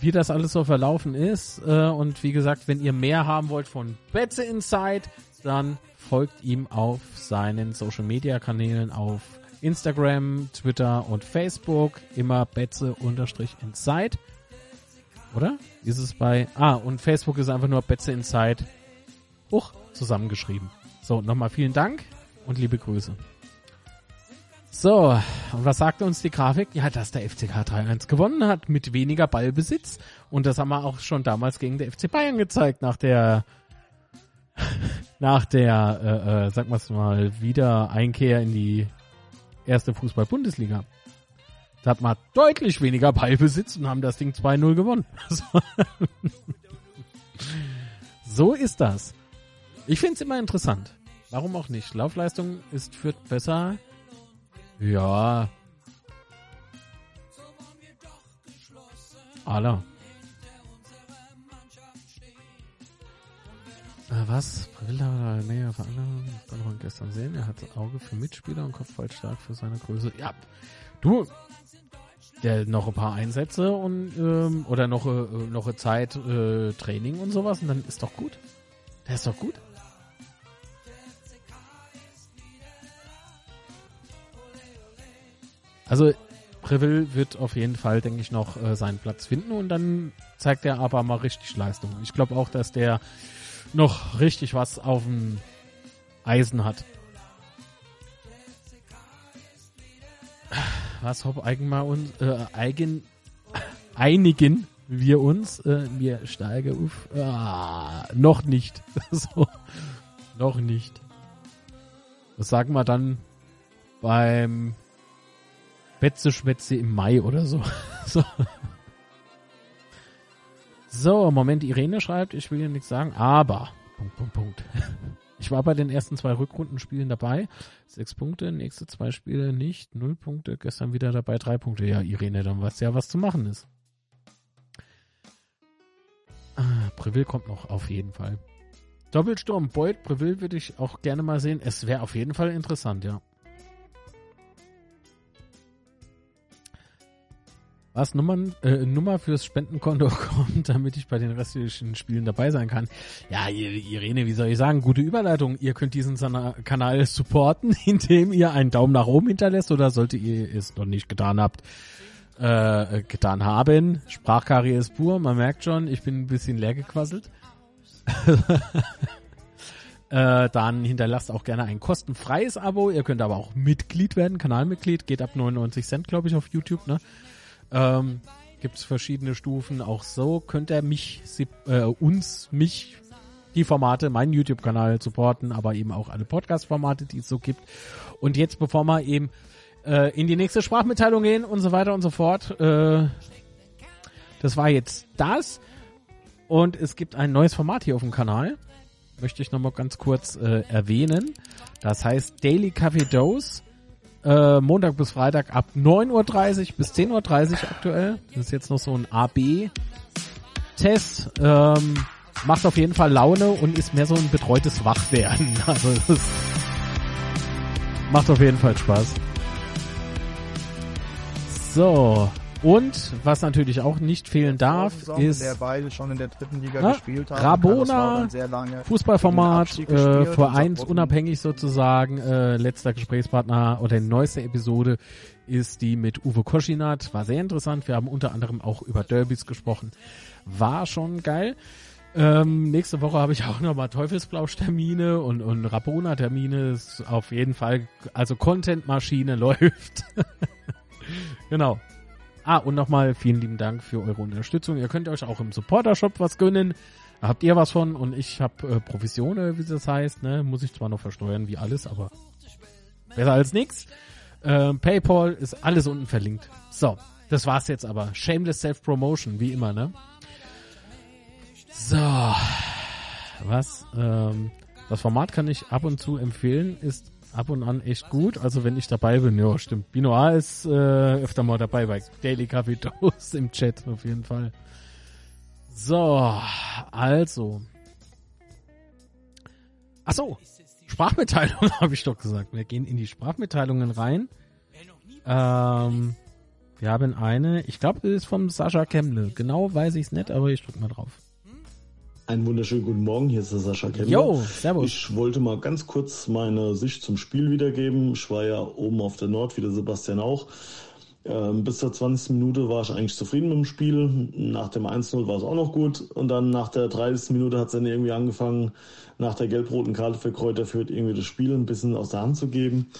wie 0.00 0.12
das 0.12 0.30
alles 0.30 0.52
so 0.52 0.64
verlaufen 0.64 1.14
ist. 1.14 1.60
Äh, 1.66 1.88
und 1.88 2.22
wie 2.22 2.32
gesagt, 2.32 2.68
wenn 2.68 2.82
ihr 2.82 2.92
mehr 2.92 3.26
haben 3.26 3.48
wollt 3.48 3.68
von 3.68 3.96
Betze 4.12 4.44
Inside, 4.44 5.02
dann 5.42 5.78
folgt 5.96 6.42
ihm 6.42 6.66
auf 6.68 7.00
seinen 7.14 7.72
Social 7.72 8.04
Media 8.04 8.38
Kanälen 8.38 8.90
auf 8.90 9.20
Instagram, 9.60 10.48
Twitter 10.52 11.06
und 11.08 11.24
Facebook 11.24 12.00
immer 12.16 12.46
Betze-Inside. 12.46 14.16
Oder? 15.34 15.58
Ist 15.84 15.98
es 15.98 16.14
bei. 16.14 16.48
Ah, 16.54 16.74
und 16.74 17.00
Facebook 17.00 17.38
ist 17.38 17.48
einfach 17.48 17.68
nur 17.68 17.82
Betze 17.82 18.12
Inside. 18.12 18.64
Hoch 19.50 19.72
zusammengeschrieben. 19.92 20.70
So, 21.02 21.20
nochmal 21.20 21.50
vielen 21.50 21.72
Dank 21.72 22.04
und 22.46 22.58
liebe 22.58 22.78
Grüße. 22.78 23.14
So, 24.72 25.10
und 25.52 25.64
was 25.64 25.78
sagt 25.78 26.00
uns 26.00 26.22
die 26.22 26.30
Grafik? 26.30 26.68
Ja, 26.74 26.88
dass 26.90 27.10
der 27.10 27.28
FCK 27.28 27.56
3-1 27.56 28.06
gewonnen 28.06 28.46
hat 28.46 28.68
mit 28.68 28.92
weniger 28.92 29.26
Ballbesitz. 29.26 29.98
Und 30.30 30.46
das 30.46 30.58
haben 30.58 30.68
wir 30.68 30.84
auch 30.84 31.00
schon 31.00 31.24
damals 31.24 31.58
gegen 31.58 31.76
der 31.76 31.90
FC 31.90 32.08
Bayern 32.10 32.38
gezeigt, 32.38 32.80
nach 32.80 32.96
der 32.96 33.44
nach 35.18 35.44
der, 35.44 36.00
äh, 36.02 36.46
äh, 36.46 36.50
sag 36.50 36.68
mal, 36.68 37.40
wieder 37.40 37.90
Einkehr 37.90 38.40
in 38.40 38.52
die 38.52 38.86
erste 39.66 39.92
Fußball-Bundesliga. 39.92 40.84
Da 41.82 41.90
hat 41.90 42.00
man 42.00 42.16
deutlich 42.34 42.80
weniger 42.80 43.12
Ballbesitz 43.12 43.76
und 43.76 43.88
haben 43.88 44.02
das 44.02 44.18
Ding 44.18 44.32
2-0 44.32 44.74
gewonnen. 44.74 45.06
so 48.26 48.54
ist 48.54 48.80
das. 48.80 49.14
Ich 49.86 49.98
finde 49.98 50.14
es 50.14 50.20
immer 50.20 50.38
interessant. 50.38 50.94
Warum 51.30 51.56
auch 51.56 51.68
nicht? 51.68 51.94
Laufleistung 51.94 52.60
ist 52.70 52.94
für 52.94 53.12
besser. 53.28 53.76
Ja. 54.80 55.48
Aller. 59.44 59.82
was? 64.30 64.68
Brilla 64.78 65.08
oder 65.08 65.42
näher 65.42 65.72
Veranlagung? 65.72 66.24
Konnte 66.48 66.64
man 66.64 66.78
gestern 66.78 67.12
sehen. 67.12 67.34
Er 67.34 67.46
hat 67.46 67.56
Auge 67.76 67.98
für 67.98 68.16
Mitspieler 68.16 68.64
und 68.64 68.72
Kopfball 68.72 69.10
stark 69.10 69.40
für 69.40 69.54
seine 69.54 69.78
Größe. 69.78 70.12
Ja, 70.18 70.32
du, 71.00 71.26
der 72.42 72.66
noch 72.66 72.86
ein 72.86 72.94
paar 72.94 73.14
Einsätze 73.14 73.72
und 73.72 74.12
ähm, 74.16 74.66
oder 74.68 74.86
noch 74.86 75.06
äh, 75.06 75.10
noch 75.10 75.66
eine 75.66 75.76
Zeit 75.76 76.16
äh, 76.16 76.72
Training 76.72 77.18
und 77.18 77.32
sowas 77.32 77.60
und 77.60 77.68
dann 77.68 77.84
ist 77.86 78.02
doch 78.02 78.14
gut. 78.14 78.38
Der 79.06 79.16
ist 79.16 79.26
doch 79.26 79.36
gut. 79.36 79.54
Also 85.90 86.12
Preville 86.62 87.14
wird 87.14 87.36
auf 87.36 87.56
jeden 87.56 87.74
Fall, 87.74 88.00
denke 88.00 88.20
ich, 88.20 88.30
noch 88.30 88.62
äh, 88.62 88.76
seinen 88.76 88.98
Platz 88.98 89.26
finden 89.26 89.50
und 89.50 89.68
dann 89.68 90.12
zeigt 90.38 90.64
er 90.64 90.78
aber 90.78 91.02
mal 91.02 91.16
richtig 91.16 91.56
Leistung. 91.56 91.90
Ich 92.04 92.12
glaube 92.12 92.36
auch, 92.36 92.48
dass 92.48 92.70
der 92.70 93.00
noch 93.72 94.20
richtig 94.20 94.54
was 94.54 94.78
auf 94.78 95.02
dem 95.02 95.38
Eisen 96.22 96.64
hat. 96.64 96.84
Was 101.02 101.24
hopp 101.24 101.44
mal 101.60 101.80
uns 101.80 102.12
äh, 102.20 102.46
eigen 102.52 103.02
einigen 103.96 104.68
wir 104.86 105.20
uns 105.20 105.58
äh, 105.60 105.88
mir 105.98 106.20
steige 106.24 106.72
auf 106.72 107.08
ah, 107.16 108.06
noch 108.14 108.44
nicht 108.44 108.82
so 109.10 109.48
noch 110.38 110.56
nicht 110.56 111.00
das 112.36 112.48
sagen 112.48 112.74
wir 112.74 112.84
dann 112.84 113.18
beim 114.02 114.74
Betze 116.00 116.32
Schwätze 116.32 116.76
im 116.76 116.94
Mai 116.94 117.22
oder 117.22 117.46
so. 117.46 117.62
so. 118.06 118.24
So, 120.88 121.30
Moment, 121.30 121.62
Irene 121.62 122.00
schreibt, 122.00 122.34
ich 122.34 122.50
will 122.50 122.58
hier 122.58 122.68
nichts 122.68 122.88
sagen, 122.88 123.12
aber, 123.12 123.70
Punkt, 123.96 124.16
Punkt, 124.16 124.32
Punkt. 124.32 124.64
Ich 125.38 125.50
war 125.50 125.62
bei 125.62 125.72
den 125.72 125.88
ersten 125.88 126.16
zwei 126.16 126.32
Rückrundenspielen 126.32 127.08
dabei. 127.08 127.48
Sechs 127.86 128.14
Punkte, 128.14 128.52
nächste 128.52 128.86
zwei 128.86 129.10
Spiele 129.10 129.52
nicht, 129.54 129.94
null 129.94 130.14
Punkte, 130.14 130.58
gestern 130.58 130.92
wieder 130.92 131.12
dabei, 131.12 131.38
drei 131.38 131.56
Punkte. 131.56 131.86
Ja, 131.86 132.02
Irene, 132.02 132.42
dann 132.42 132.60
weißt 132.60 132.80
du 132.80 132.84
ja, 132.84 132.94
was 132.94 133.08
zu 133.08 133.16
machen 133.16 133.46
ist. 133.46 133.66
Ah, 136.56 136.90
Breville 136.96 137.24
kommt 137.24 137.48
noch, 137.48 137.70
auf 137.70 137.88
jeden 137.88 138.12
Fall. 138.12 138.38
Doppelsturm, 139.12 139.70
Beuth, 139.70 140.02
Breville 140.02 140.40
würde 140.40 140.56
ich 140.56 140.78
auch 140.78 141.00
gerne 141.00 141.22
mal 141.22 141.40
sehen. 141.40 141.60
Es 141.64 141.86
wäre 141.86 142.02
auf 142.02 142.14
jeden 142.14 142.34
Fall 142.34 142.50
interessant, 142.50 143.04
ja. 143.04 143.22
Was 147.92 148.14
Nummern, 148.14 148.54
äh, 148.62 148.86
Nummer 148.86 149.18
fürs 149.18 149.44
Spendenkonto 149.44 150.08
kommt, 150.08 150.68
damit 150.68 150.96
ich 150.96 151.08
bei 151.08 151.18
den 151.18 151.32
restlichen 151.32 151.94
Spielen 151.94 152.24
dabei 152.24 152.50
sein 152.50 152.68
kann. 152.68 152.88
Ja, 153.30 153.48
Irene, 153.48 154.26
wie 154.26 154.32
soll 154.32 154.48
ich 154.48 154.58
sagen, 154.58 154.80
gute 154.80 155.00
Überleitung. 155.00 155.56
Ihr 155.58 155.74
könnt 155.74 155.94
diesen 155.94 156.16
Kanal 156.64 157.04
supporten, 157.06 157.76
indem 157.84 158.32
ihr 158.32 158.52
einen 158.52 158.70
Daumen 158.70 158.92
nach 158.92 159.06
oben 159.06 159.28
hinterlässt 159.28 159.72
oder 159.72 159.90
solltet 159.90 160.22
ihr 160.22 160.54
es 160.54 160.76
noch 160.76 160.84
nicht 160.84 161.08
getan 161.08 161.40
habt, 161.40 161.62
äh, 162.38 163.02
getan 163.02 163.44
haben. 163.44 164.02
Sprachkarriere 164.08 164.78
ist 164.78 164.94
pur, 164.94 165.18
man 165.18 165.36
merkt 165.36 165.64
schon, 165.64 165.88
ich 165.88 166.02
bin 166.02 166.22
ein 166.22 166.26
bisschen 166.28 166.58
leer 166.58 166.74
gequasselt. 166.74 167.28
äh, 170.10 170.48
dann 170.48 170.84
hinterlasst 170.84 171.30
auch 171.30 171.42
gerne 171.42 171.64
ein 171.64 171.80
kostenfreies 171.80 172.56
Abo. 172.56 172.90
Ihr 172.90 173.02
könnt 173.02 173.20
aber 173.20 173.36
auch 173.36 173.54
Mitglied 173.56 174.14
werden, 174.14 174.38
Kanalmitglied, 174.38 175.08
geht 175.08 175.22
ab 175.22 175.34
99 175.34 175.84
Cent, 175.84 176.08
glaube 176.08 176.28
ich, 176.28 176.36
auf 176.36 176.48
YouTube, 176.52 176.86
ne? 176.86 176.98
Ähm, 177.72 178.20
Gibt 178.60 178.76
es 178.76 178.84
verschiedene 178.84 179.34
Stufen. 179.34 179.80
Auch 179.80 180.02
so 180.02 180.40
könnt 180.40 180.70
ihr 180.70 180.82
mich, 180.82 181.22
äh, 181.66 181.80
uns, 181.80 182.48
mich, 182.50 182.96
die 183.54 183.64
Formate, 183.64 184.10
meinen 184.10 184.32
YouTube-Kanal 184.32 185.00
supporten, 185.00 185.52
aber 185.52 185.74
eben 185.74 185.92
auch 185.92 186.08
alle 186.08 186.24
Podcast-Formate, 186.24 187.06
die 187.06 187.18
es 187.18 187.28
so 187.28 187.38
gibt. 187.38 187.60
Und 188.20 188.36
jetzt, 188.36 188.58
bevor 188.58 188.84
wir 188.84 189.02
eben 189.02 189.30
äh, 189.84 190.10
in 190.18 190.26
die 190.26 190.36
nächste 190.36 190.62
Sprachmitteilung 190.62 191.22
gehen 191.22 191.44
und 191.44 191.60
so 191.60 191.72
weiter 191.72 191.94
und 191.94 192.02
so 192.02 192.10
fort, 192.10 192.60
äh, 192.60 193.08
das 194.42 194.56
war 194.56 194.68
jetzt 194.68 195.06
das. 195.16 195.60
Und 196.48 196.76
es 196.76 196.96
gibt 196.96 197.14
ein 197.14 197.32
neues 197.32 197.54
Format 197.54 197.84
hier 197.84 197.94
auf 197.94 198.02
dem 198.02 198.10
Kanal. 198.10 198.58
Möchte 199.20 199.42
ich 199.42 199.52
nochmal 199.52 199.72
ganz 199.72 199.98
kurz 199.98 200.36
äh, 200.36 200.64
erwähnen. 200.68 201.34
Das 201.80 202.04
heißt 202.04 202.42
Daily 202.44 202.70
Coffee 202.70 203.04
Dose 203.04 203.62
äh, 204.24 204.60
Montag 204.60 204.96
bis 204.96 205.12
Freitag 205.12 205.54
ab 205.54 205.66
9.30 205.76 206.10
Uhr 206.10 206.66
bis 206.76 206.92
10.30 206.92 207.52
Uhr 207.52 207.58
aktuell. 207.70 208.18
Das 208.34 208.46
ist 208.46 208.52
jetzt 208.52 208.70
noch 208.70 208.78
so 208.78 208.96
ein 208.96 209.06
AB-Test. 209.10 209.70
Ähm, 211.40 211.94
macht 212.44 212.64
auf 212.66 212.76
jeden 212.76 212.94
Fall 212.94 213.12
Laune 213.12 213.50
und 213.50 213.78
ist 213.78 213.94
mehr 213.94 214.06
so 214.06 214.14
ein 214.14 214.28
betreutes 214.30 214.84
Wachwerden. 214.84 215.56
Also 215.66 215.92
das 216.08 216.20
macht 218.12 218.28
auf 218.30 218.40
jeden 218.40 218.58
Fall 218.58 218.76
Spaß. 218.76 219.14
So, 221.74 222.28
und 222.62 223.12
was 223.24 223.40
natürlich 223.42 223.80
auch 223.80 224.00
nicht 224.00 224.28
fehlen 224.28 224.58
darf, 224.58 225.08
ist 225.18 225.42
der 225.42 225.54
beide 225.54 225.90
schon 225.90 226.10
in 226.10 226.18
der 226.18 226.28
dritten 226.28 226.60
Liga 226.60 226.80
na, 226.82 226.92
gespielt 226.92 227.30
haben. 227.30 227.40
Rabona, 227.40 228.28
Fußballformat, 228.84 229.78
äh, 229.78 230.26
vereinsunabhängig 230.26 231.40
sozusagen. 231.40 232.18
Äh, 232.18 232.56
letzter 232.58 232.92
Gesprächspartner 232.92 233.78
oder 233.82 233.98
die 233.98 234.06
neueste 234.06 234.42
Episode 234.42 234.98
ist 235.46 235.80
die 235.80 235.96
mit 235.96 236.24
Uwe 236.24 236.44
Koschinat. 236.44 237.12
War 237.14 237.24
sehr 237.24 237.40
interessant. 237.40 237.88
Wir 237.88 237.96
haben 237.96 238.08
unter 238.08 238.32
anderem 238.32 238.60
auch 238.60 238.82
über 238.82 239.04
Derbys 239.04 239.46
gesprochen. 239.46 239.90
War 240.44 240.86
schon 240.86 241.22
geil. 241.22 241.56
Ähm, 242.14 242.70
nächste 242.70 243.00
Woche 243.00 243.18
habe 243.18 243.32
ich 243.32 243.44
auch 243.46 243.60
nochmal 243.60 243.88
Teufelsblausch-Termine 243.88 245.20
und, 245.20 245.40
und 245.42 245.64
Rabona-Termine. 245.64 246.78
Auf 247.06 247.32
jeden 247.32 247.54
Fall, 247.54 247.88
also 248.12 248.36
Content-Maschine 248.36 249.34
läuft. 249.36 250.04
genau. 251.48 251.80
Ah, 252.44 252.56
und 252.56 252.74
nochmal 252.74 253.14
vielen 253.14 253.40
lieben 253.40 253.56
Dank 253.58 253.82
für 253.82 254.00
eure 254.00 254.22
Unterstützung. 254.22 254.76
Ihr 254.76 254.88
könnt 254.88 255.08
euch 255.08 255.22
auch 255.24 255.40
im 255.40 255.52
Supporter-Shop 255.52 256.18
was 256.18 256.38
gönnen. 256.38 256.74
Da 257.20 257.28
habt 257.28 257.42
ihr 257.42 257.54
was 257.54 257.70
von 257.70 257.94
und 257.96 258.16
ich 258.16 258.40
habe 258.40 258.66
äh, 258.66 258.80
Provisionen, 258.80 259.58
wie 259.58 259.64
das 259.64 259.86
heißt. 259.86 260.22
Ne? 260.22 260.42
Muss 260.42 260.62
ich 260.62 260.72
zwar 260.72 260.88
noch 260.88 261.00
versteuern 261.00 261.48
wie 261.48 261.58
alles, 261.58 261.86
aber 261.86 262.10
besser 263.14 263.32
als 263.32 263.52
nichts. 263.52 263.86
Äh, 264.42 264.72
PayPal 264.74 265.34
ist 265.34 265.62
alles 265.64 265.86
unten 265.86 266.06
verlinkt. 266.06 266.48
So, 266.70 266.96
das 267.28 267.46
war's 267.46 267.68
jetzt 267.68 267.84
aber. 267.84 268.14
Shameless 268.14 268.60
Self-Promotion, 268.60 269.38
wie 269.38 269.52
immer, 269.52 269.72
ne? 269.72 269.92
So, 271.72 271.96
was? 273.44 273.84
Ähm, 273.94 274.50
das 274.88 275.02
Format 275.02 275.32
kann 275.32 275.46
ich 275.46 275.66
ab 275.68 275.84
und 275.84 276.00
zu 276.00 276.16
empfehlen, 276.16 276.78
ist 276.80 277.12
ab 277.32 277.50
und 277.50 277.62
an 277.62 277.80
echt 277.82 278.08
gut. 278.10 278.38
Also 278.38 278.64
wenn 278.64 278.76
ich 278.76 278.86
dabei 278.86 279.18
bin, 279.20 279.38
ja, 279.38 279.58
stimmt. 279.58 279.92
Binoir 279.92 280.32
ist 280.34 280.66
äh, 280.66 280.70
öfter 280.70 281.42
mal 281.42 281.58
dabei 281.58 281.86
bei 281.86 282.02
Daily 282.22 282.46
Coffee 282.46 282.76
Toast 283.00 283.34
im 283.34 283.50
Chat 283.50 283.86
auf 283.86 284.04
jeden 284.04 284.24
Fall. 284.24 284.52
So, 285.74 286.34
also. 286.90 287.60
Ach 290.04 290.12
so, 290.12 290.38
Sprachmitteilung 290.86 291.70
habe 291.80 291.94
ich 291.94 292.02
doch 292.02 292.18
gesagt. 292.18 292.52
Wir 292.52 292.64
gehen 292.64 292.86
in 292.86 292.96
die 292.96 293.06
Sprachmitteilungen 293.06 293.90
rein. 293.90 294.28
Ähm, 295.26 296.16
wir 296.78 296.90
haben 296.90 297.14
eine, 297.14 297.62
ich 297.62 297.78
glaube, 297.78 298.00
das 298.00 298.10
ist 298.10 298.24
vom 298.24 298.50
Sascha 298.50 298.86
Kemble. 298.86 299.30
Genau 299.34 299.72
weiß 299.72 299.94
ich 299.94 300.06
es 300.06 300.12
nicht, 300.12 300.30
aber 300.30 300.48
ich 300.48 300.62
drücke 300.62 300.80
mal 300.80 300.88
drauf. 300.88 301.18
Einen 302.30 302.46
wunderschönen 302.46 302.84
guten 302.84 303.02
Morgen, 303.02 303.28
hier 303.28 303.40
ist 303.40 303.50
der 303.50 303.58
Sascha 303.58 303.90
Kemmler. 303.90 304.08
Jo, 304.08 304.40
servus. 304.40 304.86
Ich 304.86 305.16
wollte 305.16 305.40
mal 305.40 305.58
ganz 305.58 305.88
kurz 305.88 306.28
meine 306.28 306.76
Sicht 306.76 307.02
zum 307.02 307.16
Spiel 307.16 307.50
wiedergeben. 307.50 308.12
Ich 308.12 308.30
war 308.30 308.44
ja 308.44 308.60
oben 308.60 309.00
auf 309.00 309.16
der 309.16 309.26
Nord, 309.26 309.56
wie 309.56 309.62
der 309.62 309.72
Sebastian 309.72 310.20
auch. 310.20 310.46
Ähm, 311.24 311.64
bis 311.64 311.78
zur 311.78 311.92
20. 311.92 312.30
Minute 312.30 312.68
war 312.68 312.82
ich 312.82 312.90
eigentlich 312.90 313.16
zufrieden 313.16 313.48
mit 313.48 313.56
dem 313.56 313.64
Spiel. 313.64 314.28
Nach 314.36 314.68
dem 314.68 314.86
1-0 314.86 315.26
war 315.26 315.38
es 315.38 315.42
auch 315.42 315.56
noch 315.56 315.72
gut. 315.72 316.02
Und 316.14 316.28
dann 316.28 316.50
nach 316.50 316.68
der 316.68 316.86
30. 316.86 317.30
Minute 317.30 317.58
hat 317.58 317.66
es 317.66 317.72
dann 317.72 317.84
irgendwie 317.84 318.12
angefangen, 318.12 318.70
nach 319.18 319.34
der 319.34 319.48
gelb-roten 319.48 319.92
Karte 319.92 320.16
für 320.16 320.30
Kräuter 320.30 320.66
führt, 320.66 320.92
irgendwie 320.92 321.14
das 321.14 321.24
Spiel 321.24 321.52
ein 321.52 321.66
bisschen 321.66 321.96
aus 321.96 322.10
der 322.10 322.20
Hand 322.20 322.36
zu 322.36 322.46
geben. 322.46 322.92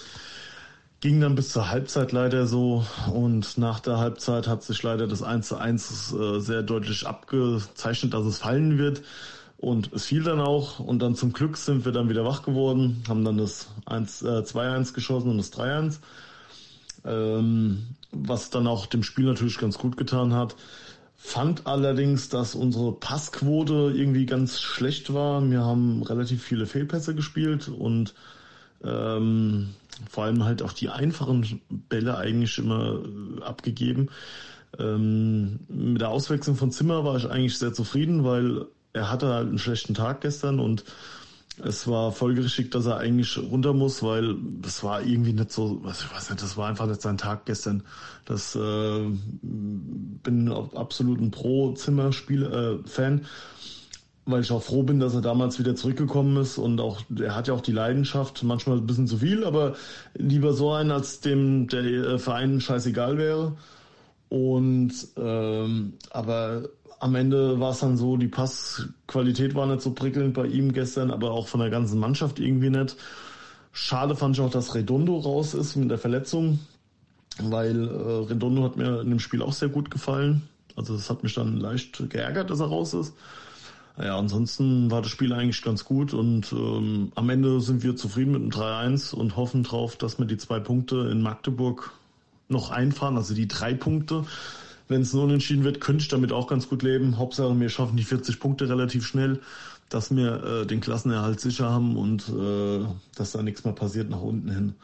Ging 1.01 1.19
dann 1.19 1.33
bis 1.33 1.49
zur 1.49 1.69
Halbzeit 1.69 2.11
leider 2.11 2.45
so 2.45 2.85
und 3.11 3.57
nach 3.57 3.79
der 3.79 3.97
Halbzeit 3.97 4.47
hat 4.47 4.61
sich 4.61 4.83
leider 4.83 5.07
das 5.07 5.23
1 5.23 5.47
zu 5.47 5.57
1 5.57 6.13
äh, 6.13 6.39
sehr 6.39 6.61
deutlich 6.61 7.07
abgezeichnet, 7.07 8.13
dass 8.13 8.25
es 8.25 8.37
fallen 8.37 8.77
wird. 8.77 9.01
Und 9.57 9.91
es 9.93 10.05
fiel 10.05 10.23
dann 10.23 10.39
auch 10.39 10.79
und 10.79 10.99
dann 10.99 11.15
zum 11.15 11.33
Glück 11.33 11.57
sind 11.57 11.85
wir 11.85 11.91
dann 11.91 12.09
wieder 12.09 12.23
wach 12.23 12.43
geworden, 12.43 13.03
haben 13.07 13.25
dann 13.25 13.37
das 13.37 13.69
1, 13.85 14.21
äh, 14.21 14.43
2-1 14.43 14.93
geschossen 14.93 15.29
und 15.29 15.37
das 15.37 15.51
3-1. 15.51 15.99
Ähm, 17.03 17.87
was 18.11 18.51
dann 18.51 18.67
auch 18.67 18.85
dem 18.85 19.01
Spiel 19.01 19.25
natürlich 19.25 19.57
ganz 19.57 19.79
gut 19.79 19.97
getan 19.97 20.33
hat. 20.33 20.55
Fand 21.15 21.65
allerdings, 21.67 22.29
dass 22.29 22.55
unsere 22.55 22.93
Passquote 22.93 23.93
irgendwie 23.95 24.25
ganz 24.25 24.59
schlecht 24.59 25.13
war. 25.13 25.41
Wir 25.49 25.63
haben 25.63 26.03
relativ 26.03 26.43
viele 26.43 26.65
Fehlpässe 26.65 27.15
gespielt 27.15 27.69
und 27.69 28.13
ähm, 28.83 29.69
vor 30.09 30.25
allem 30.25 30.43
halt 30.43 30.61
auch 30.61 30.73
die 30.73 30.89
einfachen 30.89 31.61
Bälle 31.69 32.17
eigentlich 32.17 32.57
immer 32.57 33.01
äh, 33.03 33.43
abgegeben. 33.43 34.09
Ähm, 34.79 35.59
mit 35.67 36.01
der 36.01 36.09
Auswechslung 36.09 36.55
von 36.55 36.71
Zimmer 36.71 37.03
war 37.03 37.17
ich 37.17 37.29
eigentlich 37.29 37.57
sehr 37.57 37.73
zufrieden, 37.73 38.23
weil 38.23 38.65
er 38.93 39.11
hatte 39.11 39.27
halt 39.27 39.49
einen 39.49 39.59
schlechten 39.59 39.93
Tag 39.93 40.21
gestern 40.21 40.59
und 40.59 40.83
es 41.63 41.87
war 41.87 42.11
folgerichtig, 42.11 42.71
dass 42.71 42.85
er 42.85 42.97
eigentlich 42.97 43.37
runter 43.37 43.73
muss, 43.73 44.01
weil 44.01 44.35
das 44.61 44.83
war 44.83 45.01
irgendwie 45.03 45.33
nicht 45.33 45.51
so, 45.51 45.81
ich 45.85 46.11
weiß 46.11 46.29
nicht, 46.29 46.41
das 46.41 46.57
war 46.57 46.69
einfach 46.69 46.87
nicht 46.87 47.01
sein 47.01 47.17
Tag 47.17 47.45
gestern. 47.45 47.83
Das 48.25 48.55
äh, 48.55 49.09
bin 49.41 50.51
absolut 50.51 51.19
ein 51.19 51.31
Pro-Zimmer-Spiel-Fan. 51.31 53.19
Äh, 53.19 53.21
weil 54.25 54.41
ich 54.41 54.51
auch 54.51 54.61
froh 54.61 54.83
bin, 54.83 54.99
dass 54.99 55.15
er 55.15 55.21
damals 55.21 55.57
wieder 55.59 55.75
zurückgekommen 55.75 56.37
ist 56.37 56.57
und 56.57 56.79
auch 56.79 57.01
er 57.19 57.35
hat 57.35 57.47
ja 57.47 57.53
auch 57.53 57.61
die 57.61 57.71
Leidenschaft, 57.71 58.43
manchmal 58.43 58.77
ein 58.77 58.85
bisschen 58.85 59.07
zu 59.07 59.17
viel, 59.17 59.43
aber 59.43 59.75
lieber 60.13 60.53
so 60.53 60.71
einen, 60.71 60.91
als 60.91 61.21
dem 61.21 61.67
der 61.67 61.83
äh, 61.83 62.19
Verein 62.19 62.61
scheißegal 62.61 63.17
wäre. 63.17 63.57
Und 64.29 64.93
ähm, 65.17 65.93
aber 66.11 66.69
am 66.99 67.15
Ende 67.15 67.59
war 67.59 67.71
es 67.71 67.79
dann 67.79 67.97
so, 67.97 68.15
die 68.15 68.27
Passqualität 68.27 69.55
war 69.55 69.65
nicht 69.65 69.81
so 69.81 69.91
prickelnd 69.91 70.35
bei 70.35 70.45
ihm 70.45 70.71
gestern, 70.71 71.09
aber 71.09 71.31
auch 71.31 71.47
von 71.47 71.59
der 71.59 71.71
ganzen 71.71 71.99
Mannschaft 71.99 72.39
irgendwie 72.39 72.69
nicht. 72.69 72.95
Schade 73.73 74.15
fand 74.15 74.37
ich 74.37 74.41
auch, 74.41 74.51
dass 74.51 74.75
Redondo 74.75 75.17
raus 75.17 75.53
ist 75.55 75.75
mit 75.75 75.89
der 75.89 75.97
Verletzung, 75.97 76.59
weil 77.41 77.87
äh, 77.87 78.27
Redondo 78.29 78.63
hat 78.63 78.77
mir 78.77 79.01
in 79.01 79.09
dem 79.09 79.19
Spiel 79.19 79.41
auch 79.41 79.53
sehr 79.53 79.69
gut 79.69 79.89
gefallen. 79.89 80.43
Also 80.75 80.95
das 80.95 81.09
hat 81.09 81.23
mich 81.23 81.33
dann 81.33 81.57
leicht 81.57 82.09
geärgert, 82.09 82.49
dass 82.51 82.59
er 82.59 82.67
raus 82.67 82.93
ist. 82.93 83.13
Ja, 83.97 84.17
ansonsten 84.17 84.89
war 84.89 85.01
das 85.01 85.11
Spiel 85.11 85.33
eigentlich 85.33 85.61
ganz 85.61 85.83
gut 85.83 86.13
und 86.13 86.51
ähm, 86.53 87.11
am 87.15 87.29
Ende 87.29 87.59
sind 87.59 87.83
wir 87.83 87.95
zufrieden 87.95 88.31
mit 88.31 88.41
dem 88.41 88.49
3-1 88.49 89.13
und 89.13 89.35
hoffen 89.35 89.63
drauf, 89.63 89.97
dass 89.97 90.17
wir 90.17 90.25
die 90.25 90.37
zwei 90.37 90.59
Punkte 90.59 91.09
in 91.11 91.21
Magdeburg 91.21 91.91
noch 92.47 92.71
einfahren, 92.71 93.17
also 93.17 93.33
die 93.33 93.47
drei 93.47 93.73
Punkte. 93.73 94.25
Wenn 94.87 95.01
es 95.01 95.13
nur 95.13 95.23
unentschieden 95.23 95.63
wird, 95.63 95.81
könnte 95.81 96.03
ich 96.03 96.09
damit 96.09 96.31
auch 96.31 96.47
ganz 96.47 96.67
gut 96.67 96.83
leben. 96.83 97.17
Hauptsache, 97.17 97.57
wir 97.57 97.69
schaffen 97.69 97.95
die 97.95 98.03
40 98.03 98.39
Punkte 98.39 98.67
relativ 98.69 99.05
schnell, 99.05 99.39
dass 99.89 100.13
wir 100.13 100.43
äh, 100.43 100.65
den 100.65 100.81
Klassenerhalt 100.81 101.39
sicher 101.39 101.69
haben 101.69 101.95
und 101.97 102.27
äh, 102.29 102.85
dass 103.15 103.31
da 103.31 103.41
nichts 103.41 103.63
mehr 103.63 103.73
passiert 103.73 104.09
nach 104.09 104.21
unten 104.21 104.49
hin. 104.49 104.75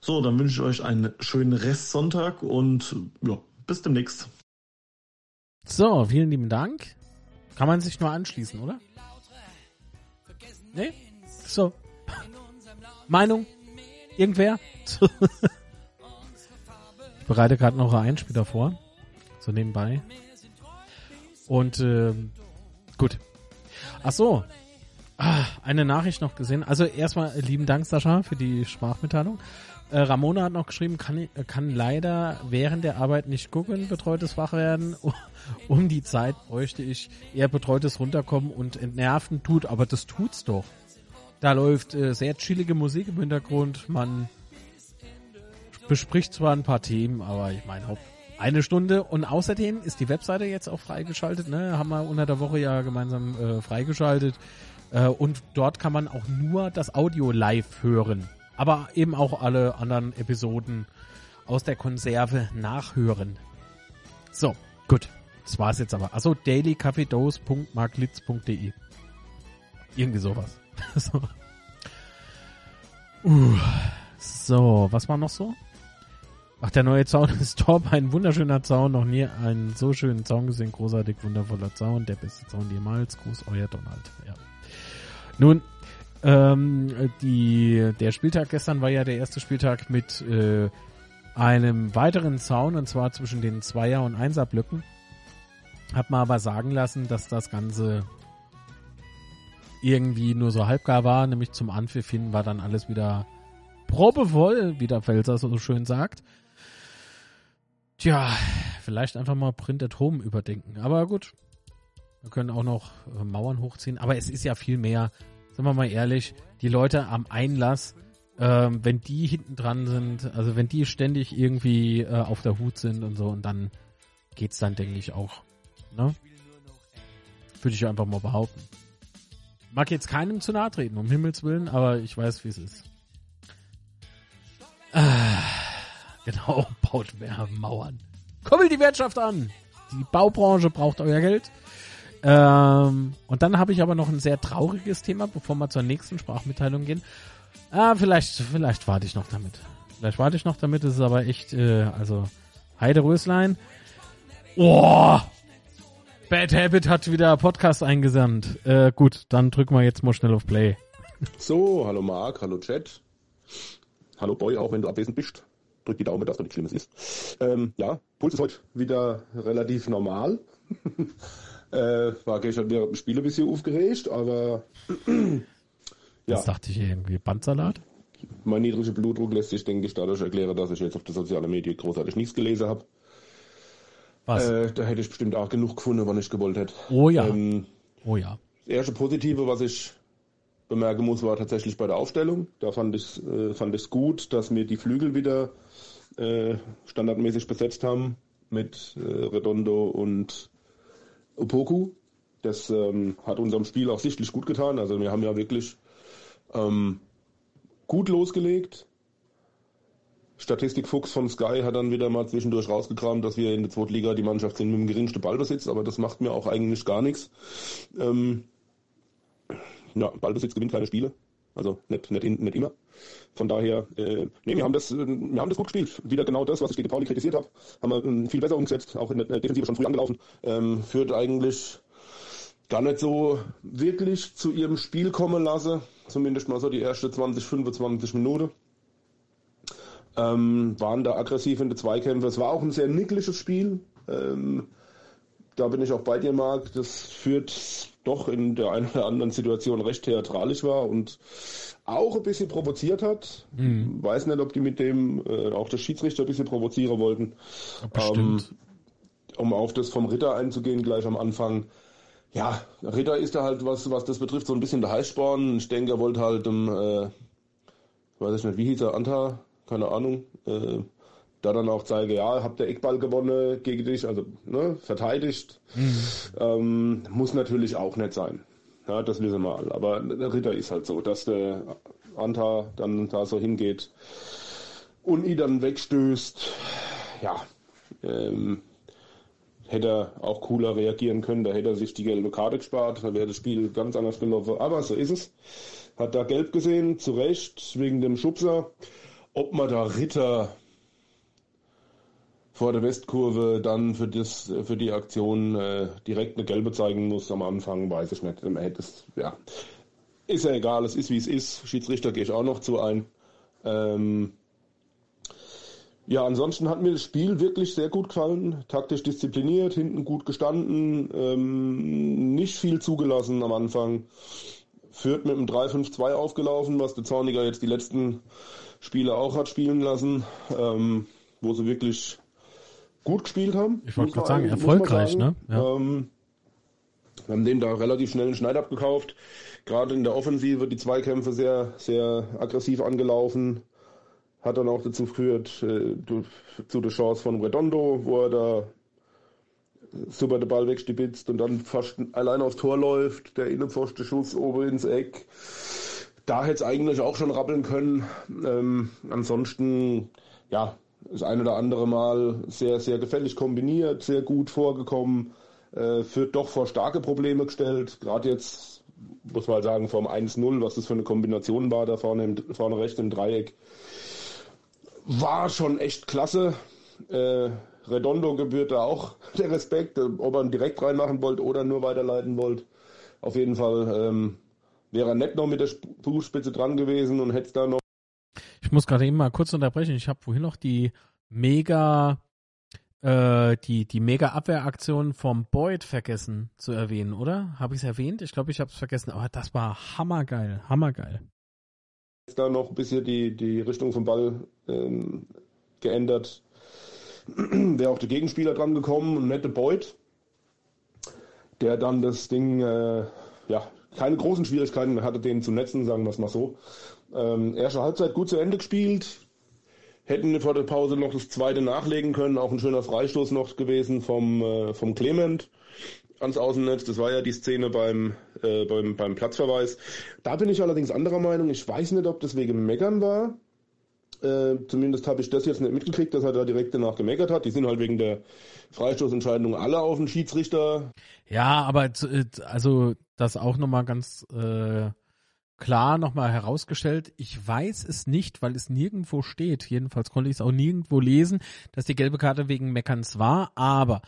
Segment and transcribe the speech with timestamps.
[0.00, 4.28] So, dann wünsche ich euch einen schönen Restsonntag und ja, bis demnächst.
[5.66, 6.94] So, vielen lieben Dank.
[7.56, 8.80] Kann man sich nur anschließen, oder?
[10.72, 10.92] Nee?
[11.46, 11.72] So.
[13.08, 13.46] Meinung?
[14.16, 14.58] Irgendwer?
[14.84, 14.98] ich
[17.26, 18.78] bereite gerade noch einen Einspieler vor.
[19.40, 20.00] So nebenbei.
[21.46, 22.14] Und äh,
[22.96, 23.18] gut.
[24.02, 24.44] Ach so.
[25.16, 26.64] Ah, eine Nachricht noch gesehen.
[26.64, 29.38] Also erstmal lieben Dank, Sascha, für die Sprachmitteilung.
[29.94, 34.96] Äh, Ramona hat noch geschrieben, kann, kann leider während der Arbeit nicht gucken, betreutes Wachwerden.
[35.68, 40.64] Um die Zeit bräuchte ich eher betreutes Runterkommen und entnerven tut, aber das tut's doch.
[41.38, 43.88] Da läuft äh, sehr chillige Musik im Hintergrund.
[43.88, 44.28] Man
[45.86, 47.96] bespricht zwar ein paar Themen, aber ich meine,
[48.38, 49.04] eine Stunde.
[49.04, 51.46] Und außerdem ist die Webseite jetzt auch freigeschaltet.
[51.46, 51.78] Ne?
[51.78, 54.34] Haben wir unter der Woche ja gemeinsam äh, freigeschaltet.
[54.90, 59.74] Äh, und dort kann man auch nur das Audio live hören aber eben auch alle
[59.76, 60.86] anderen Episoden
[61.46, 63.38] aus der Konserve nachhören.
[64.32, 64.56] So,
[64.88, 65.08] gut.
[65.44, 66.14] Das war's jetzt aber.
[66.14, 68.72] Also dailycafedose.marklitz.de
[69.96, 70.58] Irgendwie sowas.
[70.96, 71.20] so.
[73.24, 73.56] Uh.
[74.18, 75.54] so, was war noch so?
[76.60, 77.92] Ach, der neue Zaun ist top.
[77.92, 78.92] Ein wunderschöner Zaun.
[78.92, 80.72] Noch nie einen so schönen Zaun gesehen.
[80.72, 82.06] Großartig, wundervoller Zaun.
[82.06, 83.18] Der beste Zaun jemals.
[83.18, 84.10] Gruß, euer Donald.
[84.26, 84.32] Ja.
[85.38, 85.60] Nun,
[86.24, 90.70] ähm, die, der Spieltag gestern war ja der erste Spieltag mit äh,
[91.34, 94.82] einem weiteren Zaun und zwar zwischen den Zweier- und Einserblöcken.
[95.92, 98.04] Hab mal aber sagen lassen, dass das Ganze
[99.82, 103.26] irgendwie nur so halbgar war, nämlich zum Anpfiff hin war dann alles wieder
[103.86, 106.22] probevoll, wie der Felser so schön sagt.
[107.98, 108.30] Tja,
[108.80, 110.78] vielleicht einfach mal Print at Home überdenken.
[110.80, 111.34] Aber gut,
[112.22, 113.98] wir können auch noch äh, Mauern hochziehen.
[113.98, 115.10] Aber es ist ja viel mehr
[115.54, 117.94] sagen wir mal ehrlich, die Leute am Einlass,
[118.38, 122.78] ähm, wenn die hinten dran sind, also wenn die ständig irgendwie äh, auf der Hut
[122.78, 123.70] sind und so, und dann
[124.34, 125.42] geht's dann, denke ich, auch.
[125.96, 126.14] Ne?
[127.62, 128.60] Würde ich einfach mal behaupten.
[129.72, 132.84] Mag jetzt keinem zu nahe treten, um Himmels Willen, aber ich weiß, wie es ist.
[134.92, 135.42] Ah,
[136.24, 138.00] genau, baut mehr Mauern.
[138.44, 139.50] Kuppelt die Wirtschaft an!
[139.92, 141.50] Die Baubranche braucht euer Geld.
[142.24, 146.18] Ähm, und dann habe ich aber noch ein sehr trauriges Thema, bevor wir zur nächsten
[146.18, 147.02] Sprachmitteilung gehen.
[147.70, 149.60] Ah, vielleicht, vielleicht warte ich noch damit.
[149.98, 152.24] Vielleicht warte ich noch damit, es ist aber echt, äh, also,
[152.80, 153.58] Heide Röslein.
[154.56, 155.20] Oh!
[156.30, 158.64] Bad Habit hat wieder Podcast eingesandt.
[158.64, 160.76] Äh, gut, dann drücken wir jetzt mal schnell auf Play.
[161.36, 163.00] So, hallo Marc, hallo Chat.
[164.18, 165.44] Hallo Boy, auch wenn du abwesend bist.
[165.84, 167.36] Drück die Daumen, dass da nichts Schlimmes ist.
[167.40, 170.38] Ähm, ja, Puls ist heute wieder relativ normal.
[171.74, 174.62] Äh, war gestern wieder im Spiel ein bisschen aufgeregt, aber
[175.06, 175.40] ja.
[176.26, 177.80] Das dachte ich irgendwie Bandsalat.
[178.44, 181.50] Mein niedriger Blutdruck lässt sich, denke ich, dadurch erklären, dass ich jetzt auf der sozialen
[181.50, 182.84] Medien großartig nichts gelesen habe.
[184.26, 184.48] Was?
[184.48, 186.72] Äh, da hätte ich bestimmt auch genug gefunden, wenn ich gewollt hätte.
[186.90, 187.26] Oh ja.
[187.26, 187.66] Ähm,
[188.04, 188.38] oh ja.
[188.66, 189.92] Das erste Positive, was ich
[190.68, 192.46] bemerken muss, war tatsächlich bei der Aufstellung.
[192.60, 195.50] Da fand ich äh, fand ich gut, dass wir die Flügel wieder
[196.16, 196.54] äh,
[196.86, 198.16] standardmäßig besetzt haben
[198.48, 200.50] mit äh, Redondo und
[201.36, 201.90] Opoku.
[202.42, 204.78] Das ähm, hat unserem Spiel auch sichtlich gut getan.
[204.78, 205.76] Also wir haben ja wirklich
[206.52, 207.00] ähm,
[207.86, 208.86] gut losgelegt.
[210.36, 213.92] Statistik Fuchs von Sky hat dann wieder mal zwischendurch rausgekramt, dass wir in der zweiten
[213.92, 217.02] Liga die Mannschaft sind mit dem geringsten Ballbesitz, aber das macht mir auch eigentlich gar
[217.02, 217.30] nichts.
[217.98, 218.44] Ähm,
[219.94, 221.12] ja, Ballbesitz gewinnt keine Spiele.
[221.54, 222.72] Also nicht, nicht, nicht immer.
[223.34, 226.00] Von daher, äh, nee, wir haben das, äh, wir haben das gut gespielt.
[226.04, 227.48] Wieder genau das, was ich gegen Pauli kritisiert habe,
[227.82, 230.18] haben wir ähm, viel besser umgesetzt, auch in der Defensive schon früh angelaufen.
[230.42, 231.78] Ähm, führt eigentlich
[232.68, 235.80] gar nicht so wirklich zu ihrem Spiel kommen lasse.
[236.08, 238.50] Zumindest mal so die erste 20, 25 Minuten.
[240.16, 242.28] Ähm, waren da aggressiv in den Zweikämpfen.
[242.28, 243.80] Es war auch ein sehr nickliges Spiel.
[244.08, 244.68] Ähm,
[245.56, 246.72] da bin ich auch bei dir, Marc.
[246.72, 251.18] Das führt doch in der einen oder anderen Situation recht theatralisch war und
[251.84, 253.46] auch ein bisschen provoziert hat.
[253.56, 254.02] Mhm.
[254.02, 257.32] Weiß nicht, ob die mit dem äh, auch der Schiedsrichter ein bisschen provozieren wollten.
[257.94, 258.40] Ähm,
[259.36, 261.66] um auf das vom Ritter einzugehen, gleich am Anfang.
[262.32, 265.56] Ja, Ritter ist da halt, was, was das betrifft, so ein bisschen der Heißsporn.
[265.56, 267.08] Ich denke, er wollte halt, um, äh,
[268.18, 269.38] weiß ich nicht, wie hieß er, Anta?
[269.66, 270.24] Keine Ahnung.
[270.46, 270.80] Äh,
[271.44, 275.60] da dann auch zeige, ja, habt ihr Eckball gewonnen gegen dich, also ne, verteidigt.
[275.74, 275.98] Mhm.
[276.38, 278.40] Ähm, muss natürlich auch nicht sein.
[278.88, 279.74] Ja, das wissen wir alle.
[279.74, 281.62] Aber der Ritter ist halt so, dass der
[282.16, 283.90] Anta dann da so hingeht
[285.02, 286.50] und ihn dann wegstößt.
[287.22, 287.42] Ja,
[288.02, 288.62] ähm,
[289.66, 293.14] hätte er auch cooler reagieren können, da hätte er sich die gelbe Karte gespart, da
[293.14, 294.56] wäre das Spiel ganz anders gelaufen.
[294.58, 295.32] Aber so ist es.
[295.96, 298.70] Hat da gelb gesehen, zu Recht, wegen dem Schubser.
[299.32, 300.54] Ob man da Ritter
[302.54, 307.30] vor der Westkurve dann für, das, für die Aktion äh, direkt eine gelbe zeigen muss
[307.32, 308.44] am Anfang, weiß ich nicht.
[308.44, 309.36] Man hätte es, ja.
[310.28, 311.66] Ist ja egal, es ist wie es ist.
[311.66, 313.06] Schiedsrichter gehe ich auch noch zu ein.
[313.64, 314.34] Ähm,
[316.06, 318.64] ja, ansonsten hat mir das Spiel wirklich sehr gut gefallen.
[318.68, 324.04] Taktisch diszipliniert, hinten gut gestanden, ähm, nicht viel zugelassen am Anfang.
[324.92, 328.20] Führt mit einem 3-5-2 aufgelaufen, was der Zorniger jetzt die letzten
[328.78, 330.22] Spiele auch hat spielen lassen,
[330.56, 331.08] ähm,
[331.40, 332.18] wo sie wirklich
[333.04, 333.82] gut gespielt haben.
[333.86, 335.36] Ich wollte gerade sagen, erfolgreich, sagen.
[335.48, 335.54] ne?
[335.54, 335.76] Ja.
[335.76, 336.10] Ähm,
[337.26, 339.14] wir haben dem da relativ schnell einen Schneid abgekauft.
[339.64, 343.62] Gerade in der Offensive die Zweikämpfe sehr, sehr aggressiv angelaufen.
[344.42, 345.96] Hat dann auch dazu geführt, äh,
[346.68, 348.64] zu der Chance von Redondo, wo er da
[350.10, 354.68] super den Ball wegstibitzt und dann fast allein aufs Tor läuft, der innenpfosten Schuss oben
[354.68, 355.26] ins Eck.
[356.26, 358.04] Da hätte es eigentlich auch schon rappeln können.
[358.44, 360.10] Ähm, ansonsten,
[360.50, 360.76] ja,
[361.10, 365.32] das ein oder andere Mal sehr, sehr gefällig kombiniert, sehr gut vorgekommen,
[365.72, 367.98] äh, führt doch vor starke Probleme gestellt.
[368.00, 368.82] Gerade jetzt
[369.24, 372.54] muss man halt sagen, vom 1-0, was das für eine Kombination war, da vorne, im,
[372.54, 373.54] vorne rechts im Dreieck,
[375.06, 376.54] war schon echt klasse.
[377.08, 377.50] Äh,
[377.86, 382.36] Redondo gebührt da auch der Respekt, ob er ihn direkt reinmachen wollte oder nur weiterleiten
[382.36, 382.64] wollte.
[383.20, 384.36] Auf jeden Fall ähm,
[384.90, 385.68] wäre er nett noch mit der
[386.02, 387.80] Fußspitze dran gewesen und hätte es da noch
[388.64, 389.94] ich muss gerade eben mal kurz unterbrechen.
[389.94, 390.92] Ich habe vorhin noch die
[391.28, 392.18] mega
[393.04, 397.54] äh, die, die Mega-Abwehraktion vom Boyd vergessen zu erwähnen, oder?
[397.58, 398.22] Habe ich es erwähnt?
[398.22, 401.20] Ich glaube, ich habe es vergessen, aber das war hammergeil, hammergeil.
[402.26, 405.26] Jetzt da noch ein bisschen die, die Richtung vom Ball ähm,
[405.80, 406.42] geändert.
[407.26, 409.94] Wäre auch der Gegenspieler dran gekommen, nette Boyd,
[411.60, 413.04] der dann das Ding, äh,
[413.48, 416.56] ja, keine großen Schwierigkeiten hatte, den zu netzen, sagen wir es mal so.
[417.14, 419.06] Ähm, erste Halbzeit gut zu Ende gespielt.
[420.04, 422.36] Hätten vor der Pause noch das zweite nachlegen können.
[422.36, 425.48] Auch ein schöner Freistoß noch gewesen vom, äh, vom Clement
[426.20, 426.84] ans Außennetz.
[426.84, 429.78] Das war ja die Szene beim, äh, beim, beim Platzverweis.
[430.22, 431.48] Da bin ich allerdings anderer Meinung.
[431.50, 433.34] Ich weiß nicht, ob das wegen Meckern war.
[434.22, 437.44] Äh, zumindest habe ich das jetzt nicht mitgekriegt, dass er da direkt danach gemeckert hat.
[437.44, 438.22] Die sind halt wegen der
[438.70, 440.92] Freistoßentscheidung alle auf den Schiedsrichter.
[441.28, 444.90] Ja, aber äh, also das auch nochmal ganz äh,
[445.56, 447.12] klar nochmal herausgestellt.
[447.16, 449.68] Ich weiß es nicht, weil es nirgendwo steht.
[449.68, 451.40] Jedenfalls konnte ich es auch nirgendwo lesen,
[451.72, 453.52] dass die gelbe Karte wegen Meckerns war.
[453.54, 454.02] Aber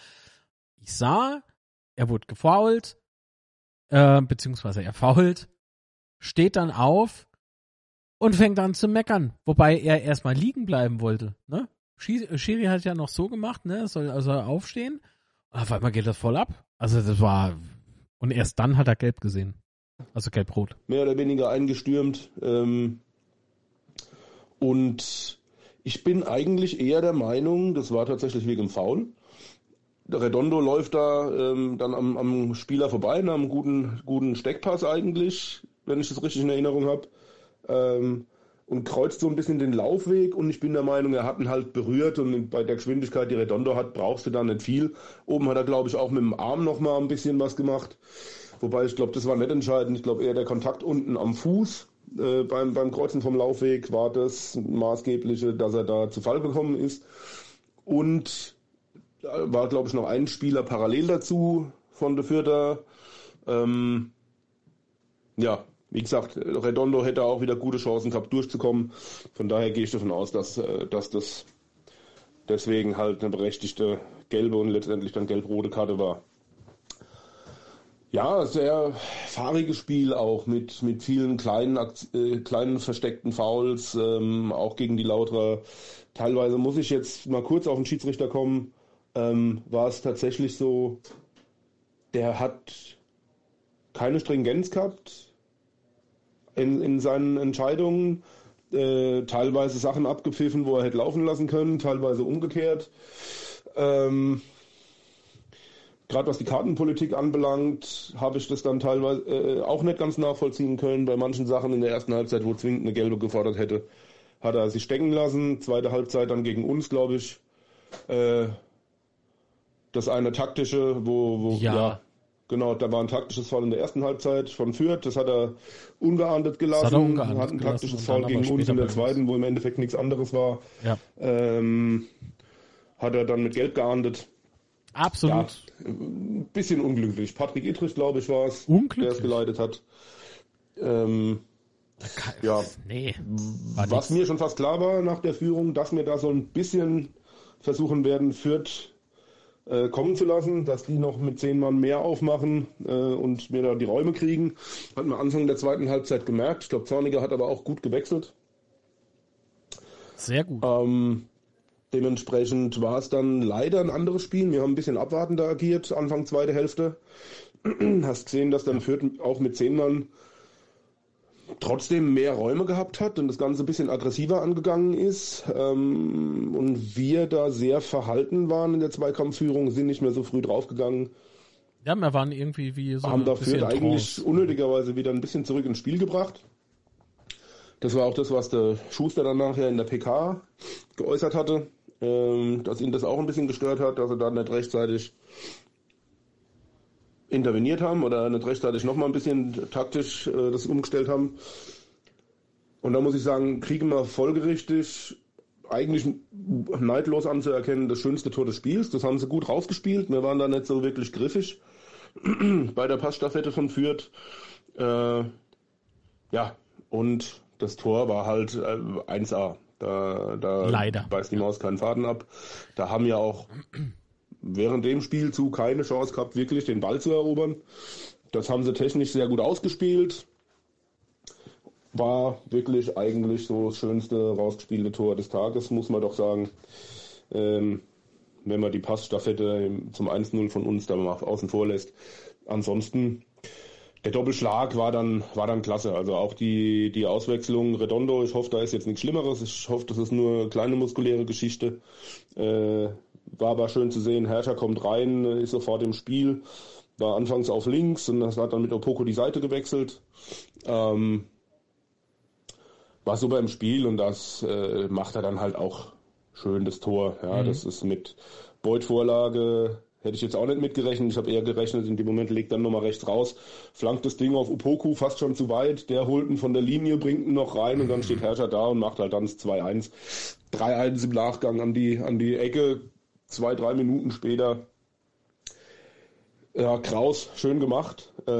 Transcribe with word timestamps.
ich 0.76 0.94
sah, 0.94 1.42
er 1.94 2.08
wurde 2.08 2.26
gefault, 2.26 2.96
äh, 3.88 4.20
beziehungsweise 4.22 4.82
er 4.82 4.92
fault, 4.92 5.48
steht 6.18 6.56
dann 6.56 6.70
auf 6.70 7.26
und 8.18 8.34
fängt 8.34 8.58
an 8.58 8.74
zu 8.74 8.88
meckern. 8.88 9.32
Wobei 9.44 9.78
er 9.78 10.02
erstmal 10.02 10.34
liegen 10.34 10.66
bleiben 10.66 11.00
wollte. 11.00 11.34
Ne? 11.46 11.68
Schiri 11.96 12.64
hat 12.64 12.84
ja 12.84 12.94
noch 12.94 13.08
so 13.08 13.28
gemacht, 13.28 13.64
ne? 13.64 13.88
Soll 13.88 14.10
also 14.10 14.32
aufstehen. 14.32 15.00
Auf 15.50 15.72
einmal 15.72 15.92
geht 15.92 16.06
das 16.06 16.18
voll 16.18 16.36
ab. 16.36 16.64
Also 16.76 17.00
das 17.00 17.20
war. 17.20 17.56
Und 18.18 18.30
erst 18.30 18.58
dann 18.58 18.76
hat 18.76 18.88
er 18.88 18.96
gelb 18.96 19.20
gesehen. 19.20 19.54
Also 20.14 20.30
gelb-rot. 20.30 20.76
Mehr 20.86 21.02
oder 21.02 21.16
weniger 21.16 21.48
eingestürmt. 21.48 22.30
Ähm, 22.42 23.00
und 24.58 25.38
ich 25.82 26.04
bin 26.04 26.22
eigentlich 26.22 26.80
eher 26.80 27.00
der 27.00 27.12
Meinung, 27.12 27.74
das 27.74 27.92
war 27.92 28.06
tatsächlich 28.06 28.46
wegen 28.46 28.68
Foul. 28.68 29.06
Der 30.04 30.20
Redondo 30.20 30.60
läuft 30.60 30.94
da 30.94 31.30
ähm, 31.30 31.78
dann 31.78 31.94
am, 31.94 32.16
am, 32.16 32.54
Spieler 32.54 32.88
vorbei, 32.88 33.22
nach 33.22 33.34
einem 33.34 33.48
guten, 33.48 34.02
guten 34.04 34.36
Steckpass 34.36 34.84
eigentlich, 34.84 35.62
wenn 35.84 36.00
ich 36.00 36.08
das 36.08 36.22
richtig 36.22 36.42
in 36.42 36.50
Erinnerung 36.50 36.86
habe. 36.86 37.08
Ähm, 37.68 38.26
und 38.66 38.82
kreuzt 38.82 39.20
so 39.20 39.28
ein 39.28 39.36
bisschen 39.36 39.60
den 39.60 39.72
Laufweg 39.72 40.34
und 40.34 40.50
ich 40.50 40.58
bin 40.58 40.72
der 40.72 40.82
Meinung, 40.82 41.14
er 41.14 41.22
hat 41.22 41.38
ihn 41.38 41.48
halt 41.48 41.72
berührt 41.72 42.18
und 42.18 42.50
bei 42.50 42.64
der 42.64 42.74
Geschwindigkeit, 42.74 43.30
die 43.30 43.36
Redondo 43.36 43.76
hat, 43.76 43.94
brauchst 43.94 44.26
du 44.26 44.30
da 44.30 44.42
nicht 44.42 44.62
viel. 44.62 44.94
Oben 45.24 45.48
hat 45.48 45.56
er, 45.56 45.64
glaube 45.64 45.88
ich, 45.88 45.94
auch 45.94 46.10
mit 46.10 46.20
dem 46.20 46.34
Arm 46.34 46.64
nochmal 46.64 47.00
ein 47.00 47.06
bisschen 47.06 47.38
was 47.38 47.54
gemacht. 47.54 47.96
Wobei 48.60 48.84
ich 48.84 48.96
glaube, 48.96 49.12
das 49.12 49.26
war 49.26 49.36
nicht 49.36 49.50
entscheidend. 49.50 49.96
Ich 49.96 50.02
glaube 50.02 50.24
eher 50.24 50.34
der 50.34 50.44
Kontakt 50.44 50.82
unten 50.82 51.16
am 51.16 51.34
Fuß 51.34 51.86
äh, 52.18 52.44
beim, 52.44 52.72
beim 52.72 52.90
Kreuzen 52.90 53.20
vom 53.22 53.36
Laufweg 53.36 53.92
war 53.92 54.10
das 54.10 54.56
maßgebliche, 54.56 55.54
dass 55.54 55.74
er 55.74 55.84
da 55.84 56.10
zu 56.10 56.20
Fall 56.20 56.40
gekommen 56.40 56.76
ist. 56.78 57.04
Und 57.84 58.54
da 59.22 59.52
war, 59.52 59.68
glaube 59.68 59.88
ich, 59.88 59.94
noch 59.94 60.06
ein 60.06 60.26
Spieler 60.26 60.62
parallel 60.62 61.06
dazu 61.06 61.70
von 61.92 62.16
der 62.16 62.24
Fürther. 62.24 62.78
Ähm, 63.46 64.12
ja, 65.36 65.64
wie 65.90 66.02
gesagt, 66.02 66.36
Redondo 66.36 67.04
hätte 67.04 67.22
auch 67.22 67.40
wieder 67.40 67.56
gute 67.56 67.78
Chancen 67.78 68.10
gehabt, 68.10 68.32
durchzukommen. 68.32 68.92
Von 69.34 69.48
daher 69.48 69.70
gehe 69.70 69.84
ich 69.84 69.90
davon 69.90 70.10
aus, 70.10 70.32
dass, 70.32 70.58
äh, 70.58 70.86
dass 70.86 71.10
das 71.10 71.44
deswegen 72.48 72.96
halt 72.96 73.22
eine 73.22 73.30
berechtigte 73.30 74.00
gelbe 74.28 74.56
und 74.56 74.68
letztendlich 74.68 75.12
dann 75.12 75.26
gelb-rote 75.26 75.70
Karte 75.70 75.98
war. 75.98 76.22
Ja, 78.16 78.46
sehr 78.46 78.94
fahriges 79.26 79.76
Spiel 79.76 80.14
auch 80.14 80.46
mit, 80.46 80.82
mit 80.82 81.02
vielen 81.02 81.36
kleinen, 81.36 81.76
äh, 82.14 82.38
kleinen 82.38 82.78
versteckten 82.78 83.30
Fouls, 83.30 83.94
ähm, 83.94 84.52
auch 84.52 84.76
gegen 84.76 84.96
die 84.96 85.02
Lauterer. 85.02 85.60
Teilweise 86.14 86.56
muss 86.56 86.78
ich 86.78 86.88
jetzt 86.88 87.26
mal 87.26 87.42
kurz 87.42 87.66
auf 87.66 87.76
den 87.76 87.84
Schiedsrichter 87.84 88.26
kommen. 88.28 88.72
Ähm, 89.14 89.60
war 89.66 89.88
es 89.88 90.00
tatsächlich 90.00 90.56
so, 90.56 90.98
der 92.14 92.40
hat 92.40 92.96
keine 93.92 94.18
Stringenz 94.18 94.70
gehabt 94.70 95.30
in, 96.54 96.80
in 96.80 97.00
seinen 97.00 97.36
Entscheidungen. 97.36 98.22
Äh, 98.72 99.24
teilweise 99.26 99.78
Sachen 99.78 100.06
abgepfiffen, 100.06 100.64
wo 100.64 100.78
er 100.78 100.84
hätte 100.84 100.96
laufen 100.96 101.26
lassen 101.26 101.48
können, 101.48 101.78
teilweise 101.78 102.24
umgekehrt. 102.24 102.88
Ähm, 103.76 104.40
Gerade 106.08 106.28
was 106.28 106.38
die 106.38 106.44
Kartenpolitik 106.44 107.14
anbelangt, 107.14 108.14
habe 108.16 108.38
ich 108.38 108.46
das 108.46 108.62
dann 108.62 108.78
teilweise 108.78 109.22
äh, 109.22 109.60
auch 109.62 109.82
nicht 109.82 109.98
ganz 109.98 110.18
nachvollziehen 110.18 110.76
können. 110.76 111.04
Bei 111.04 111.16
manchen 111.16 111.46
Sachen 111.46 111.72
in 111.72 111.80
der 111.80 111.90
ersten 111.90 112.14
Halbzeit, 112.14 112.44
wo 112.44 112.54
zwingend 112.54 112.82
eine 112.82 112.92
gelbe 112.92 113.18
gefordert 113.18 113.58
hätte, 113.58 113.82
hat 114.40 114.54
er 114.54 114.70
sich 114.70 114.84
stecken 114.84 115.10
lassen. 115.10 115.60
Zweite 115.60 115.90
Halbzeit 115.90 116.30
dann 116.30 116.44
gegen 116.44 116.64
uns, 116.64 116.88
glaube 116.88 117.16
ich. 117.16 117.38
Äh, 118.06 118.48
das 119.92 120.08
eine 120.08 120.30
taktische, 120.30 121.06
wo, 121.06 121.40
wo 121.40 121.52
ja. 121.54 121.74
ja. 121.74 122.00
genau, 122.48 122.74
da 122.74 122.92
war 122.92 123.00
ein 123.00 123.08
taktisches 123.08 123.48
Foul 123.48 123.64
in 123.64 123.70
der 123.70 123.80
ersten 123.80 124.04
Halbzeit 124.04 124.50
von 124.50 124.74
Fürth. 124.74 125.06
Das 125.06 125.16
hat 125.16 125.28
er 125.28 125.54
ungeahndet 125.98 126.58
gelassen. 126.58 126.84
Das 126.84 126.92
hat, 126.92 127.00
er 127.00 127.04
ungeahndet 127.04 127.38
hat 127.38 127.50
ein 127.50 127.60
taktisches 127.60 128.04
Foul 128.04 128.26
gegen 128.26 128.46
uns 128.48 128.68
in 128.68 128.76
der 128.76 128.88
zweiten, 128.88 129.26
wo 129.26 129.34
im 129.34 129.42
Endeffekt 129.42 129.78
nichts 129.78 129.94
anderes 129.94 130.32
war. 130.32 130.58
Ja. 130.84 130.98
Ähm, 131.18 132.06
hat 132.98 133.14
er 133.14 133.24
dann 133.24 133.42
mit 133.42 133.54
Gelb 133.54 133.74
geahndet. 133.74 134.28
Absolut. 134.96 135.50
Ja, 135.78 135.90
ein 135.90 136.48
bisschen 136.52 136.80
unglücklich. 136.80 137.34
Patrick 137.34 137.64
Ittrich, 137.64 137.94
glaube 137.94 138.20
ich, 138.20 138.28
war 138.28 138.46
es, 138.46 138.66
der 138.66 139.10
es 139.10 139.20
geleitet 139.20 139.58
hat. 139.58 139.82
Ähm, 140.80 141.40
ja. 142.42 142.62
Nee. 142.88 143.14
Was 143.88 144.10
mir 144.10 144.26
schon 144.26 144.38
fast 144.38 144.56
klar 144.56 144.80
war 144.80 145.02
nach 145.02 145.20
der 145.20 145.34
Führung, 145.34 145.74
dass 145.74 145.92
wir 145.92 146.04
da 146.04 146.18
so 146.18 146.30
ein 146.30 146.46
bisschen 146.46 147.14
versuchen 147.60 148.04
werden, 148.04 148.32
Fürth 148.32 148.94
äh, 149.66 149.88
kommen 149.88 150.16
zu 150.16 150.24
lassen, 150.24 150.64
dass 150.64 150.84
die 150.84 150.98
noch 150.98 151.18
mit 151.18 151.40
zehn 151.40 151.58
Mann 151.58 151.78
mehr 151.78 151.98
aufmachen 151.98 152.68
äh, 152.84 152.92
und 152.92 153.50
mir 153.50 153.62
da 153.62 153.74
die 153.74 153.84
Räume 153.84 154.12
kriegen. 154.12 154.54
Hat 154.96 155.06
man 155.06 155.18
Anfang 155.18 155.46
der 155.46 155.56
zweiten 155.56 155.88
Halbzeit 155.90 156.24
gemerkt. 156.24 156.64
Ich 156.64 156.68
glaube, 156.70 156.86
Zorniger 156.86 157.20
hat 157.20 157.32
aber 157.32 157.48
auch 157.48 157.64
gut 157.64 157.82
gewechselt. 157.82 158.32
Sehr 160.16 160.44
gut. 160.44 160.62
Ähm, 160.64 161.26
Dementsprechend 161.94 162.80
war 162.80 162.98
es 162.98 163.08
dann 163.08 163.42
leider 163.42 163.80
ein 163.80 163.90
anderes 163.90 164.22
Spiel. 164.22 164.50
Wir 164.50 164.62
haben 164.62 164.72
ein 164.72 164.76
bisschen 164.76 164.96
abwartender 164.96 165.48
agiert, 165.48 165.92
Anfang 165.92 166.26
zweite 166.26 166.52
Hälfte. 166.52 166.96
Hast 168.02 168.26
gesehen, 168.26 168.50
dass 168.50 168.64
dann 168.64 168.80
Fürth 168.80 169.20
auch 169.20 169.40
mit 169.40 169.56
zehn 169.56 169.76
Mann 169.76 170.08
trotzdem 171.60 172.12
mehr 172.12 172.32
Räume 172.32 172.64
gehabt 172.64 173.00
hat 173.00 173.18
und 173.18 173.28
das 173.28 173.38
Ganze 173.38 173.62
ein 173.62 173.66
bisschen 173.66 173.88
aggressiver 173.88 174.42
angegangen 174.42 174.94
ist. 174.94 175.44
Ähm, 175.54 176.54
und 176.56 176.96
wir 176.96 177.26
da 177.26 177.50
sehr 177.50 177.80
verhalten 177.80 178.50
waren 178.50 178.74
in 178.74 178.80
der 178.80 178.90
Zweikampfführung, 178.90 179.70
sind 179.70 179.86
nicht 179.86 180.02
mehr 180.02 180.12
so 180.12 180.22
früh 180.22 180.42
draufgegangen. 180.42 181.10
Ja, 181.84 181.94
wir 181.94 182.12
waren 182.12 182.32
irgendwie 182.32 182.74
wie 182.74 182.96
so 182.96 183.08
Haben 183.08 183.24
dafür 183.24 183.68
eigentlich 183.68 184.24
unnötigerweise 184.24 184.96
wieder 184.96 185.12
ein 185.12 185.20
bisschen 185.20 185.44
zurück 185.44 185.64
ins 185.66 185.78
Spiel 185.78 185.98
gebracht. 185.98 186.44
Das 187.86 187.94
war 187.94 188.04
auch 188.04 188.14
das, 188.14 188.30
was 188.30 188.48
der 188.48 188.76
Schuster 188.90 189.22
dann 189.22 189.36
nachher 189.36 189.68
in 189.68 189.76
der 189.76 189.84
PK 189.84 190.40
geäußert 190.96 191.34
hatte 191.34 191.68
ähm, 192.00 192.62
dass 192.64 192.80
ihn 192.80 192.92
das 192.92 193.04
auch 193.04 193.18
ein 193.18 193.26
bisschen 193.26 193.46
gestört 193.48 193.80
hat, 193.80 193.98
dass 193.98 194.10
sie 194.10 194.18
da 194.18 194.30
nicht 194.30 194.50
rechtzeitig 194.50 195.14
interveniert 197.28 197.80
haben 197.80 198.04
oder 198.04 198.28
nicht 198.30 198.46
rechtzeitig 198.46 198.84
nochmal 198.84 199.08
ein 199.08 199.12
bisschen 199.12 199.70
taktisch 199.70 200.26
äh, 200.26 200.50
das 200.50 200.66
umgestellt 200.66 201.08
haben. 201.08 201.38
Und 202.82 202.92
da 202.92 203.00
muss 203.00 203.14
ich 203.14 203.22
sagen, 203.22 203.60
kriegen 203.60 203.88
wir 203.88 204.04
folgerichtig 204.04 205.16
eigentlich 205.68 206.06
neidlos 206.30 207.26
anzuerkennen 207.26 207.88
das 207.88 207.98
schönste 207.98 208.30
Tor 208.30 208.44
des 208.44 208.56
Spiels. 208.56 208.90
Das 208.90 209.02
haben 209.02 209.18
sie 209.18 209.26
gut 209.26 209.48
rausgespielt. 209.48 210.10
Wir 210.10 210.22
waren 210.22 210.38
da 210.38 210.46
nicht 210.46 210.66
so 210.66 210.84
wirklich 210.84 211.12
griffig 211.12 211.60
bei 212.74 212.86
der 212.86 212.98
Passstaffette 212.98 213.50
von 213.50 213.68
Fürth. 213.68 214.10
Äh, 214.76 215.24
ja, 216.30 216.56
und 216.90 217.40
das 217.58 217.76
Tor 217.76 218.08
war 218.08 218.26
halt 218.26 218.54
äh, 218.54 218.58
1A. 218.58 219.56
Da, 219.78 220.36
da 220.40 220.66
Leider. 220.68 221.06
beißt 221.10 221.32
die 221.32 221.36
Maus 221.36 221.60
keinen 221.60 221.76
Faden 221.76 222.06
ab. 222.06 222.24
Da 222.76 222.88
haben 222.88 223.04
ja 223.04 223.16
auch 223.16 223.46
während 224.40 224.84
dem 224.84 225.02
Spielzug 225.02 225.56
keine 225.56 225.82
Chance 225.82 226.14
gehabt, 226.14 226.34
wirklich 226.34 226.64
den 226.64 226.80
Ball 226.80 227.00
zu 227.00 227.12
erobern. 227.12 227.56
Das 228.32 228.48
haben 228.48 228.64
sie 228.64 228.72
technisch 228.72 229.12
sehr 229.12 229.28
gut 229.28 229.40
ausgespielt. 229.40 230.26
War 231.92 232.38
wirklich 232.48 232.96
eigentlich 232.96 233.46
so 233.46 233.68
das 233.68 233.78
schönste 233.78 234.34
rausgespielte 234.36 234.92
Tor 234.92 235.16
des 235.16 235.28
Tages, 235.28 235.70
muss 235.70 235.88
man 235.88 236.00
doch 236.00 236.14
sagen. 236.14 236.50
Ähm, 237.32 237.82
wenn 238.44 238.60
man 238.60 238.72
die 238.72 238.78
Passstaffette 238.78 239.70
zum 239.92 240.08
1-0 240.08 240.50
von 240.50 240.64
uns 240.64 240.86
da 240.86 240.96
mal 240.96 241.12
außen 241.12 241.48
vor 241.48 241.66
lässt. 241.66 241.92
Ansonsten 242.46 243.24
der 244.06 244.12
Doppelschlag 244.12 244.76
war 244.76 244.92
dann, 244.92 245.24
war 245.34 245.48
dann 245.48 245.62
klasse. 245.62 245.92
Also 245.92 246.14
auch 246.14 246.32
die, 246.32 246.92
die 246.92 247.06
Auswechslung 247.06 247.74
Redondo, 247.74 248.22
ich 248.22 248.34
hoffe, 248.34 248.50
da 248.50 248.62
ist 248.62 248.72
jetzt 248.72 248.86
nichts 248.86 249.00
Schlimmeres. 249.00 249.42
Ich 249.42 249.68
hoffe, 249.68 249.84
das 249.84 249.98
ist 249.98 250.12
nur 250.12 250.42
eine 250.42 250.48
kleine 250.48 250.76
muskuläre 250.76 251.24
Geschichte. 251.24 251.80
Äh, 252.36 252.90
war 253.36 253.50
aber 253.50 253.68
schön 253.68 253.90
zu 253.90 254.00
sehen, 254.00 254.26
Herrscher 254.26 254.54
kommt 254.54 254.84
rein, 254.84 255.24
ist 255.24 255.50
sofort 255.50 255.82
im 255.82 255.92
Spiel. 255.92 256.42
War 256.98 257.16
anfangs 257.16 257.50
auf 257.50 257.66
links 257.66 258.08
und 258.08 258.20
das 258.20 258.36
hat 258.36 258.52
dann 258.52 258.62
mit 258.62 258.72
Opoko 258.72 259.02
die 259.02 259.12
Seite 259.12 259.40
gewechselt. 259.40 260.00
Ähm, 260.66 261.24
war 263.04 263.16
super 263.16 263.40
im 263.40 263.48
Spiel 263.48 263.88
und 263.88 263.96
das 263.96 264.44
äh, 264.44 264.86
macht 264.86 265.16
er 265.16 265.22
dann 265.22 265.40
halt 265.40 265.56
auch 265.56 265.94
schön, 266.32 266.64
das 266.64 266.78
Tor. 266.78 267.16
Ja, 267.24 267.42
mhm. 267.42 267.46
das 267.46 267.64
ist 267.64 267.82
mit 267.82 268.14
Beutvorlage, 268.62 269.82
Hätte 270.06 270.14
ich 270.14 270.22
jetzt 270.22 270.36
auch 270.36 270.46
nicht 270.46 270.60
mitgerechnet. 270.60 271.10
Ich 271.10 271.16
habe 271.16 271.32
eher 271.32 271.42
gerechnet, 271.42 271.84
in 271.88 271.96
dem 271.96 272.06
Moment 272.06 272.30
legt 272.30 272.52
dann 272.52 272.62
nochmal 272.62 272.82
rechts 272.82 273.08
raus, 273.08 273.34
flankt 273.72 274.06
das 274.06 274.16
Ding 274.16 274.36
auf 274.36 274.48
Upoku 274.48 274.94
fast 274.94 275.18
schon 275.18 275.34
zu 275.34 275.48
weit. 275.48 275.90
Der 275.90 276.06
holt 276.06 276.30
ihn 276.30 276.36
von 276.36 276.52
der 276.52 276.62
Linie, 276.62 276.96
bringt 276.96 277.26
ihn 277.26 277.34
noch 277.34 277.56
rein 277.56 277.80
und 277.80 277.88
dann 277.88 278.04
steht 278.04 278.20
Herrscher 278.20 278.46
da 278.46 278.66
und 278.66 278.78
macht 278.78 279.00
halt 279.00 279.12
dann 279.12 279.24
das 279.24 279.36
2-1. 279.40 279.90
3-1 280.52 281.04
im 281.04 281.10
Nachgang 281.10 281.60
an 281.60 281.74
die, 281.74 281.98
an 281.98 282.20
die 282.20 282.36
Ecke. 282.36 282.82
Zwei, 283.26 283.56
drei 283.56 283.74
Minuten 283.74 284.12
später. 284.12 284.68
Ja, 286.54 286.78
Kraus, 286.78 287.28
schön 287.34 287.58
gemacht. 287.58 288.12
Äh, 288.28 288.30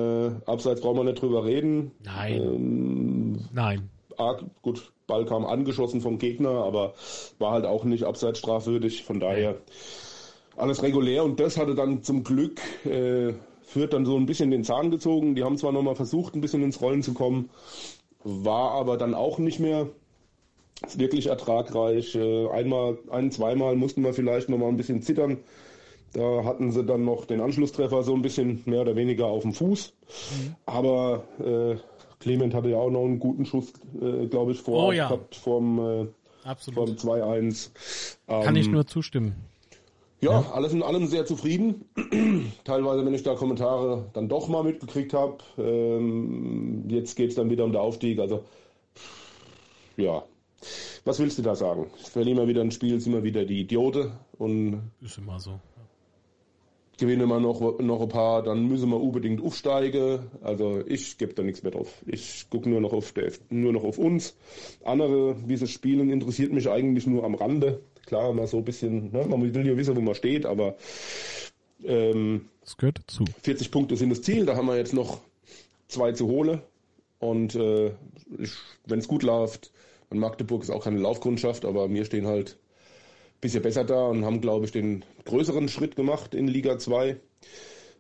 abseits 0.46 0.80
brauchen 0.80 0.98
wir 0.98 1.04
nicht 1.04 1.20
drüber 1.20 1.44
reden. 1.44 1.90
Nein. 2.04 2.42
Ähm, 2.42 3.38
Nein. 3.52 3.90
Arg, 4.16 4.44
gut, 4.62 4.92
Ball 5.08 5.24
kam 5.24 5.44
angeschossen 5.44 6.00
vom 6.00 6.18
Gegner, 6.18 6.64
aber 6.64 6.94
war 7.40 7.50
halt 7.50 7.66
auch 7.66 7.82
nicht 7.82 8.04
abseits 8.04 8.38
strafwürdig. 8.38 9.02
Von 9.02 9.18
daher. 9.18 9.50
Ja 9.50 9.56
alles 10.56 10.82
regulär 10.82 11.24
und 11.24 11.40
das 11.40 11.56
hatte 11.56 11.74
dann 11.74 12.02
zum 12.02 12.24
Glück 12.24 12.60
äh, 12.84 13.34
führt 13.66 13.92
dann 13.92 14.06
so 14.06 14.16
ein 14.16 14.26
bisschen 14.26 14.50
den 14.50 14.64
Zahn 14.64 14.90
gezogen. 14.90 15.34
Die 15.34 15.44
haben 15.44 15.58
zwar 15.58 15.72
nochmal 15.72 15.96
versucht, 15.96 16.34
ein 16.34 16.40
bisschen 16.40 16.62
ins 16.62 16.80
Rollen 16.80 17.02
zu 17.02 17.14
kommen, 17.14 17.50
war 18.22 18.70
aber 18.72 18.96
dann 18.96 19.14
auch 19.14 19.38
nicht 19.38 19.60
mehr 19.60 19.88
wirklich 20.96 21.26
ertragreich. 21.26 22.14
Äh, 22.14 22.48
einmal, 22.48 22.98
ein, 23.10 23.30
zweimal 23.30 23.76
mussten 23.76 24.02
wir 24.04 24.14
vielleicht 24.14 24.48
nochmal 24.48 24.68
ein 24.68 24.76
bisschen 24.76 25.02
zittern. 25.02 25.38
Da 26.12 26.44
hatten 26.44 26.70
sie 26.70 26.84
dann 26.84 27.04
noch 27.04 27.26
den 27.26 27.40
Anschlusstreffer 27.40 28.02
so 28.02 28.14
ein 28.14 28.22
bisschen 28.22 28.62
mehr 28.64 28.82
oder 28.82 28.96
weniger 28.96 29.26
auf 29.26 29.42
dem 29.42 29.52
Fuß. 29.52 29.92
Mhm. 30.08 30.54
Aber 30.64 31.24
äh, 31.40 31.76
Clement 32.20 32.54
hatte 32.54 32.70
ja 32.70 32.78
auch 32.78 32.90
noch 32.90 33.04
einen 33.04 33.18
guten 33.18 33.44
Schuss, 33.44 33.72
äh, 34.00 34.26
glaube 34.26 34.52
ich, 34.52 34.60
vor 34.60 34.88
oh, 34.88 34.92
ja. 34.92 35.08
gehabt 35.08 35.34
vom, 35.34 35.78
äh, 35.78 36.06
vom 36.72 36.84
2-1. 36.86 37.70
Kann 38.26 38.54
ähm, 38.54 38.56
ich 38.56 38.68
nur 38.68 38.86
zustimmen. 38.86 39.34
Ja, 40.26 40.40
ja, 40.40 40.50
alles 40.52 40.72
in 40.72 40.82
allem 40.82 41.06
sehr 41.06 41.24
zufrieden. 41.24 41.84
Teilweise, 42.64 43.06
wenn 43.06 43.14
ich 43.14 43.22
da 43.22 43.34
Kommentare 43.34 44.10
dann 44.12 44.28
doch 44.28 44.48
mal 44.48 44.64
mitgekriegt 44.64 45.12
habe. 45.12 45.38
Ähm, 45.58 46.84
jetzt 46.88 47.14
geht 47.16 47.30
es 47.30 47.36
dann 47.36 47.48
wieder 47.50 47.64
um 47.64 47.72
den 47.72 47.80
Aufstieg. 47.80 48.18
Also, 48.18 48.44
ja. 49.96 50.24
Was 51.04 51.20
willst 51.20 51.38
du 51.38 51.42
da 51.42 51.54
sagen? 51.54 51.86
Ich 52.00 52.08
verliere 52.08 52.36
mal 52.36 52.48
wieder 52.48 52.60
ein 52.60 52.72
Spiel, 52.72 52.98
sind 53.00 53.12
immer 53.12 53.22
wieder 53.22 53.44
die 53.44 53.60
Idiote 53.60 54.12
und. 54.38 54.90
Ist 55.00 55.18
immer 55.18 55.38
so. 55.38 55.60
Gewinnen 56.98 57.28
wir 57.28 57.38
noch, 57.38 57.78
noch 57.78 58.00
ein 58.00 58.08
paar, 58.08 58.42
dann 58.42 58.66
müssen 58.66 58.88
wir 58.88 58.98
unbedingt 58.98 59.42
aufsteigen. 59.42 60.30
Also 60.40 60.82
ich 60.86 61.18
gebe 61.18 61.34
da 61.34 61.42
nichts 61.42 61.62
mehr 61.62 61.72
drauf. 61.72 62.02
Ich 62.06 62.48
gucke 62.48 62.70
nur 62.70 62.80
noch 62.80 62.94
auf 62.94 63.12
der, 63.12 63.30
nur 63.50 63.74
noch 63.74 63.84
auf 63.84 63.98
uns. 63.98 64.34
Andere, 64.82 65.36
wie 65.46 65.58
sie 65.58 65.66
spielen, 65.66 66.10
interessiert 66.10 66.52
mich 66.54 66.70
eigentlich 66.70 67.06
nur 67.06 67.24
am 67.24 67.34
Rande 67.34 67.82
klar, 68.06 68.32
mal 68.32 68.46
so 68.46 68.58
ein 68.58 68.64
bisschen, 68.64 69.12
ne, 69.12 69.26
man 69.26 69.54
will 69.54 69.66
ja 69.66 69.76
wissen, 69.76 69.96
wo 69.96 70.00
man 70.00 70.14
steht, 70.14 70.46
aber 70.46 70.76
ähm, 71.84 72.48
das 72.62 72.76
gehört 72.76 73.00
dazu. 73.00 73.24
40 73.42 73.70
Punkte 73.70 73.96
sind 73.96 74.10
das 74.10 74.22
Ziel, 74.22 74.46
da 74.46 74.56
haben 74.56 74.66
wir 74.66 74.76
jetzt 74.76 74.94
noch 74.94 75.20
zwei 75.88 76.12
zu 76.12 76.26
holen. 76.26 76.62
Und 77.18 77.54
äh, 77.54 77.92
wenn 78.86 78.98
es 78.98 79.08
gut 79.08 79.22
läuft, 79.22 79.72
und 80.10 80.18
Magdeburg 80.18 80.62
ist 80.62 80.70
auch 80.70 80.84
keine 80.84 81.00
Laufkundschaft, 81.00 81.64
aber 81.64 81.90
wir 81.90 82.04
stehen 82.04 82.26
halt 82.26 82.52
ein 82.52 83.40
bisschen 83.40 83.62
besser 83.62 83.84
da 83.84 84.06
und 84.06 84.24
haben, 84.24 84.40
glaube 84.40 84.64
ich, 84.64 84.72
den 84.72 85.04
größeren 85.24 85.68
Schritt 85.68 85.96
gemacht 85.96 86.34
in 86.34 86.46
Liga 86.46 86.78
2. 86.78 87.16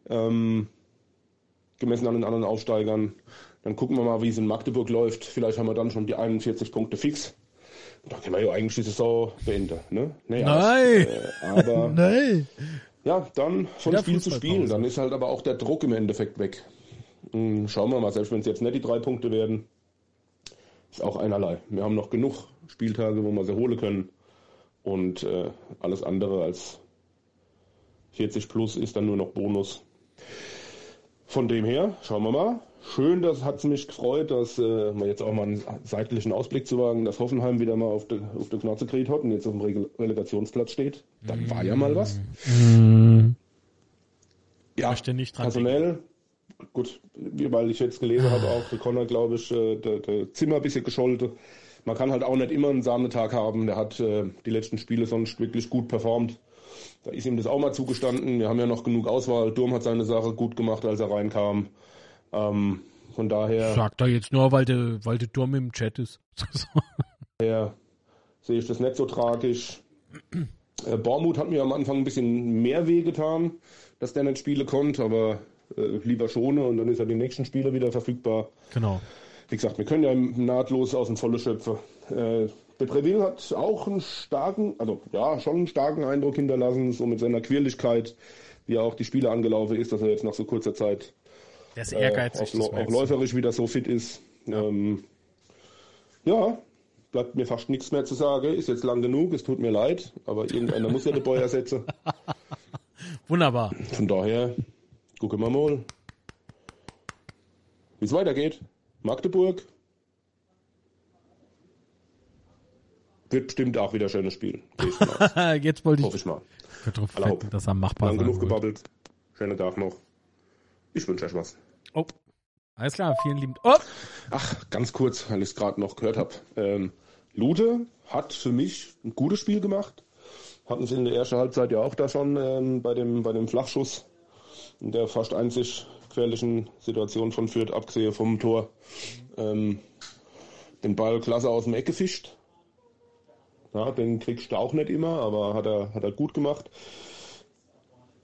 Ähm, 0.08 0.68
gemessen 1.78 2.06
an 2.06 2.14
den 2.14 2.24
anderen 2.24 2.44
Aufsteigern. 2.44 3.14
Dann 3.62 3.76
gucken 3.76 3.96
wir 3.96 4.04
mal, 4.04 4.22
wie 4.22 4.28
es 4.28 4.38
in 4.38 4.46
Magdeburg 4.46 4.88
läuft. 4.88 5.24
Vielleicht 5.24 5.58
haben 5.58 5.66
wir 5.66 5.74
dann 5.74 5.90
schon 5.90 6.06
die 6.06 6.14
41 6.14 6.70
Punkte 6.70 6.96
fix. 6.96 7.34
Da 8.08 8.18
können 8.18 8.36
wir 8.36 8.44
ja 8.44 8.52
eigentlich 8.52 8.74
die 8.76 8.82
Saison 8.82 9.32
beenden. 9.44 9.80
Ne? 9.90 10.14
Naja, 10.28 10.46
Nein! 10.46 11.06
Äh, 11.06 11.46
aber 11.46 11.88
Nein! 11.94 12.48
Ja, 13.04 13.26
dann 13.34 13.68
von 13.78 13.92
ja, 13.92 14.00
Spiel 14.00 14.20
zu 14.20 14.30
Spiel. 14.30 14.68
Dann 14.68 14.84
ist 14.84 14.98
halt 14.98 15.12
aber 15.12 15.28
auch 15.28 15.42
der 15.42 15.54
Druck 15.54 15.84
im 15.84 15.92
Endeffekt 15.92 16.38
weg. 16.38 16.64
Hm, 17.32 17.68
schauen 17.68 17.90
wir 17.90 18.00
mal, 18.00 18.12
selbst 18.12 18.32
wenn 18.32 18.40
es 18.40 18.46
jetzt 18.46 18.62
nicht 18.62 18.74
die 18.74 18.80
drei 18.80 18.98
Punkte 18.98 19.30
werden, 19.30 19.66
ist 20.90 21.02
auch 21.02 21.16
einerlei. 21.16 21.58
Wir 21.68 21.82
haben 21.82 21.94
noch 21.94 22.10
genug 22.10 22.48
Spieltage, 22.68 23.22
wo 23.24 23.30
wir 23.32 23.44
sie 23.44 23.54
holen 23.54 23.76
können. 23.76 24.08
Und 24.82 25.24
äh, 25.24 25.50
alles 25.80 26.02
andere 26.02 26.44
als 26.44 26.78
40 28.12 28.48
plus 28.48 28.76
ist 28.76 28.96
dann 28.96 29.06
nur 29.06 29.16
noch 29.16 29.28
Bonus. 29.28 29.84
Von 31.26 31.48
dem 31.48 31.64
her, 31.64 31.96
schauen 32.02 32.22
wir 32.22 32.32
mal. 32.32 32.60
Schön, 32.94 33.20
das 33.20 33.42
hat 33.42 33.56
es 33.56 33.64
mich 33.64 33.88
gefreut, 33.88 34.30
dass 34.30 34.58
äh, 34.58 34.92
man 34.92 35.08
jetzt 35.08 35.20
auch 35.20 35.32
mal 35.32 35.42
einen 35.42 35.62
seitlichen 35.84 36.32
Ausblick 36.32 36.66
zu 36.66 36.78
wagen, 36.78 37.04
dass 37.04 37.18
Hoffenheim 37.18 37.58
wieder 37.58 37.76
mal 37.76 37.86
auf 37.86 38.06
der 38.06 38.20
auf 38.38 38.48
de 38.48 38.60
Knarze 38.60 38.86
gekriegt 38.86 39.08
hat 39.10 39.20
und 39.20 39.32
jetzt 39.32 39.46
auf 39.46 39.52
dem 39.52 39.60
Re 39.60 39.90
Relegationsplatz 39.98 40.70
steht. 40.70 41.04
Dann 41.26 41.50
war 41.50 41.64
ja 41.64 41.74
mal 41.74 41.94
was. 41.96 42.20
Mm. 42.46 43.30
Ja, 44.78 44.94
nicht 45.14 45.36
personell, 45.36 45.98
gut, 46.72 47.00
weil 47.14 47.70
ich 47.70 47.80
jetzt 47.80 48.00
gelesen 48.00 48.30
habe, 48.30 48.46
auch 48.46 48.68
der 48.68 48.78
Connor, 48.78 49.06
glaube 49.06 49.34
ich, 49.34 49.50
äh, 49.50 49.76
der, 49.76 50.00
der 50.00 50.32
Zimmer 50.32 50.56
ein 50.56 50.62
bisschen 50.62 50.84
gescholten. 50.84 51.32
Man 51.84 51.96
kann 51.96 52.10
halt 52.10 52.24
auch 52.24 52.36
nicht 52.36 52.50
immer 52.50 52.68
einen 52.68 52.82
Sahnetag 52.82 53.32
haben. 53.32 53.66
Der 53.66 53.76
hat 53.76 53.98
äh, 54.00 54.24
die 54.44 54.50
letzten 54.50 54.78
Spiele 54.78 55.06
sonst 55.06 55.40
wirklich 55.40 55.70
gut 55.70 55.88
performt. 55.88 56.38
Da 57.04 57.10
ist 57.10 57.26
ihm 57.26 57.36
das 57.36 57.46
auch 57.46 57.58
mal 57.58 57.72
zugestanden. 57.72 58.38
Wir 58.38 58.48
haben 58.48 58.58
ja 58.58 58.66
noch 58.66 58.84
genug 58.84 59.06
Auswahl. 59.06 59.52
Durm 59.52 59.72
hat 59.72 59.82
seine 59.82 60.04
Sache 60.04 60.34
gut 60.34 60.56
gemacht, 60.56 60.84
als 60.84 61.00
er 61.00 61.10
reinkam. 61.10 61.68
Ähm, 62.32 62.80
von 63.14 63.28
daher. 63.28 63.74
Sagt 63.74 64.00
er 64.00 64.08
jetzt 64.08 64.32
nur, 64.32 64.52
weil 64.52 64.64
der, 64.64 65.04
weil 65.04 65.18
der 65.18 65.28
Durm 65.28 65.54
im 65.54 65.72
Chat 65.72 65.98
ist. 65.98 66.20
daher 67.38 67.74
sehe 68.42 68.58
ich 68.58 68.66
das 68.66 68.80
nicht 68.80 68.96
so 68.96 69.06
tragisch. 69.06 69.80
Äh, 70.86 70.96
Bormut 70.96 71.38
hat 71.38 71.48
mir 71.48 71.62
am 71.62 71.72
Anfang 71.72 71.98
ein 71.98 72.04
bisschen 72.04 72.62
mehr 72.62 72.86
wehgetan, 72.86 73.52
dass 73.98 74.12
der 74.12 74.24
nicht 74.24 74.38
spielen 74.38 74.66
konnte, 74.66 75.02
aber 75.02 75.40
äh, 75.76 75.98
lieber 76.04 76.28
schone 76.28 76.62
und 76.64 76.76
dann 76.76 76.88
ist 76.88 77.00
er 77.00 77.06
die 77.06 77.14
nächsten 77.14 77.44
Spiele 77.44 77.72
wieder 77.72 77.90
verfügbar. 77.90 78.48
Genau. 78.72 79.00
Wie 79.48 79.56
gesagt, 79.56 79.78
wir 79.78 79.84
können 79.84 80.02
ja 80.02 80.14
nahtlos 80.14 80.94
aus 80.94 81.06
dem 81.06 81.16
Volle 81.16 81.38
schöpfen. 81.38 81.76
Äh, 82.10 82.48
Betreville 82.78 83.22
hat 83.22 83.54
auch 83.56 83.86
einen 83.86 84.00
starken, 84.00 84.74
also 84.78 85.00
ja, 85.12 85.40
schon 85.40 85.56
einen 85.56 85.66
starken 85.66 86.04
Eindruck 86.04 86.36
hinterlassen, 86.36 86.92
so 86.92 87.06
mit 87.06 87.20
seiner 87.20 87.40
Quirligkeit, 87.40 88.14
wie 88.66 88.78
auch 88.78 88.94
die 88.94 89.04
Spiele 89.04 89.30
angelaufen 89.30 89.76
ist, 89.76 89.92
dass 89.92 90.02
er 90.02 90.08
jetzt 90.08 90.24
nach 90.24 90.34
so 90.34 90.44
kurzer 90.44 90.74
Zeit 90.74 91.14
der 91.76 91.82
ist 91.82 91.92
ehrgeizig, 91.92 92.54
äh, 92.54 92.60
auch, 92.60 92.72
auch 92.72 92.90
läuferisch 92.90 93.34
wieder 93.34 93.52
so 93.52 93.66
fit 93.66 93.86
ist. 93.86 94.20
Ja. 94.46 94.62
Ähm, 94.62 95.04
ja, 96.24 96.58
bleibt 97.12 97.34
mir 97.36 97.46
fast 97.46 97.68
nichts 97.68 97.92
mehr 97.92 98.04
zu 98.04 98.14
sagen. 98.14 98.54
Ist 98.54 98.68
jetzt 98.68 98.82
lang 98.82 99.02
genug, 99.02 99.32
es 99.32 99.44
tut 99.44 99.58
mir 99.58 99.70
leid, 99.70 100.12
aber 100.24 100.44
irgendeiner 100.44 100.88
muss 100.88 101.04
ja 101.04 101.12
den 101.12 101.22
Boy 101.22 101.38
ersetzen. 101.38 101.84
Wunderbar. 103.28 103.72
Von 103.92 104.08
daher, 104.08 104.54
gucken 105.20 105.40
wir 105.40 105.50
mal, 105.50 105.84
wie 108.00 108.04
es 108.04 108.12
weitergeht. 108.12 108.60
Magdeburg, 109.02 109.62
Wird 113.30 113.48
bestimmt 113.48 113.76
auch 113.76 113.92
wieder 113.92 114.06
ein 114.06 114.10
schönes 114.10 114.34
Spiel. 114.34 114.62
Jetzt 115.60 115.84
wollte 115.84 116.00
ich, 116.00 116.06
Hoffe 116.06 116.16
ich 116.16 116.26
mal. 116.26 116.40
Fetten, 116.68 117.50
dass 117.50 117.66
er 117.66 117.74
machbar 117.74 118.10
Lang 118.10 118.18
genug 118.18 118.40
gebabbelt. 118.40 118.82
Schönen 119.34 119.56
Tag 119.56 119.76
noch. 119.76 119.96
Ich 120.94 121.06
wünsche 121.08 121.26
euch 121.26 121.34
was. 121.34 121.56
Oh. 121.94 122.04
Alles 122.74 122.94
klar, 122.94 123.16
vielen 123.22 123.38
lieben 123.38 123.54
Oh! 123.64 123.74
Ach, 124.30 124.70
ganz 124.70 124.92
kurz, 124.92 125.30
weil 125.30 125.42
ich 125.42 125.50
es 125.50 125.54
gerade 125.54 125.80
noch 125.80 125.96
gehört 125.96 126.16
habe. 126.16 126.34
Ähm, 126.56 126.92
Lute 127.32 127.86
hat 128.06 128.32
für 128.32 128.52
mich 128.52 128.94
ein 129.04 129.14
gutes 129.14 129.40
Spiel 129.40 129.60
gemacht. 129.60 130.04
Hatten 130.66 130.86
sie 130.86 130.96
in 130.96 131.04
der 131.04 131.14
ersten 131.14 131.36
Halbzeit 131.36 131.72
ja 131.72 131.80
auch 131.80 131.94
da 131.94 132.08
schon 132.08 132.36
ähm, 132.36 132.82
bei, 132.82 132.94
dem, 132.94 133.22
bei 133.22 133.32
dem 133.32 133.48
Flachschuss 133.48 134.04
in 134.80 134.92
der 134.92 135.08
fast 135.08 135.32
einzig 135.32 135.86
gefährlichen 136.08 136.70
Situation 136.80 137.32
von 137.32 137.48
Fürth, 137.48 137.72
abgesehen 137.72 138.12
vom 138.12 138.38
Tor, 138.38 138.70
ähm, 139.36 139.80
den 140.82 140.96
Ball 140.96 141.20
klasse 141.20 141.50
aus 141.50 141.64
dem 141.64 141.74
Eck 141.74 141.86
gefischt. 141.86 142.36
Ja, 143.74 143.90
den 143.90 144.18
kriegst 144.18 144.52
du 144.52 144.56
auch 144.56 144.72
nicht 144.72 144.88
immer, 144.88 145.20
aber 145.20 145.54
hat 145.54 145.66
er, 145.66 145.92
hat 145.94 146.04
er 146.04 146.12
gut 146.12 146.32
gemacht. 146.32 146.70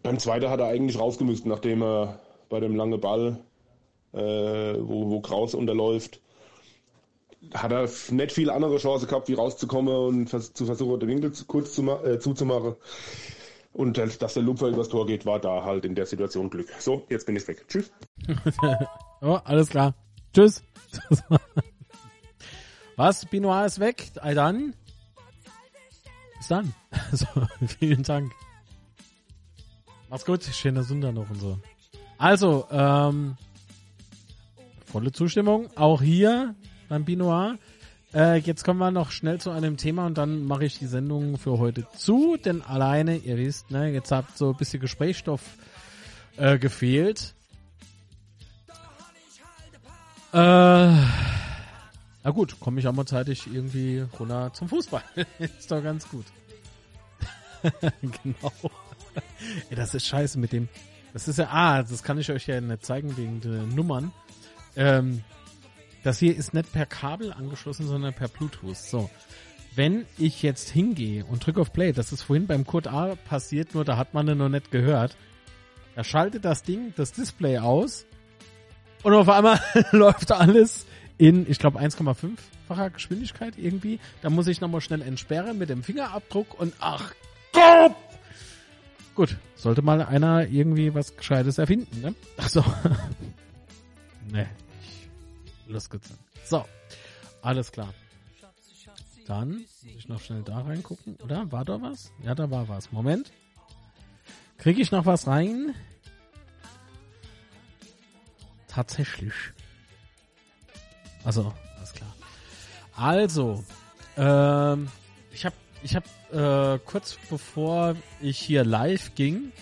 Beim 0.03 0.19
zweiten 0.19 0.49
hat 0.49 0.61
er 0.61 0.67
eigentlich 0.67 0.99
rausgemüsst, 0.99 1.47
nachdem 1.47 1.83
er 1.83 2.21
bei 2.49 2.61
dem 2.61 2.75
langen 2.75 3.01
Ball, 3.01 3.39
äh, 4.13 4.19
wo, 4.19 5.11
wo 5.11 5.21
Kraus 5.21 5.55
unterläuft, 5.55 6.21
hat 7.55 7.73
er 7.73 7.89
nicht 8.11 8.33
viel 8.33 8.51
andere 8.51 8.79
Chance 8.79 9.07
gehabt, 9.07 9.29
wie 9.29 9.35
rauszukommen 9.35 9.95
und 9.95 10.29
zu 10.29 10.67
versuchen, 10.67 11.01
den 11.01 11.09
Winkel 11.09 11.33
kurz 11.47 11.75
zu, 11.75 11.83
äh, 11.91 12.19
zuzumachen. 12.19 12.77
Und 13.73 13.97
dass 13.97 14.35
der 14.35 14.43
Lupfer 14.43 14.69
übers 14.69 14.91
Tor 14.91 15.07
geht, 15.07 15.25
war 15.25 15.41
da 15.41 15.65
halt 15.65 15.87
in 15.87 15.95
der 15.95 16.05
Situation 16.05 16.51
Glück. 16.51 16.69
So, 16.79 17.05
jetzt 17.09 17.27
bin 17.27 17.37
ich 17.37 17.49
weg. 17.49 17.65
Tschüss. 17.69 17.91
oh, 19.23 19.39
alles 19.45 19.71
klar. 19.71 19.95
Tschüss. 20.35 20.63
Was? 22.97 23.25
Binoir 23.25 23.65
ist 23.65 23.81
weg? 23.81 24.13
Dann 24.15 24.75
bis 26.43 26.49
dann. 26.49 26.75
Also, 27.11 27.27
vielen 27.79 28.03
Dank. 28.03 28.33
Mach's 30.11 30.25
gut, 30.25 30.43
schöner 30.43 30.83
Sünder 30.83 31.13
noch 31.13 31.31
und 31.31 31.41
so. 31.41 31.59
Also, 32.19 32.67
ähm, 32.71 33.37
volle 34.93 35.11
Zustimmung. 35.11 35.71
Auch 35.75 36.03
hier 36.03 36.55
beim 36.91 37.07
Binoir. 37.07 37.59
Äh, 38.13 38.37
jetzt 38.41 38.63
kommen 38.63 38.79
wir 38.79 38.91
noch 38.91 39.11
schnell 39.11 39.41
zu 39.41 39.51
einem 39.51 39.79
Thema 39.79 40.05
und 40.05 40.19
dann 40.19 40.45
mache 40.45 40.67
ich 40.67 40.79
die 40.79 40.87
Sendung 40.87 41.39
für 41.39 41.59
heute 41.59 41.87
zu, 41.97 42.37
denn 42.37 42.61
alleine, 42.61 43.17
ihr 43.17 43.39
wisst, 43.39 43.71
ne, 43.71 43.91
jetzt 43.91 44.13
habt 44.13 44.37
so 44.37 44.51
ein 44.51 44.57
bisschen 44.59 44.81
Gesprächsstoff 44.81 45.41
äh, 46.37 46.59
gefehlt. 46.59 47.35
Äh, 50.35 50.37
na 50.37 52.31
gut, 52.35 52.61
komme 52.61 52.79
ich 52.79 52.87
auch 52.87 52.93
mal 52.93 53.07
zeitig 53.07 53.47
irgendwie 53.51 54.05
runter 54.21 54.53
zum 54.53 54.69
Fußball. 54.69 55.03
ist 55.39 55.71
doch 55.71 55.83
ganz 55.83 56.07
gut. 56.07 56.27
genau. 58.23 58.53
Ey, 59.71 59.77
das 59.77 59.95
ist 59.95 60.07
scheiße 60.07 60.39
mit 60.39 60.53
dem. 60.53 60.69
Das 61.15 61.29
ist 61.29 61.39
ja, 61.39 61.49
ah, 61.51 61.83
das 61.83 62.03
kann 62.03 62.19
ich 62.19 62.31
euch 62.31 62.47
ja 62.47 62.61
nicht 62.61 62.85
zeigen 62.85 63.17
wegen 63.17 63.41
den 63.41 63.75
Nummern. 63.75 64.13
Ähm, 64.77 65.23
das 66.03 66.19
hier 66.19 66.37
ist 66.37 66.53
nicht 66.55 66.73
per 66.73 66.87
Kabel 66.87 67.33
angeschlossen, 67.33 67.87
sondern 67.87 68.15
per 68.15 68.29
Bluetooth. 68.29 68.77
So. 68.77 69.11
Wenn 69.75 70.05
ich 70.19 70.43
jetzt 70.43 70.69
hingehe 70.69 71.25
und 71.25 71.47
drücke 71.47 71.61
auf 71.61 71.73
Play, 71.73 71.93
das 71.93 72.13
ist 72.13 72.23
vorhin 72.23 72.47
beim 72.47 72.67
Code 72.67 72.91
A 72.91 73.15
passiert, 73.15 73.75
nur 73.75 73.85
da 73.85 73.97
hat 73.97 74.13
man 74.13 74.27
den 74.27 74.39
noch 74.39 74.49
nicht 74.49 74.71
gehört. 74.71 75.17
Er 75.95 76.05
schaltet 76.05 76.45
das 76.45 76.63
Ding, 76.63 76.93
das 76.97 77.13
Display 77.13 77.59
aus 77.59 78.07
und 79.03 79.15
auf 79.15 79.29
einmal 79.29 79.61
läuft 79.93 80.33
alles 80.33 80.87
in, 81.19 81.49
ich 81.49 81.59
glaube, 81.59 81.79
1,5-facher 81.79 82.91
Geschwindigkeit 82.91 83.55
irgendwie. 83.57 84.01
Da 84.23 84.31
muss 84.31 84.47
ich 84.49 84.61
nochmal 84.61 84.81
schnell 84.81 85.03
entsperren 85.03 85.59
mit 85.59 85.71
dem 85.71 85.83
Fingerabdruck 85.83 86.59
und 86.59 86.75
ach 86.81 87.15
Gott! 87.53 87.95
Gut, 89.15 89.37
sollte 89.55 89.83
mal 89.83 90.03
einer 90.03 90.49
irgendwie 90.49 90.95
was 90.95 91.17
Gescheites 91.17 91.59
erfinden, 91.59 92.01
ne? 92.01 92.15
Ach 92.39 92.49
so. 92.49 92.65
ne, 94.33 94.49
losgezogen. 95.67 96.19
So, 96.45 96.65
alles 97.43 97.71
klar. 97.71 97.93
Dann 99.27 99.51
muss 99.51 99.97
ich 99.97 100.09
noch 100.09 100.21
schnell 100.21 100.43
da 100.43 100.61
reingucken, 100.61 101.17
oder? 101.23 101.51
War 101.53 101.65
da 101.65 101.81
was? 101.81 102.11
Ja, 102.23 102.35
da 102.35 102.51
war 102.51 102.69
was. 102.69 102.91
Moment. 102.91 103.33
Kriege 104.59 104.83
ich 104.83 104.91
noch 104.91 105.07
was 105.07 105.27
rein? 105.27 105.75
Tatsächlich. 108.67 109.35
Also, 111.25 111.53
alles 111.77 111.93
klar. 111.93 112.15
Also, 112.97 113.65
ähm, 114.17 114.89
ich 115.33 115.45
habe 115.45 115.55
ich 115.83 115.97
habe 115.97 116.07
äh, 116.33 116.79
kurz 116.87 117.19
bevor 117.29 117.97
ich 118.21 118.39
hier 118.39 118.65
live 118.65 119.15
ging 119.15 119.53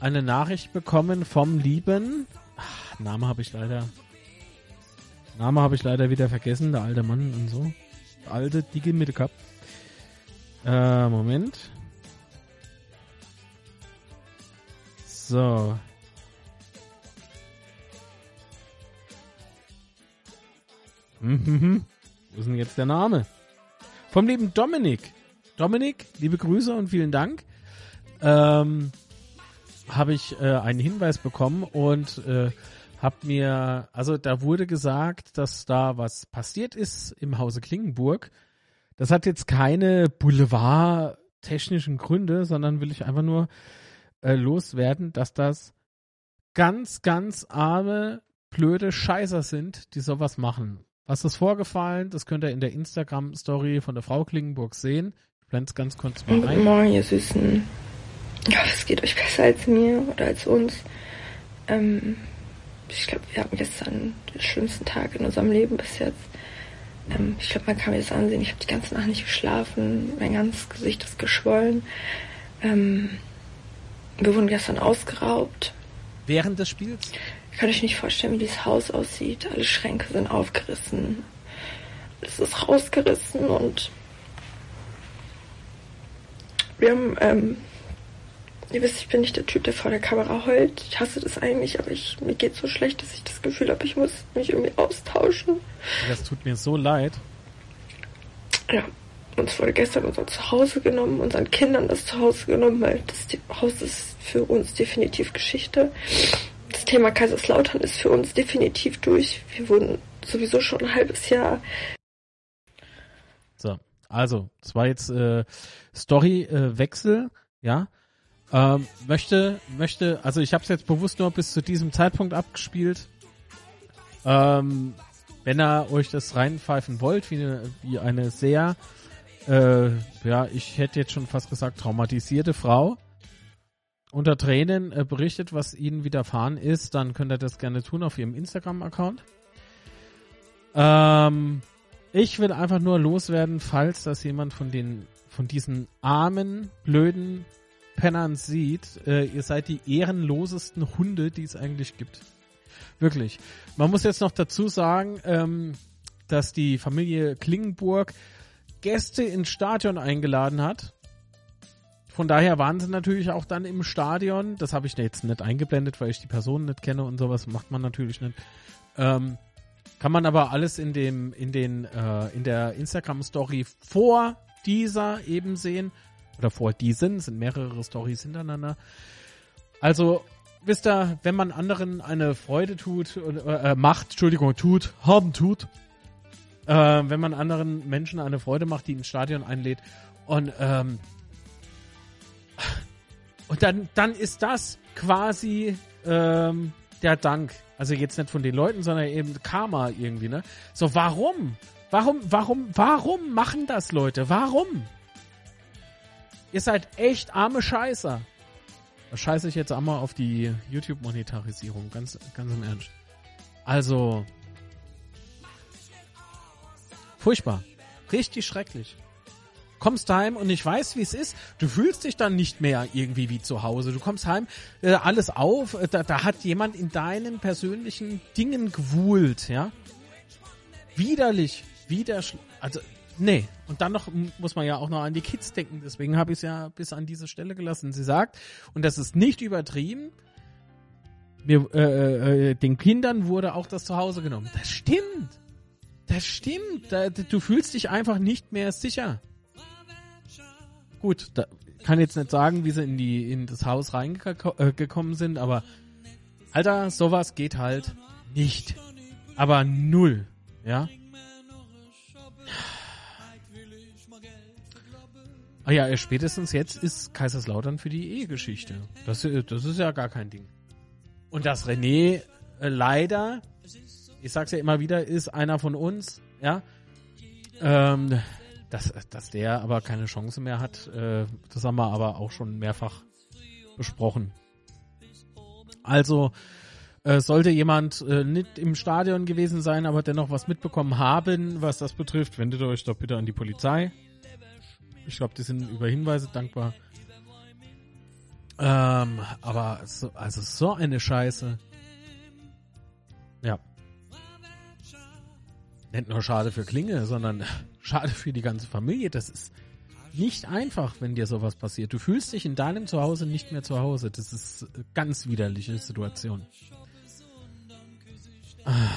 eine 0.00 0.22
Nachricht 0.22 0.72
bekommen 0.72 1.24
vom 1.24 1.58
lieben 1.58 2.26
ach, 2.56 2.83
Name 2.98 3.26
habe 3.26 3.42
ich 3.42 3.52
leider 3.52 3.88
Name 5.38 5.60
habe 5.60 5.74
ich 5.74 5.82
leider 5.82 6.10
wieder 6.10 6.28
vergessen, 6.28 6.72
der 6.72 6.82
alte 6.82 7.02
Mann 7.02 7.32
und 7.34 7.48
so. 7.48 7.72
Der 8.24 8.32
alte 8.32 8.62
Dicke 8.62 8.92
mit 8.92 9.08
der 9.08 9.14
Cup. 9.14 9.30
Äh, 10.64 11.08
Moment. 11.08 11.58
So. 15.06 15.76
Mhm. 21.20 21.84
Wo 22.32 22.40
ist 22.40 22.46
denn 22.46 22.54
jetzt 22.54 22.78
der 22.78 22.86
Name? 22.86 23.26
Vom 24.10 24.28
lieben 24.28 24.54
Dominik. 24.54 25.12
Dominik, 25.56 26.06
liebe 26.18 26.38
Grüße 26.38 26.72
und 26.72 26.88
vielen 26.88 27.10
Dank. 27.10 27.44
Ähm, 28.20 28.92
habe 29.88 30.14
ich 30.14 30.40
äh, 30.40 30.56
einen 30.56 30.78
Hinweis 30.78 31.18
bekommen 31.18 31.64
und 31.64 32.18
äh, 32.26 32.50
hab 33.04 33.22
mir, 33.22 33.90
also 33.92 34.16
da 34.16 34.40
wurde 34.40 34.66
gesagt, 34.66 35.36
dass 35.36 35.66
da 35.66 35.98
was 35.98 36.24
passiert 36.24 36.74
ist 36.74 37.12
im 37.12 37.36
Hause 37.36 37.60
Klingenburg. 37.60 38.30
Das 38.96 39.10
hat 39.10 39.26
jetzt 39.26 39.46
keine 39.46 40.08
Boulevard-technischen 40.08 41.98
Gründe, 41.98 42.46
sondern 42.46 42.80
will 42.80 42.90
ich 42.90 43.04
einfach 43.04 43.20
nur 43.20 43.48
äh, 44.22 44.36
loswerden, 44.36 45.12
dass 45.12 45.34
das 45.34 45.74
ganz, 46.54 47.02
ganz 47.02 47.44
arme, 47.50 48.22
blöde 48.48 48.90
Scheißer 48.90 49.42
sind, 49.42 49.94
die 49.94 50.00
sowas 50.00 50.38
machen. 50.38 50.82
Was 51.04 51.26
ist 51.26 51.36
vorgefallen? 51.36 52.08
Das 52.08 52.24
könnt 52.24 52.42
ihr 52.42 52.52
in 52.52 52.60
der 52.60 52.72
Instagram-Story 52.72 53.82
von 53.82 53.94
der 53.94 54.02
Frau 54.02 54.24
Klingenburg 54.24 54.74
sehen. 54.74 55.12
Ich 55.42 55.48
blende 55.48 55.68
es 55.68 55.74
ganz 55.74 55.98
kurz 55.98 56.26
mal 56.26 56.36
ein. 56.36 56.40
Guten 56.40 56.64
Morgen, 56.64 56.92
ihr 56.94 57.02
Süßen. 57.02 57.64
Ich 58.48 58.58
hoffe, 58.58 58.70
es 58.72 58.86
geht 58.86 59.02
euch 59.02 59.14
besser 59.14 59.42
als 59.42 59.66
mir 59.66 60.02
oder 60.08 60.24
als 60.24 60.46
uns. 60.46 60.72
Ähm, 61.68 62.16
ich 62.88 63.06
glaube, 63.06 63.24
wir 63.32 63.42
hatten 63.42 63.56
gestern 63.56 64.14
den 64.32 64.40
schlimmsten 64.40 64.84
Tag 64.84 65.14
in 65.14 65.24
unserem 65.24 65.50
Leben 65.50 65.76
bis 65.76 65.98
jetzt. 65.98 66.18
Ähm, 67.10 67.36
ich 67.38 67.48
glaube, 67.48 67.66
man 67.66 67.78
kann 67.78 67.92
mir 67.92 68.00
das 68.00 68.12
ansehen. 68.12 68.42
Ich 68.42 68.48
habe 68.48 68.60
die 68.60 68.66
ganze 68.66 68.94
Nacht 68.94 69.06
nicht 69.06 69.24
geschlafen. 69.24 70.12
Mein 70.18 70.34
ganzes 70.34 70.68
Gesicht 70.68 71.04
ist 71.04 71.18
geschwollen. 71.18 71.82
Ähm, 72.62 73.10
wir 74.18 74.34
wurden 74.34 74.46
gestern 74.46 74.78
ausgeraubt. 74.78 75.72
Während 76.26 76.58
des 76.58 76.68
Spiels? 76.68 77.12
Ich 77.52 77.58
kann 77.58 77.68
euch 77.68 77.82
nicht 77.82 77.96
vorstellen, 77.96 78.32
wie 78.34 78.38
dieses 78.38 78.64
Haus 78.64 78.90
aussieht. 78.90 79.48
Alle 79.52 79.64
Schränke 79.64 80.12
sind 80.12 80.30
aufgerissen. 80.30 81.24
Es 82.20 82.40
ist 82.40 82.68
rausgerissen 82.68 83.46
und 83.46 83.90
wir 86.78 86.90
haben, 86.90 87.16
ähm, 87.20 87.56
ihr 88.74 88.82
wisst, 88.82 89.00
ich 89.00 89.08
bin 89.08 89.20
nicht 89.20 89.36
der 89.36 89.46
Typ, 89.46 89.64
der 89.64 89.72
vor 89.72 89.90
der 89.90 90.00
Kamera 90.00 90.44
heult. 90.46 90.82
Ich 90.88 91.00
hasse 91.00 91.20
das 91.20 91.38
eigentlich, 91.38 91.78
aber 91.78 91.90
ich, 91.90 92.20
mir 92.20 92.34
geht 92.34 92.56
so 92.56 92.66
schlecht, 92.66 93.02
dass 93.02 93.14
ich 93.14 93.22
das 93.22 93.40
Gefühl 93.40 93.70
habe, 93.70 93.84
ich 93.84 93.96
muss 93.96 94.12
mich 94.34 94.50
irgendwie 94.50 94.72
austauschen. 94.76 95.60
Das 96.08 96.24
tut 96.24 96.44
mir 96.44 96.56
so 96.56 96.76
leid. 96.76 97.12
Ja, 98.70 98.84
uns 99.36 99.58
wurde 99.58 99.72
gestern 99.72 100.04
unser 100.04 100.26
Zuhause 100.26 100.80
genommen, 100.80 101.20
unseren 101.20 101.50
Kindern 101.50 101.88
das 101.88 102.06
Zuhause 102.06 102.46
genommen, 102.46 102.80
weil 102.80 103.02
das 103.06 103.26
Haus 103.60 103.82
ist 103.82 104.16
für 104.20 104.44
uns 104.44 104.74
definitiv 104.74 105.32
Geschichte 105.32 105.90
das 106.74 106.84
Thema 106.84 107.10
Kaiserslautern 107.10 107.80
ist 107.80 107.98
für 107.98 108.10
uns 108.10 108.34
definitiv 108.34 109.00
durch. 109.00 109.42
Wir 109.56 109.68
wurden 109.68 109.98
sowieso 110.26 110.60
schon 110.60 110.80
ein 110.80 110.94
halbes 110.94 111.28
Jahr. 111.30 111.62
So, 113.56 113.78
also, 114.08 114.50
das 114.60 114.74
war 114.74 114.86
jetzt 114.86 115.08
äh, 115.10 115.44
Story-Wechsel, 115.94 117.30
äh, 117.30 117.66
ja. 117.66 117.88
Ähm, 118.54 118.86
möchte, 119.08 119.58
möchte, 119.76 120.20
also 120.24 120.40
ich 120.40 120.54
habe 120.54 120.62
es 120.62 120.68
jetzt 120.68 120.86
bewusst 120.86 121.18
nur 121.18 121.32
bis 121.32 121.52
zu 121.52 121.60
diesem 121.60 121.90
Zeitpunkt 121.90 122.32
abgespielt. 122.32 123.08
Ähm, 124.24 124.94
wenn 125.42 125.60
ihr 125.60 125.88
euch 125.90 126.08
das 126.08 126.36
reinpfeifen 126.36 127.00
wollt, 127.00 127.32
wie 127.32 127.42
eine, 127.42 127.62
wie 127.82 127.98
eine 127.98 128.30
sehr, 128.30 128.76
äh, 129.48 129.88
ja, 130.22 130.46
ich 130.46 130.78
hätte 130.78 131.00
jetzt 131.00 131.10
schon 131.10 131.26
fast 131.26 131.50
gesagt, 131.50 131.80
traumatisierte 131.80 132.54
Frau, 132.54 132.96
unter 134.12 134.36
Tränen 134.36 134.92
äh, 134.92 135.04
berichtet, 135.04 135.52
was 135.52 135.74
ihnen 135.74 136.04
widerfahren 136.04 136.56
ist, 136.56 136.94
dann 136.94 137.12
könnt 137.12 137.32
ihr 137.32 137.38
das 137.38 137.58
gerne 137.58 137.82
tun 137.82 138.04
auf 138.04 138.18
ihrem 138.18 138.36
Instagram-Account. 138.36 139.24
Ähm, 140.76 141.60
ich 142.12 142.38
will 142.38 142.52
einfach 142.52 142.78
nur 142.78 143.00
loswerden, 143.00 143.58
falls 143.58 144.04
das 144.04 144.22
jemand 144.22 144.54
von 144.54 144.70
den, 144.70 145.08
von 145.26 145.48
diesen 145.48 145.88
armen, 146.02 146.70
blöden 146.84 147.44
Pennern 147.96 148.36
sieht, 148.36 149.06
äh, 149.06 149.24
ihr 149.24 149.42
seid 149.42 149.68
die 149.68 149.80
ehrenlosesten 149.86 150.98
Hunde, 150.98 151.30
die 151.30 151.44
es 151.44 151.56
eigentlich 151.56 151.96
gibt. 151.96 152.20
Wirklich. 152.98 153.38
Man 153.76 153.90
muss 153.90 154.02
jetzt 154.02 154.20
noch 154.20 154.30
dazu 154.30 154.68
sagen, 154.68 155.20
ähm, 155.24 155.72
dass 156.28 156.52
die 156.52 156.78
Familie 156.78 157.36
Klingenburg 157.36 158.12
Gäste 158.80 159.22
ins 159.22 159.48
Stadion 159.48 159.98
eingeladen 159.98 160.60
hat 160.60 160.94
von 162.14 162.28
daher 162.28 162.58
waren 162.58 162.78
sie 162.78 162.86
natürlich 162.86 163.32
auch 163.32 163.44
dann 163.44 163.64
im 163.64 163.82
Stadion. 163.82 164.54
Das 164.56 164.72
habe 164.72 164.86
ich 164.86 164.96
jetzt 164.96 165.24
nicht 165.24 165.42
eingeblendet, 165.42 166.00
weil 166.00 166.10
ich 166.10 166.20
die 166.20 166.28
Person 166.28 166.64
nicht 166.64 166.80
kenne 166.80 167.02
und 167.02 167.18
sowas 167.18 167.48
macht 167.48 167.72
man 167.72 167.82
natürlich 167.82 168.20
nicht. 168.20 168.38
Ähm, 168.96 169.36
kann 169.98 170.12
man 170.12 170.24
aber 170.24 170.52
alles 170.52 170.78
in 170.78 170.92
dem, 170.92 171.32
in 171.32 171.50
den, 171.50 171.86
äh, 171.86 172.28
in 172.28 172.44
der 172.44 172.74
Instagram-Story 172.74 173.66
vor 173.80 174.36
dieser 174.64 175.26
eben 175.26 175.56
sehen. 175.56 175.90
Oder 176.38 176.50
vor 176.50 176.72
diesen, 176.72 177.20
sind 177.20 177.38
mehrere 177.38 177.82
Stories 177.84 178.22
hintereinander. 178.22 178.76
Also, 179.80 180.24
wisst 180.64 180.86
ihr, 180.86 181.18
wenn 181.22 181.34
man 181.34 181.52
anderen 181.52 182.00
eine 182.00 182.34
Freude 182.34 182.76
tut, 182.76 183.16
äh, 183.16 183.74
macht, 183.74 184.10
Entschuldigung, 184.10 184.54
tut, 184.56 184.92
haben 185.02 185.32
tut, 185.32 185.68
äh, 186.66 186.74
wenn 186.74 187.20
man 187.20 187.34
anderen 187.34 187.88
Menschen 187.88 188.18
eine 188.20 188.38
Freude 188.38 188.66
macht, 188.66 188.86
die 188.86 188.92
ins 188.92 189.06
Stadion 189.06 189.44
einlädt 189.44 189.78
und 190.26 190.52
ähm, 190.58 190.98
und 193.48 193.62
dann, 193.62 193.88
dann 193.94 194.12
ist 194.12 194.42
das 194.42 194.78
quasi 194.94 195.76
ähm, 196.04 196.72
der 197.02 197.16
Dank. 197.16 197.52
Also 197.76 197.94
jetzt 197.94 198.16
nicht 198.18 198.30
von 198.30 198.42
den 198.42 198.54
Leuten, 198.54 198.82
sondern 198.82 199.06
eben 199.06 199.34
Karma 199.42 199.90
irgendwie, 199.90 200.28
ne? 200.28 200.42
So, 200.72 200.94
warum? 200.94 201.56
Warum, 201.90 202.20
warum, 202.24 202.68
warum 202.74 203.34
machen 203.34 203.66
das 203.66 203.92
Leute? 203.92 204.28
Warum? 204.28 204.66
Ihr 206.54 206.60
seid 206.60 206.86
echt 206.98 207.34
arme 207.34 207.60
Scheißer. 207.60 208.20
Da 209.10 209.16
scheiße 209.16 209.48
ich 209.48 209.56
jetzt 209.56 209.72
einmal 209.72 209.98
auf 209.98 210.14
die 210.14 210.54
YouTube-Monetarisierung, 210.70 211.90
ganz, 211.90 212.16
ganz 212.36 212.52
im 212.52 212.62
Ernst. 212.62 212.90
Also, 213.64 214.24
furchtbar. 217.18 217.64
Richtig 218.12 218.46
schrecklich 218.46 218.96
kommst 219.80 220.08
heim 220.08 220.36
und 220.36 220.48
ich 220.48 220.64
weiß, 220.64 220.96
wie 220.96 221.02
es 221.02 221.12
ist. 221.12 221.36
Du 221.58 221.68
fühlst 221.68 222.04
dich 222.04 222.16
dann 222.16 222.36
nicht 222.36 222.62
mehr 222.62 222.88
irgendwie 222.94 223.28
wie 223.28 223.42
zu 223.42 223.62
Hause. 223.62 223.92
Du 223.92 224.00
kommst 224.00 224.24
heim, 224.24 224.46
äh, 224.80 224.92
alles 224.92 225.28
auf, 225.28 225.74
äh, 225.74 225.88
da, 225.88 226.02
da 226.02 226.24
hat 226.24 226.36
jemand 226.42 226.74
in 226.74 226.88
deinen 226.88 227.38
persönlichen 227.38 228.22
Dingen 228.34 228.72
gewuhlt, 228.72 229.50
ja. 229.50 229.72
Widerlich, 230.96 231.64
wieder, 231.86 232.22
also 232.60 232.80
nee. 233.18 233.48
Und 233.66 233.80
dann 233.80 233.92
noch 233.92 234.08
muss 234.38 234.56
man 234.56 234.66
ja 234.66 234.76
auch 234.76 234.88
noch 234.88 235.02
an 235.02 235.14
die 235.14 235.20
Kids 235.20 235.52
denken. 235.52 235.80
Deswegen 235.84 236.16
habe 236.16 236.32
ich 236.32 236.38
es 236.38 236.42
ja 236.42 236.68
bis 236.68 236.92
an 236.92 237.06
diese 237.06 237.28
Stelle 237.28 237.54
gelassen. 237.54 237.92
Sie 237.92 238.04
sagt, 238.04 238.38
und 238.74 238.84
das 238.84 238.98
ist 238.98 239.16
nicht 239.16 239.40
übertrieben, 239.40 240.10
mir, 241.44 241.68
äh, 241.74 241.78
äh, 241.78 242.50
äh 242.50 242.54
den 242.54 242.78
Kindern 242.78 243.26
wurde 243.26 243.54
auch 243.54 243.66
das 243.66 243.84
Zuhause 243.84 244.22
genommen. 244.22 244.50
Das 244.54 244.70
stimmt. 244.70 245.40
Das 246.06 246.24
stimmt. 246.24 246.90
Da, 246.90 247.10
du 247.10 247.40
fühlst 247.40 247.74
dich 247.74 247.90
einfach 247.90 248.18
nicht 248.18 248.52
mehr 248.52 248.72
sicher 248.72 249.20
gut, 251.04 251.32
da 251.34 251.44
kann 251.82 252.00
jetzt 252.00 252.16
nicht 252.16 252.30
sagen, 252.30 252.64
wie 252.64 252.70
sie 252.70 252.82
in 252.82 252.96
die 252.96 253.30
in 253.30 253.44
das 253.44 253.66
Haus 253.66 253.92
reingekommen 253.92 255.12
äh, 255.12 255.16
sind, 255.16 255.36
aber 255.36 255.62
Alter, 256.50 256.88
sowas 256.88 257.34
geht 257.34 257.58
halt 257.58 257.94
nicht. 258.34 258.74
Aber 259.36 259.64
null, 259.64 260.26
ja? 260.64 260.88
Ah 265.64 265.72
ja, 265.72 265.96
spätestens 265.96 266.52
jetzt 266.52 266.82
ist 266.82 267.14
Kaiserslautern 267.14 267.78
für 267.78 267.88
die 267.88 268.18
Ehegeschichte. 268.18 268.74
Das, 269.06 269.22
das 269.22 269.64
ist 269.64 269.78
ja 269.78 269.92
gar 269.92 270.10
kein 270.10 270.28
Ding. 270.28 270.46
Und 271.30 271.46
dass 271.46 271.66
René 271.66 272.20
äh, 272.60 272.68
leider, 272.68 273.40
ich 274.22 274.32
sag's 274.32 274.50
ja 274.50 274.58
immer 274.58 274.78
wieder, 274.78 275.06
ist 275.06 275.28
einer 275.28 275.58
von 275.58 275.74
uns, 275.74 276.20
ja. 276.42 276.62
Ähm, 277.60 278.20
dass, 278.68 278.92
dass 279.08 279.30
der 279.30 279.62
aber 279.62 279.80
keine 279.80 280.04
Chance 280.04 280.40
mehr 280.40 280.60
hat, 280.60 280.88
äh, 280.88 281.26
das 281.52 281.64
haben 281.64 281.76
wir 281.76 281.92
aber 281.92 282.18
auch 282.18 282.30
schon 282.30 282.58
mehrfach 282.58 283.02
besprochen. 283.76 284.32
Also 285.82 286.32
äh, 287.04 287.20
sollte 287.20 287.50
jemand 287.50 288.04
äh, 288.06 288.24
nicht 288.24 288.58
im 288.58 288.74
Stadion 288.74 289.24
gewesen 289.24 289.62
sein, 289.62 289.86
aber 289.86 290.02
dennoch 290.02 290.30
was 290.30 290.48
mitbekommen 290.48 290.98
haben, 290.98 291.62
was 291.62 291.78
das 291.78 291.92
betrifft, 291.92 292.38
wendet 292.38 292.62
euch 292.62 292.84
doch 292.84 292.96
bitte 292.96 293.16
an 293.16 293.26
die 293.26 293.32
Polizei. 293.32 293.92
Ich 295.06 295.16
glaube, 295.16 295.34
die 295.34 295.42
sind 295.42 295.68
über 295.70 295.88
Hinweise 295.88 296.28
dankbar. 296.32 296.74
Ähm, 298.58 299.20
aber 299.40 299.80
so, 299.84 300.12
also 300.14 300.40
so 300.40 300.74
eine 300.74 301.00
Scheiße. 301.00 301.58
Ja. 303.42 303.58
Nicht 305.92 306.08
nur 306.08 306.22
schade 306.22 306.52
für 306.52 306.64
Klinge, 306.64 307.04
sondern 307.06 307.44
schade 307.80 308.08
für 308.08 308.32
die 308.32 308.42
ganze 308.42 308.66
Familie. 308.66 309.10
Das 309.10 309.28
ist 309.28 309.52
nicht 310.12 310.46
einfach, 310.46 310.94
wenn 311.00 311.16
dir 311.16 311.26
sowas 311.26 311.56
passiert. 311.56 311.92
Du 311.92 311.98
fühlst 311.98 312.32
dich 312.32 312.46
in 312.46 312.54
deinem 312.54 312.86
Zuhause 312.86 313.26
nicht 313.26 313.50
mehr 313.50 313.62
zu 313.62 313.80
Hause. 313.80 314.10
Das 314.10 314.32
ist 314.32 314.66
ganz 314.94 315.26
widerliche 315.26 315.76
Situation. 315.78 316.46
Ah, 318.64 318.88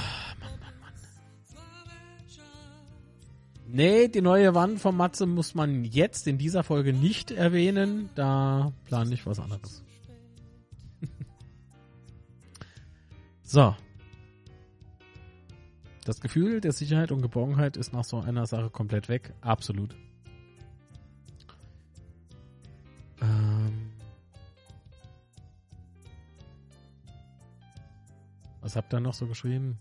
Nee, 3.69 4.07
die 4.07 4.21
neue 4.21 4.55
Wand 4.55 4.79
von 4.79 4.95
Matze 4.95 5.25
muss 5.25 5.53
man 5.53 5.83
jetzt 5.83 6.27
in 6.27 6.37
dieser 6.37 6.63
Folge 6.63 6.93
nicht 6.93 7.31
erwähnen. 7.31 8.09
Da 8.15 8.71
plane 8.85 9.13
ich 9.13 9.25
was 9.25 9.39
anderes. 9.39 9.83
so, 13.43 13.75
das 16.07 16.21
Gefühl 16.21 16.61
der 16.61 16.71
Sicherheit 16.71 17.11
und 17.11 17.21
Geborgenheit 17.21 17.75
ist 17.75 17.91
nach 17.91 18.05
so 18.05 18.21
einer 18.21 18.45
Sache 18.45 18.69
komplett 18.69 19.09
weg. 19.09 19.33
Absolut. 19.41 19.93
Ähm 23.21 23.91
Was 28.61 28.77
habt 28.77 28.93
ihr 28.93 29.01
noch 29.01 29.13
so 29.13 29.27
geschrieben? 29.27 29.77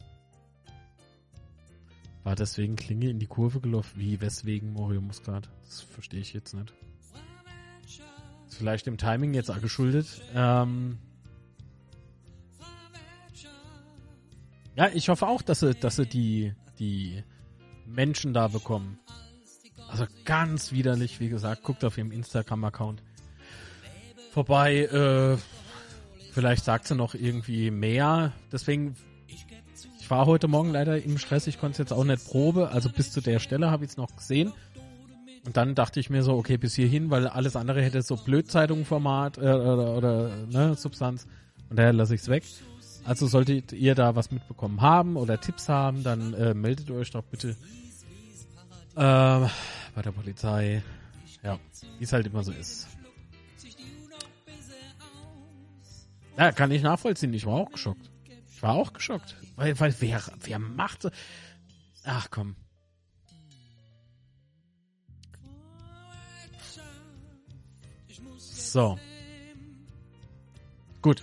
War 2.26 2.34
deswegen 2.34 2.74
Klinge 2.74 3.08
in 3.08 3.20
die 3.20 3.28
Kurve 3.28 3.60
gelaufen? 3.60 4.00
Wie, 4.00 4.20
weswegen 4.20 4.72
Morio 4.72 5.00
Muscat? 5.00 5.48
Das 5.64 5.82
verstehe 5.82 6.18
ich 6.18 6.32
jetzt 6.32 6.54
nicht. 6.54 6.74
Ist 8.48 8.56
vielleicht 8.56 8.86
dem 8.86 8.98
Timing 8.98 9.32
jetzt 9.32 9.48
auch 9.48 9.60
geschuldet. 9.60 10.20
Ähm 10.34 10.98
ja, 14.74 14.88
ich 14.92 15.08
hoffe 15.08 15.28
auch, 15.28 15.40
dass 15.40 15.60
sie, 15.60 15.76
dass 15.76 15.94
sie 15.94 16.06
die, 16.06 16.52
die 16.80 17.22
Menschen 17.86 18.34
da 18.34 18.48
bekommen. 18.48 18.98
Also 19.88 20.06
ganz 20.24 20.72
widerlich, 20.72 21.20
wie 21.20 21.28
gesagt, 21.28 21.62
guckt 21.62 21.84
auf 21.84 21.96
ihrem 21.96 22.10
Instagram-Account 22.10 23.04
vorbei. 24.32 24.78
Äh, 24.86 25.36
vielleicht 26.32 26.64
sagt 26.64 26.88
sie 26.88 26.96
noch 26.96 27.14
irgendwie 27.14 27.70
mehr. 27.70 28.32
Deswegen, 28.50 28.96
ich 30.06 30.10
war 30.10 30.26
heute 30.26 30.46
Morgen 30.46 30.70
leider 30.70 31.02
im 31.02 31.18
Stress, 31.18 31.48
ich 31.48 31.58
konnte 31.58 31.72
es 31.72 31.78
jetzt 31.78 31.92
auch 31.92 32.04
nicht 32.04 32.24
probe. 32.28 32.68
Also 32.68 32.88
bis 32.88 33.10
zu 33.10 33.20
der 33.20 33.40
Stelle 33.40 33.72
habe 33.72 33.84
ich 33.84 33.90
es 33.90 33.96
noch 33.96 34.14
gesehen. 34.14 34.52
Und 35.44 35.56
dann 35.56 35.74
dachte 35.74 35.98
ich 35.98 36.10
mir 36.10 36.22
so, 36.22 36.34
okay, 36.36 36.58
bis 36.58 36.76
hierhin, 36.76 37.10
weil 37.10 37.26
alles 37.26 37.56
andere 37.56 37.82
hätte 37.82 38.00
so 38.02 38.14
Blödzeitung-Format 38.14 39.38
äh, 39.38 39.40
oder, 39.40 39.96
oder 39.96 40.30
ne, 40.46 40.76
Substanz. 40.76 41.26
Und 41.70 41.76
daher 41.80 41.92
lasse 41.92 42.14
ich 42.14 42.20
es 42.20 42.28
weg. 42.28 42.44
Also 43.04 43.26
solltet 43.26 43.72
ihr 43.72 43.96
da 43.96 44.14
was 44.14 44.30
mitbekommen 44.30 44.80
haben 44.80 45.16
oder 45.16 45.40
Tipps 45.40 45.68
haben, 45.68 46.04
dann 46.04 46.34
äh, 46.34 46.54
meldet 46.54 46.88
euch 46.92 47.10
doch 47.10 47.24
bitte 47.24 47.56
äh, 48.94 48.94
bei 48.94 50.02
der 50.04 50.12
Polizei. 50.12 50.84
Ja, 51.42 51.58
wie 51.98 52.04
es 52.04 52.12
halt 52.12 52.28
immer 52.28 52.44
so 52.44 52.52
ist. 52.52 52.86
Ja, 56.38 56.52
kann 56.52 56.70
ich 56.70 56.82
nachvollziehen. 56.82 57.34
Ich 57.34 57.44
war 57.44 57.54
auch 57.54 57.72
geschockt. 57.72 58.08
War 58.66 58.74
auch 58.74 58.92
geschockt. 58.92 59.36
Weil, 59.54 59.78
weil 59.78 59.94
wer, 60.00 60.20
wer 60.42 60.58
macht 60.58 61.02
so. 61.02 61.10
Ach 62.02 62.26
komm. 62.32 62.56
So. 68.40 68.98
Gut. 71.00 71.22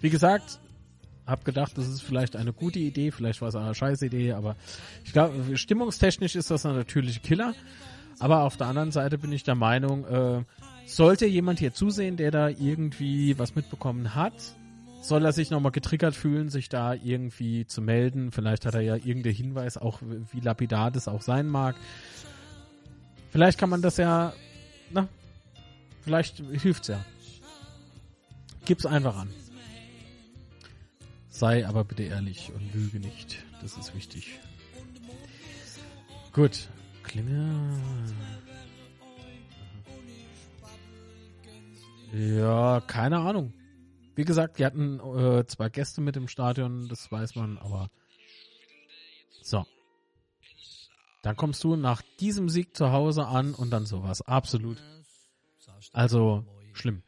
Wie 0.00 0.10
gesagt, 0.10 0.58
hab 1.28 1.44
gedacht, 1.44 1.78
das 1.78 1.86
ist 1.86 2.02
vielleicht 2.02 2.34
eine 2.34 2.52
gute 2.52 2.80
Idee, 2.80 3.12
vielleicht 3.12 3.40
war 3.40 3.50
es 3.50 3.54
eine 3.54 3.72
scheiß 3.72 4.02
Idee, 4.02 4.32
aber 4.32 4.56
ich 5.04 5.12
glaube, 5.12 5.56
stimmungstechnisch 5.56 6.34
ist 6.34 6.50
das 6.50 6.66
ein 6.66 6.74
natürlicher 6.74 7.20
Killer. 7.20 7.54
Aber 8.18 8.42
auf 8.42 8.56
der 8.56 8.66
anderen 8.66 8.90
Seite 8.90 9.16
bin 9.16 9.30
ich 9.30 9.44
der 9.44 9.54
Meinung, 9.54 10.04
äh, 10.06 10.44
sollte 10.86 11.26
jemand 11.26 11.60
hier 11.60 11.72
zusehen, 11.72 12.16
der 12.16 12.32
da 12.32 12.48
irgendwie 12.48 13.38
was 13.38 13.54
mitbekommen 13.54 14.16
hat, 14.16 14.56
soll 15.04 15.24
er 15.24 15.32
sich 15.32 15.50
nochmal 15.50 15.72
getriggert 15.72 16.14
fühlen, 16.14 16.48
sich 16.48 16.68
da 16.68 16.94
irgendwie 16.94 17.66
zu 17.66 17.82
melden. 17.82 18.32
Vielleicht 18.32 18.64
hat 18.64 18.74
er 18.74 18.80
ja 18.80 18.96
irgendeinen 18.96 19.34
Hinweis, 19.34 19.76
auch 19.76 20.00
wie 20.02 20.40
lapidar 20.40 20.90
das 20.90 21.08
auch 21.08 21.20
sein 21.20 21.46
mag. 21.46 21.76
Vielleicht 23.30 23.58
kann 23.58 23.68
man 23.68 23.82
das 23.82 23.98
ja, 23.98 24.32
na, 24.90 25.08
vielleicht 26.00 26.38
hilft's 26.38 26.88
ja. 26.88 27.04
Gib's 28.64 28.86
einfach 28.86 29.16
an. 29.16 29.28
Sei 31.28 31.66
aber 31.66 31.84
bitte 31.84 32.04
ehrlich 32.04 32.52
und 32.54 32.72
lüge 32.72 32.98
nicht. 32.98 33.44
Das 33.60 33.76
ist 33.76 33.94
wichtig. 33.94 34.38
Gut. 36.32 36.68
Klinge. 37.02 37.78
Ja, 42.12 42.80
keine 42.86 43.18
Ahnung. 43.18 43.52
Wie 44.16 44.24
gesagt, 44.24 44.58
die 44.58 44.64
hatten 44.64 45.00
äh, 45.00 45.46
zwei 45.46 45.68
Gäste 45.68 46.00
mit 46.00 46.16
im 46.16 46.28
Stadion, 46.28 46.88
das 46.88 47.10
weiß 47.10 47.34
man, 47.34 47.58
aber 47.58 47.90
so. 49.42 49.64
Dann 51.22 51.36
kommst 51.36 51.64
du 51.64 51.74
nach 51.76 52.02
diesem 52.20 52.48
Sieg 52.48 52.76
zu 52.76 52.92
Hause 52.92 53.26
an 53.26 53.54
und 53.54 53.70
dann 53.70 53.86
sowas. 53.86 54.22
Absolut. 54.22 54.82
Also 55.92 56.44
schlimm. 56.74 57.02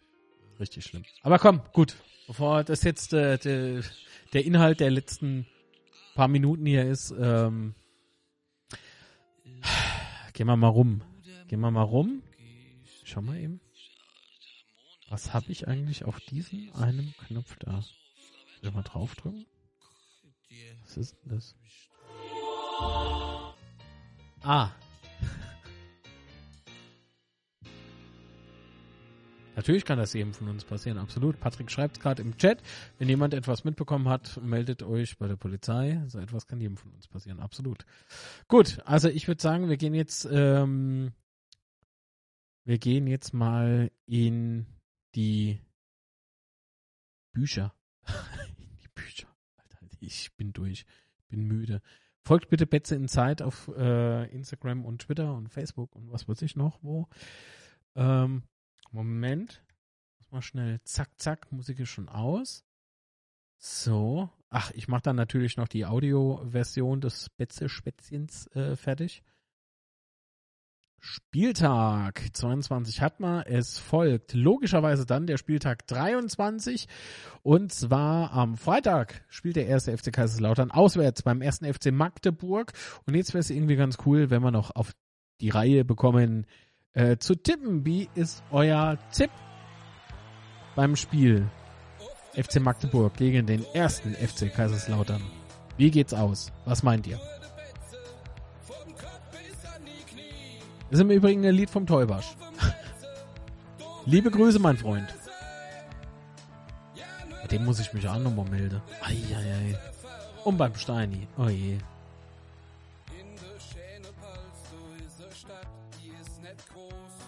Richtig 0.58 0.84
schlimm. 0.84 1.04
Aber 1.22 1.38
komm, 1.38 1.60
gut. 1.72 1.96
Bevor 2.26 2.64
das 2.64 2.82
jetzt 2.82 3.12
äh, 3.12 3.38
der, 3.38 3.82
der 4.32 4.44
Inhalt 4.44 4.80
der 4.80 4.90
letzten 4.90 5.46
paar 6.14 6.28
Minuten 6.28 6.66
hier 6.66 6.84
ist, 6.84 7.14
ähm, 7.16 7.74
gehen 10.32 10.46
wir 10.46 10.56
mal 10.56 10.68
rum. 10.68 11.02
Gehen 11.46 11.60
wir 11.60 11.70
mal 11.70 11.82
rum. 11.82 12.22
Schau 13.04 13.22
mal 13.22 13.38
eben. 13.38 13.60
Was 15.08 15.32
habe 15.32 15.52
ich 15.52 15.68
eigentlich 15.68 16.04
auf 16.04 16.18
diesem 16.20 16.72
einen 16.74 17.14
Knopf 17.26 17.56
da? 17.60 17.80
Soll 17.80 17.92
ich 18.62 18.72
mal 18.72 18.82
draufdrücken? 18.82 19.46
Was 20.82 20.96
ist 20.96 21.16
denn 21.24 21.30
das? 21.36 21.54
Ah. 24.42 24.72
Natürlich 29.54 29.84
kann 29.84 29.98
das 29.98 30.12
jedem 30.12 30.34
von 30.34 30.48
uns 30.48 30.64
passieren, 30.64 30.98
absolut. 30.98 31.38
Patrick 31.38 31.70
schreibt 31.70 32.00
gerade 32.00 32.22
im 32.22 32.36
Chat, 32.36 32.60
wenn 32.98 33.08
jemand 33.08 33.32
etwas 33.32 33.62
mitbekommen 33.64 34.08
hat, 34.08 34.42
meldet 34.42 34.82
euch 34.82 35.16
bei 35.18 35.28
der 35.28 35.36
Polizei. 35.36 36.02
So 36.08 36.18
etwas 36.18 36.48
kann 36.48 36.60
jedem 36.60 36.76
von 36.76 36.92
uns 36.92 37.06
passieren, 37.06 37.38
absolut. 37.40 37.86
Gut, 38.48 38.80
also 38.84 39.08
ich 39.08 39.28
würde 39.28 39.40
sagen, 39.40 39.68
wir 39.68 39.76
gehen 39.76 39.94
jetzt, 39.94 40.28
ähm, 40.30 41.12
wir 42.64 42.78
gehen 42.78 43.06
jetzt 43.06 43.32
mal 43.32 43.92
in 44.04 44.66
die 45.16 45.60
Bücher. 47.32 47.74
die 48.82 48.88
Bücher. 48.94 49.28
Alter, 49.56 49.78
ich 50.00 50.34
bin 50.36 50.52
durch. 50.52 50.86
Bin 51.28 51.42
müde. 51.44 51.82
Folgt 52.20 52.48
bitte 52.48 52.66
Betze 52.66 52.94
in 52.94 53.08
Zeit 53.08 53.42
auf 53.42 53.68
äh, 53.76 54.24
Instagram 54.32 54.84
und 54.84 55.02
Twitter 55.02 55.34
und 55.34 55.48
Facebook 55.48 55.94
und 55.94 56.10
was 56.12 56.28
weiß 56.28 56.42
ich 56.42 56.56
noch 56.56 56.78
wo. 56.82 57.08
Ähm, 57.94 58.44
Moment. 58.90 59.62
Mal 60.30 60.42
schnell. 60.42 60.80
Zack, 60.84 61.10
zack. 61.18 61.50
Musik 61.52 61.78
ist 61.80 61.88
schon 61.88 62.08
aus. 62.08 62.64
So. 63.58 64.28
Ach, 64.48 64.70
ich 64.72 64.88
mache 64.88 65.02
dann 65.02 65.16
natürlich 65.16 65.56
noch 65.56 65.68
die 65.68 65.86
Audioversion 65.86 67.00
des 67.00 67.30
Betze-Spätzchens 67.30 68.48
äh, 68.48 68.76
fertig. 68.76 69.22
Spieltag 71.06 72.30
22 72.32 73.00
hat 73.00 73.20
man. 73.20 73.42
Es 73.42 73.78
folgt 73.78 74.34
logischerweise 74.34 75.06
dann 75.06 75.28
der 75.28 75.36
Spieltag 75.36 75.86
23. 75.86 76.88
Und 77.44 77.72
zwar 77.72 78.32
am 78.32 78.56
Freitag 78.56 79.24
spielt 79.28 79.54
der 79.54 79.68
erste 79.68 79.96
FC 79.96 80.12
Kaiserslautern 80.12 80.72
auswärts 80.72 81.22
beim 81.22 81.42
ersten 81.42 81.72
FC 81.72 81.92
Magdeburg. 81.92 82.72
Und 83.06 83.14
jetzt 83.14 83.34
wäre 83.34 83.40
es 83.40 83.50
irgendwie 83.50 83.76
ganz 83.76 83.98
cool, 84.04 84.30
wenn 84.30 84.42
wir 84.42 84.50
noch 84.50 84.74
auf 84.74 84.94
die 85.40 85.50
Reihe 85.50 85.84
bekommen, 85.84 86.44
äh, 86.94 87.18
zu 87.18 87.36
tippen. 87.36 87.86
Wie 87.86 88.08
ist 88.16 88.42
euer 88.50 88.98
Tipp 89.12 89.30
beim 90.74 90.96
Spiel 90.96 91.46
FC 92.34 92.58
Magdeburg 92.58 93.14
gegen 93.16 93.46
den 93.46 93.64
ersten 93.74 94.12
FC 94.14 94.52
Kaiserslautern? 94.52 95.22
Wie 95.76 95.92
geht's 95.92 96.14
aus? 96.14 96.52
Was 96.64 96.82
meint 96.82 97.06
ihr? 97.06 97.20
Das 100.90 100.98
ist 100.98 101.00
im 101.00 101.10
Übrigen 101.10 101.44
ein 101.44 101.54
Lied 101.54 101.70
vom 101.70 101.86
Teubasch. 101.86 102.36
Liebe 104.06 104.30
Grüße, 104.30 104.58
mein 104.58 104.76
Freund. 104.76 105.12
Bei 107.42 107.48
dem 107.48 107.64
muss 107.64 107.80
ich 107.80 107.92
mich 107.92 108.08
auch 108.08 108.18
nochmal 108.18 108.48
melden. 108.48 108.80
Eieiei. 109.02 109.78
Und 110.44 110.56
beim 110.58 110.74
Steini. 110.76 111.26
Oh 111.36 111.48
je. 111.48 111.78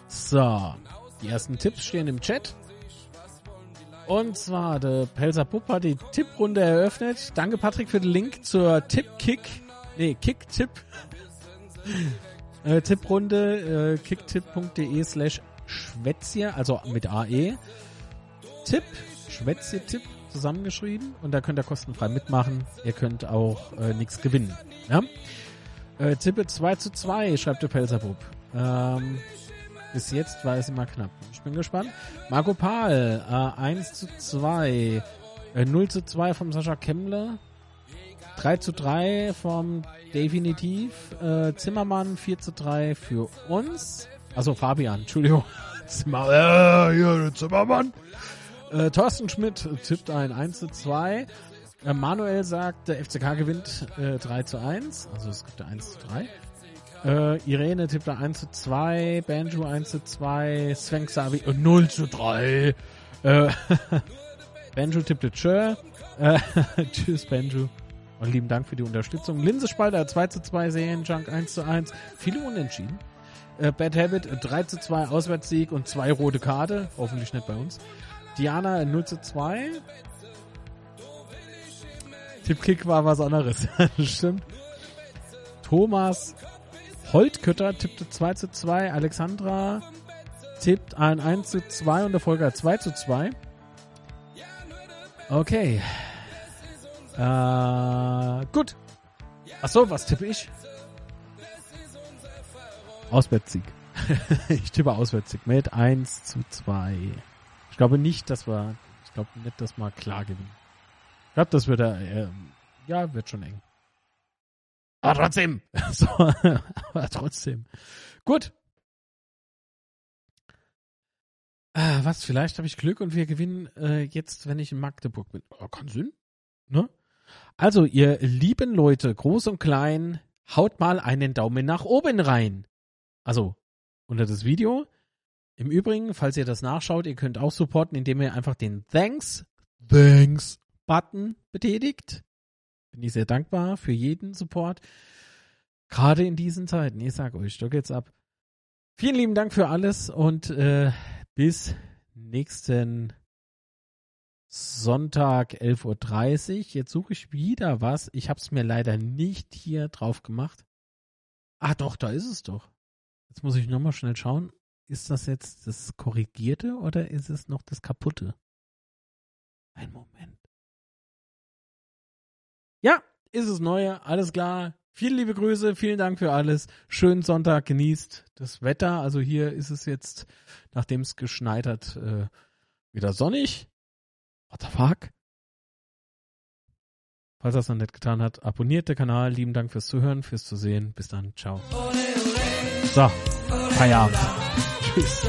So. 0.07 0.75
Die 1.23 1.29
ersten 1.29 1.59
Tipps 1.59 1.85
stehen 1.85 2.07
im 2.07 2.21
Chat. 2.21 2.55
Und 4.07 4.39
zwar, 4.39 4.79
der 4.79 5.07
Pelzer 5.07 5.45
Pupp 5.45 5.69
hat 5.69 5.85
die 5.85 5.97
Tipprunde 6.13 6.61
eröffnet. 6.61 7.33
Danke, 7.35 7.59
Patrick, 7.59 7.91
für 7.91 8.01
den 8.01 8.11
Link 8.11 8.45
zur 8.45 8.87
Tipp-Kick. 8.87 9.41
Nee, 9.97 10.15
Kick-Tipp. 10.15 10.71
Äh, 12.65 12.81
Tipprunde, 12.83 13.95
äh, 13.95 13.99
kicktipp.de 13.99 15.05
slash 15.05 15.41
Schwätzier, 15.67 16.57
also 16.57 16.81
mit 16.87 17.07
AE. 17.07 17.57
Tipp, 18.65 18.85
Schwätzier 19.29 19.85
Tipp 19.87 20.03
zusammengeschrieben 20.31 21.15
und 21.23 21.33
da 21.33 21.41
könnt 21.41 21.59
ihr 21.59 21.63
kostenfrei 21.63 22.09
mitmachen. 22.09 22.65
Ihr 22.85 22.93
könnt 22.93 23.25
auch 23.25 23.73
äh, 23.75 23.95
nichts 23.95 24.21
gewinnen. 24.21 24.57
Ja? 24.89 25.03
Äh, 25.99 26.17
Tippe 26.17 26.47
2 26.47 26.77
zu 26.77 26.91
2, 26.91 27.37
schreibt 27.37 27.63
der 27.63 27.69
Pelzerbub. 27.69 28.17
Ähm, 28.55 29.19
bis 29.93 30.11
jetzt 30.11 30.45
war 30.45 30.57
es 30.57 30.69
immer 30.69 30.87
knapp. 30.87 31.11
Ich 31.33 31.41
bin 31.43 31.55
gespannt. 31.55 31.91
Marco 32.31 32.55
Pahl, 32.55 33.25
äh, 33.29 33.61
1 33.61 33.95
zu 33.95 34.07
2. 34.17 35.03
Äh, 35.55 35.65
0 35.65 35.89
zu 35.89 36.05
2 36.05 36.35
vom 36.35 36.53
Sascha 36.53 36.77
Kemmler. 36.77 37.39
3 38.39 38.57
zu 38.59 38.73
3 38.73 39.33
vom 39.41 39.83
Definitiv. 40.15 40.93
Äh, 41.21 41.55
Zimmermann 41.55 42.17
4 42.17 42.39
zu 42.39 42.53
3 42.53 42.95
für 42.95 43.29
uns. 43.49 44.09
Also 44.37 44.55
Fabian, 44.55 45.01
Entschuldigung. 45.01 45.45
Zimmer, 45.87 46.91
äh, 46.91 46.95
hier, 46.95 47.33
Zimmermann. 47.35 47.93
Äh, 48.71 48.91
Thorsten 48.91 49.29
Schmidt 49.29 49.69
tippt 49.83 50.11
ein 50.11 50.33
1 50.33 50.61
zu 50.61 50.69
2. 50.69 51.27
Äh, 51.85 51.93
Manuel 51.93 52.45
sagt, 52.45 52.89
der 52.89 53.05
FCK 53.05 53.37
gewinnt 53.37 53.87
äh, 53.99 54.19
3 54.19 54.45
zu 54.45 54.59
1. 54.59 55.09
Also 55.15 55.31
es 55.31 55.45
gibt 55.45 55.61
1 55.61 55.93
zu 55.93 55.99
3. 56.07 56.29
Äh, 57.05 57.39
Irene 57.51 57.89
tippt 57.89 58.09
1 58.09 58.41
zu 58.41 58.51
2. 58.51 59.25
Banjo 59.27 59.65
1 59.65 59.91
zu 59.91 60.05
2. 60.05 60.75
Sven 60.77 61.07
Xavi 61.07 61.43
äh, 61.45 61.53
0 61.53 61.89
zu 61.89 62.07
3. 62.07 62.75
Äh, 63.25 63.49
Banjo 64.77 65.01
tippte 65.03 65.33
Tschö. 65.33 65.75
Äh, 66.21 66.39
tschüss, 66.93 67.27
Banjo. 67.27 67.69
Und 68.21 68.33
lieben 68.33 68.49
Dank 68.49 68.67
für 68.67 68.77
die 68.77 68.83
Unterstützung. 68.83 69.39
Linse 69.41 69.69
Spalter 69.69 70.07
2 70.07 70.27
zu 70.27 70.41
2, 70.41 70.71
Serienjunk 70.71 71.29
1 71.29 71.55
zu 71.55 71.65
1. 71.65 71.93
Viele 72.17 72.41
Unentschieden. 72.41 72.99
Äh, 73.59 73.73
Bad 73.73 73.97
Habit 73.97 74.29
3 74.41 74.63
zu 74.65 74.79
2, 74.79 75.09
Auswärtssieg 75.09 75.73
und 75.73 75.87
zwei 75.87 76.13
rote 76.13 76.39
Karte. 76.39 76.89
Hoffentlich 76.97 77.33
nicht 77.33 77.47
bei 77.47 77.55
uns. 77.55 77.79
Diana 78.37 78.85
0 78.85 79.05
zu 79.05 79.21
2. 79.21 79.71
Tippkick 82.45 82.87
war 82.87 83.05
was 83.05 83.21
anderes. 83.21 83.69
Stimmt. 83.99 84.43
Thomas 85.63 86.35
Holtkötter 87.13 87.77
tippte 87.77 88.09
2 88.09 88.35
zu 88.35 88.51
2. 88.51 88.93
Alexandra 88.93 89.83
tippt 90.61 90.97
ein 90.97 91.21
1 91.21 91.51
zu 91.51 91.67
2 91.67 92.07
und 92.07 92.13
der 92.13 92.21
Folger 92.21 92.55
2 92.55 92.77
zu 92.79 92.95
2. 92.95 93.31
Okay. 95.31 95.83
Äh, 97.19 98.47
gut. 98.53 98.77
Achso, 99.61 99.91
was 99.91 100.07
tippe 100.07 100.27
ich? 100.27 100.49
Auswärtssieg. 103.11 103.65
ich 104.49 104.71
tippe 104.71 104.93
Auswärtssieg 104.93 105.45
mit 105.47 105.73
1 105.73 106.25
zu 106.25 106.41
2. 106.49 106.97
Ich 107.73 107.77
glaube 107.77 107.99
nicht, 107.99 108.31
dass 108.31 108.47
wir, 108.47 108.77
ich 109.05 109.13
glaube 109.15 109.31
nicht, 109.41 109.61
dass 109.61 109.77
wir 109.77 109.91
klar 109.91 110.25
gewinnen. 110.25 110.51
Ich 111.29 111.35
glaube, 111.35 111.51
das 111.51 111.67
wird, 111.67 111.81
äh, 111.81 112.29
ja, 112.87 113.13
wird 113.13 113.29
schon 113.29 113.43
eng. 113.43 113.61
Aber 115.01 115.15
trotzdem. 115.15 115.63
so, 115.91 116.07
aber 116.17 117.09
trotzdem. 117.11 117.67
Gut. 118.25 118.53
Ah, 121.75 122.01
was, 122.05 122.25
vielleicht 122.25 122.59
habe 122.59 122.67
ich 122.67 122.77
Glück 122.77 123.01
und 123.01 123.15
wir 123.15 123.27
gewinnen 123.27 123.69
äh, 123.77 124.03
jetzt, 124.03 124.47
wenn 124.47 124.59
ich 124.61 124.71
in 124.71 124.79
Magdeburg 124.79 125.31
bin. 125.31 125.43
Oh, 125.51 125.67
kann 125.67 125.89
Sinn. 125.89 126.13
Ne? 126.69 126.89
Also, 127.57 127.85
ihr 127.85 128.19
lieben 128.21 128.75
Leute, 128.75 129.15
groß 129.15 129.49
und 129.49 129.59
klein, 129.59 130.21
haut 130.55 130.81
mal 130.81 131.01
einen 131.01 131.35
Daumen 131.35 131.67
nach 131.67 131.85
oben 131.85 132.21
rein. 132.21 132.67
Also, 133.25 133.57
unter 134.07 134.27
das 134.27 134.45
Video. 134.45 134.87
Im 135.57 135.71
Übrigen, 135.71 136.15
falls 136.15 136.37
ihr 136.37 136.45
das 136.45 136.63
nachschaut, 136.63 137.07
ihr 137.07 137.17
könnt 137.17 137.37
auch 137.37 137.51
supporten, 137.51 137.99
indem 137.99 138.23
ihr 138.23 138.33
einfach 138.33 138.55
den 138.55 138.87
Thanks, 138.87 139.45
Thanks 139.89 140.61
Button 140.87 141.37
betätigt. 141.53 142.23
Bin 142.93 143.03
ich 143.03 143.13
sehr 143.13 143.27
dankbar 143.27 143.77
für 143.77 143.93
jeden 143.93 144.35
Support. 144.35 144.81
Gerade 145.89 146.25
in 146.25 146.37
diesen 146.37 146.69
Zeiten. 146.69 147.01
Ich 147.01 147.15
sag 147.15 147.35
euch, 147.35 147.59
da 147.59 147.69
geht's 147.69 147.91
ab. 147.91 148.13
Vielen 148.95 149.17
lieben 149.17 149.35
Dank 149.35 149.53
für 149.53 149.69
alles 149.69 150.11
und 150.11 150.51
äh, 150.51 150.93
bis 151.35 151.75
nächsten 152.15 153.13
Sonntag 154.51 155.61
11.30 155.61 156.59
Uhr. 156.59 156.65
Jetzt 156.73 156.91
suche 156.91 157.13
ich 157.13 157.33
wieder 157.33 157.83
was. 157.83 158.09
Ich 158.13 158.31
habe 158.31 158.41
es 158.41 158.51
mir 158.51 158.63
leider 158.63 158.97
nicht 158.97 159.55
hier 159.55 159.89
drauf 159.89 160.23
gemacht. 160.23 160.65
Ah 161.59 161.75
doch, 161.75 161.97
da 161.97 162.11
ist 162.11 162.27
es 162.27 162.43
doch. 162.43 162.71
Jetzt 163.29 163.43
muss 163.43 163.57
ich 163.57 163.69
nochmal 163.69 163.93
schnell 163.93 164.17
schauen. 164.17 164.51
Ist 164.87 165.11
das 165.11 165.27
jetzt 165.27 165.67
das 165.67 165.97
Korrigierte 165.99 166.77
oder 166.77 167.11
ist 167.11 167.29
es 167.29 167.49
noch 167.49 167.61
das 167.63 167.83
Kaputte? 167.83 168.35
Ein 169.75 169.93
Moment. 169.93 170.39
Ja, 172.81 173.03
ist 173.33 173.49
es 173.49 173.61
neue, 173.61 174.03
alles 174.07 174.33
klar. 174.33 174.75
Viele 174.93 175.17
liebe 175.17 175.35
Grüße, 175.35 175.77
vielen 175.77 175.99
Dank 175.99 176.19
für 176.19 176.33
alles. 176.33 176.69
Schönen 176.89 177.23
Sonntag, 177.23 177.67
genießt 177.67 178.25
das 178.35 178.63
Wetter. 178.63 179.01
Also 179.01 179.21
hier 179.21 179.53
ist 179.53 179.71
es 179.71 179.85
jetzt, 179.85 180.27
nachdem 180.73 181.03
es 181.03 181.17
geschneit 181.17 181.67
hat, 181.67 181.97
äh, 181.97 182.29
wieder 182.93 183.13
sonnig. 183.13 183.68
What 184.51 184.63
the 184.63 184.69
fuck? 184.69 185.11
Falls 187.41 187.55
das 187.55 187.69
noch 187.69 187.77
nicht 187.77 187.93
getan 187.93 188.21
hat, 188.21 188.43
abonniert 188.43 188.89
den 188.89 188.97
Kanal. 188.97 189.33
Lieben 189.33 189.53
Dank 189.53 189.71
fürs 189.71 189.87
Zuhören, 189.87 190.23
fürs 190.23 190.45
Zusehen. 190.45 190.93
Bis 190.93 191.09
dann. 191.09 191.33
Ciao. 191.37 191.61
So, 192.95 193.09
Feierabend. 193.77 194.19
Tschüss. 194.83 195.23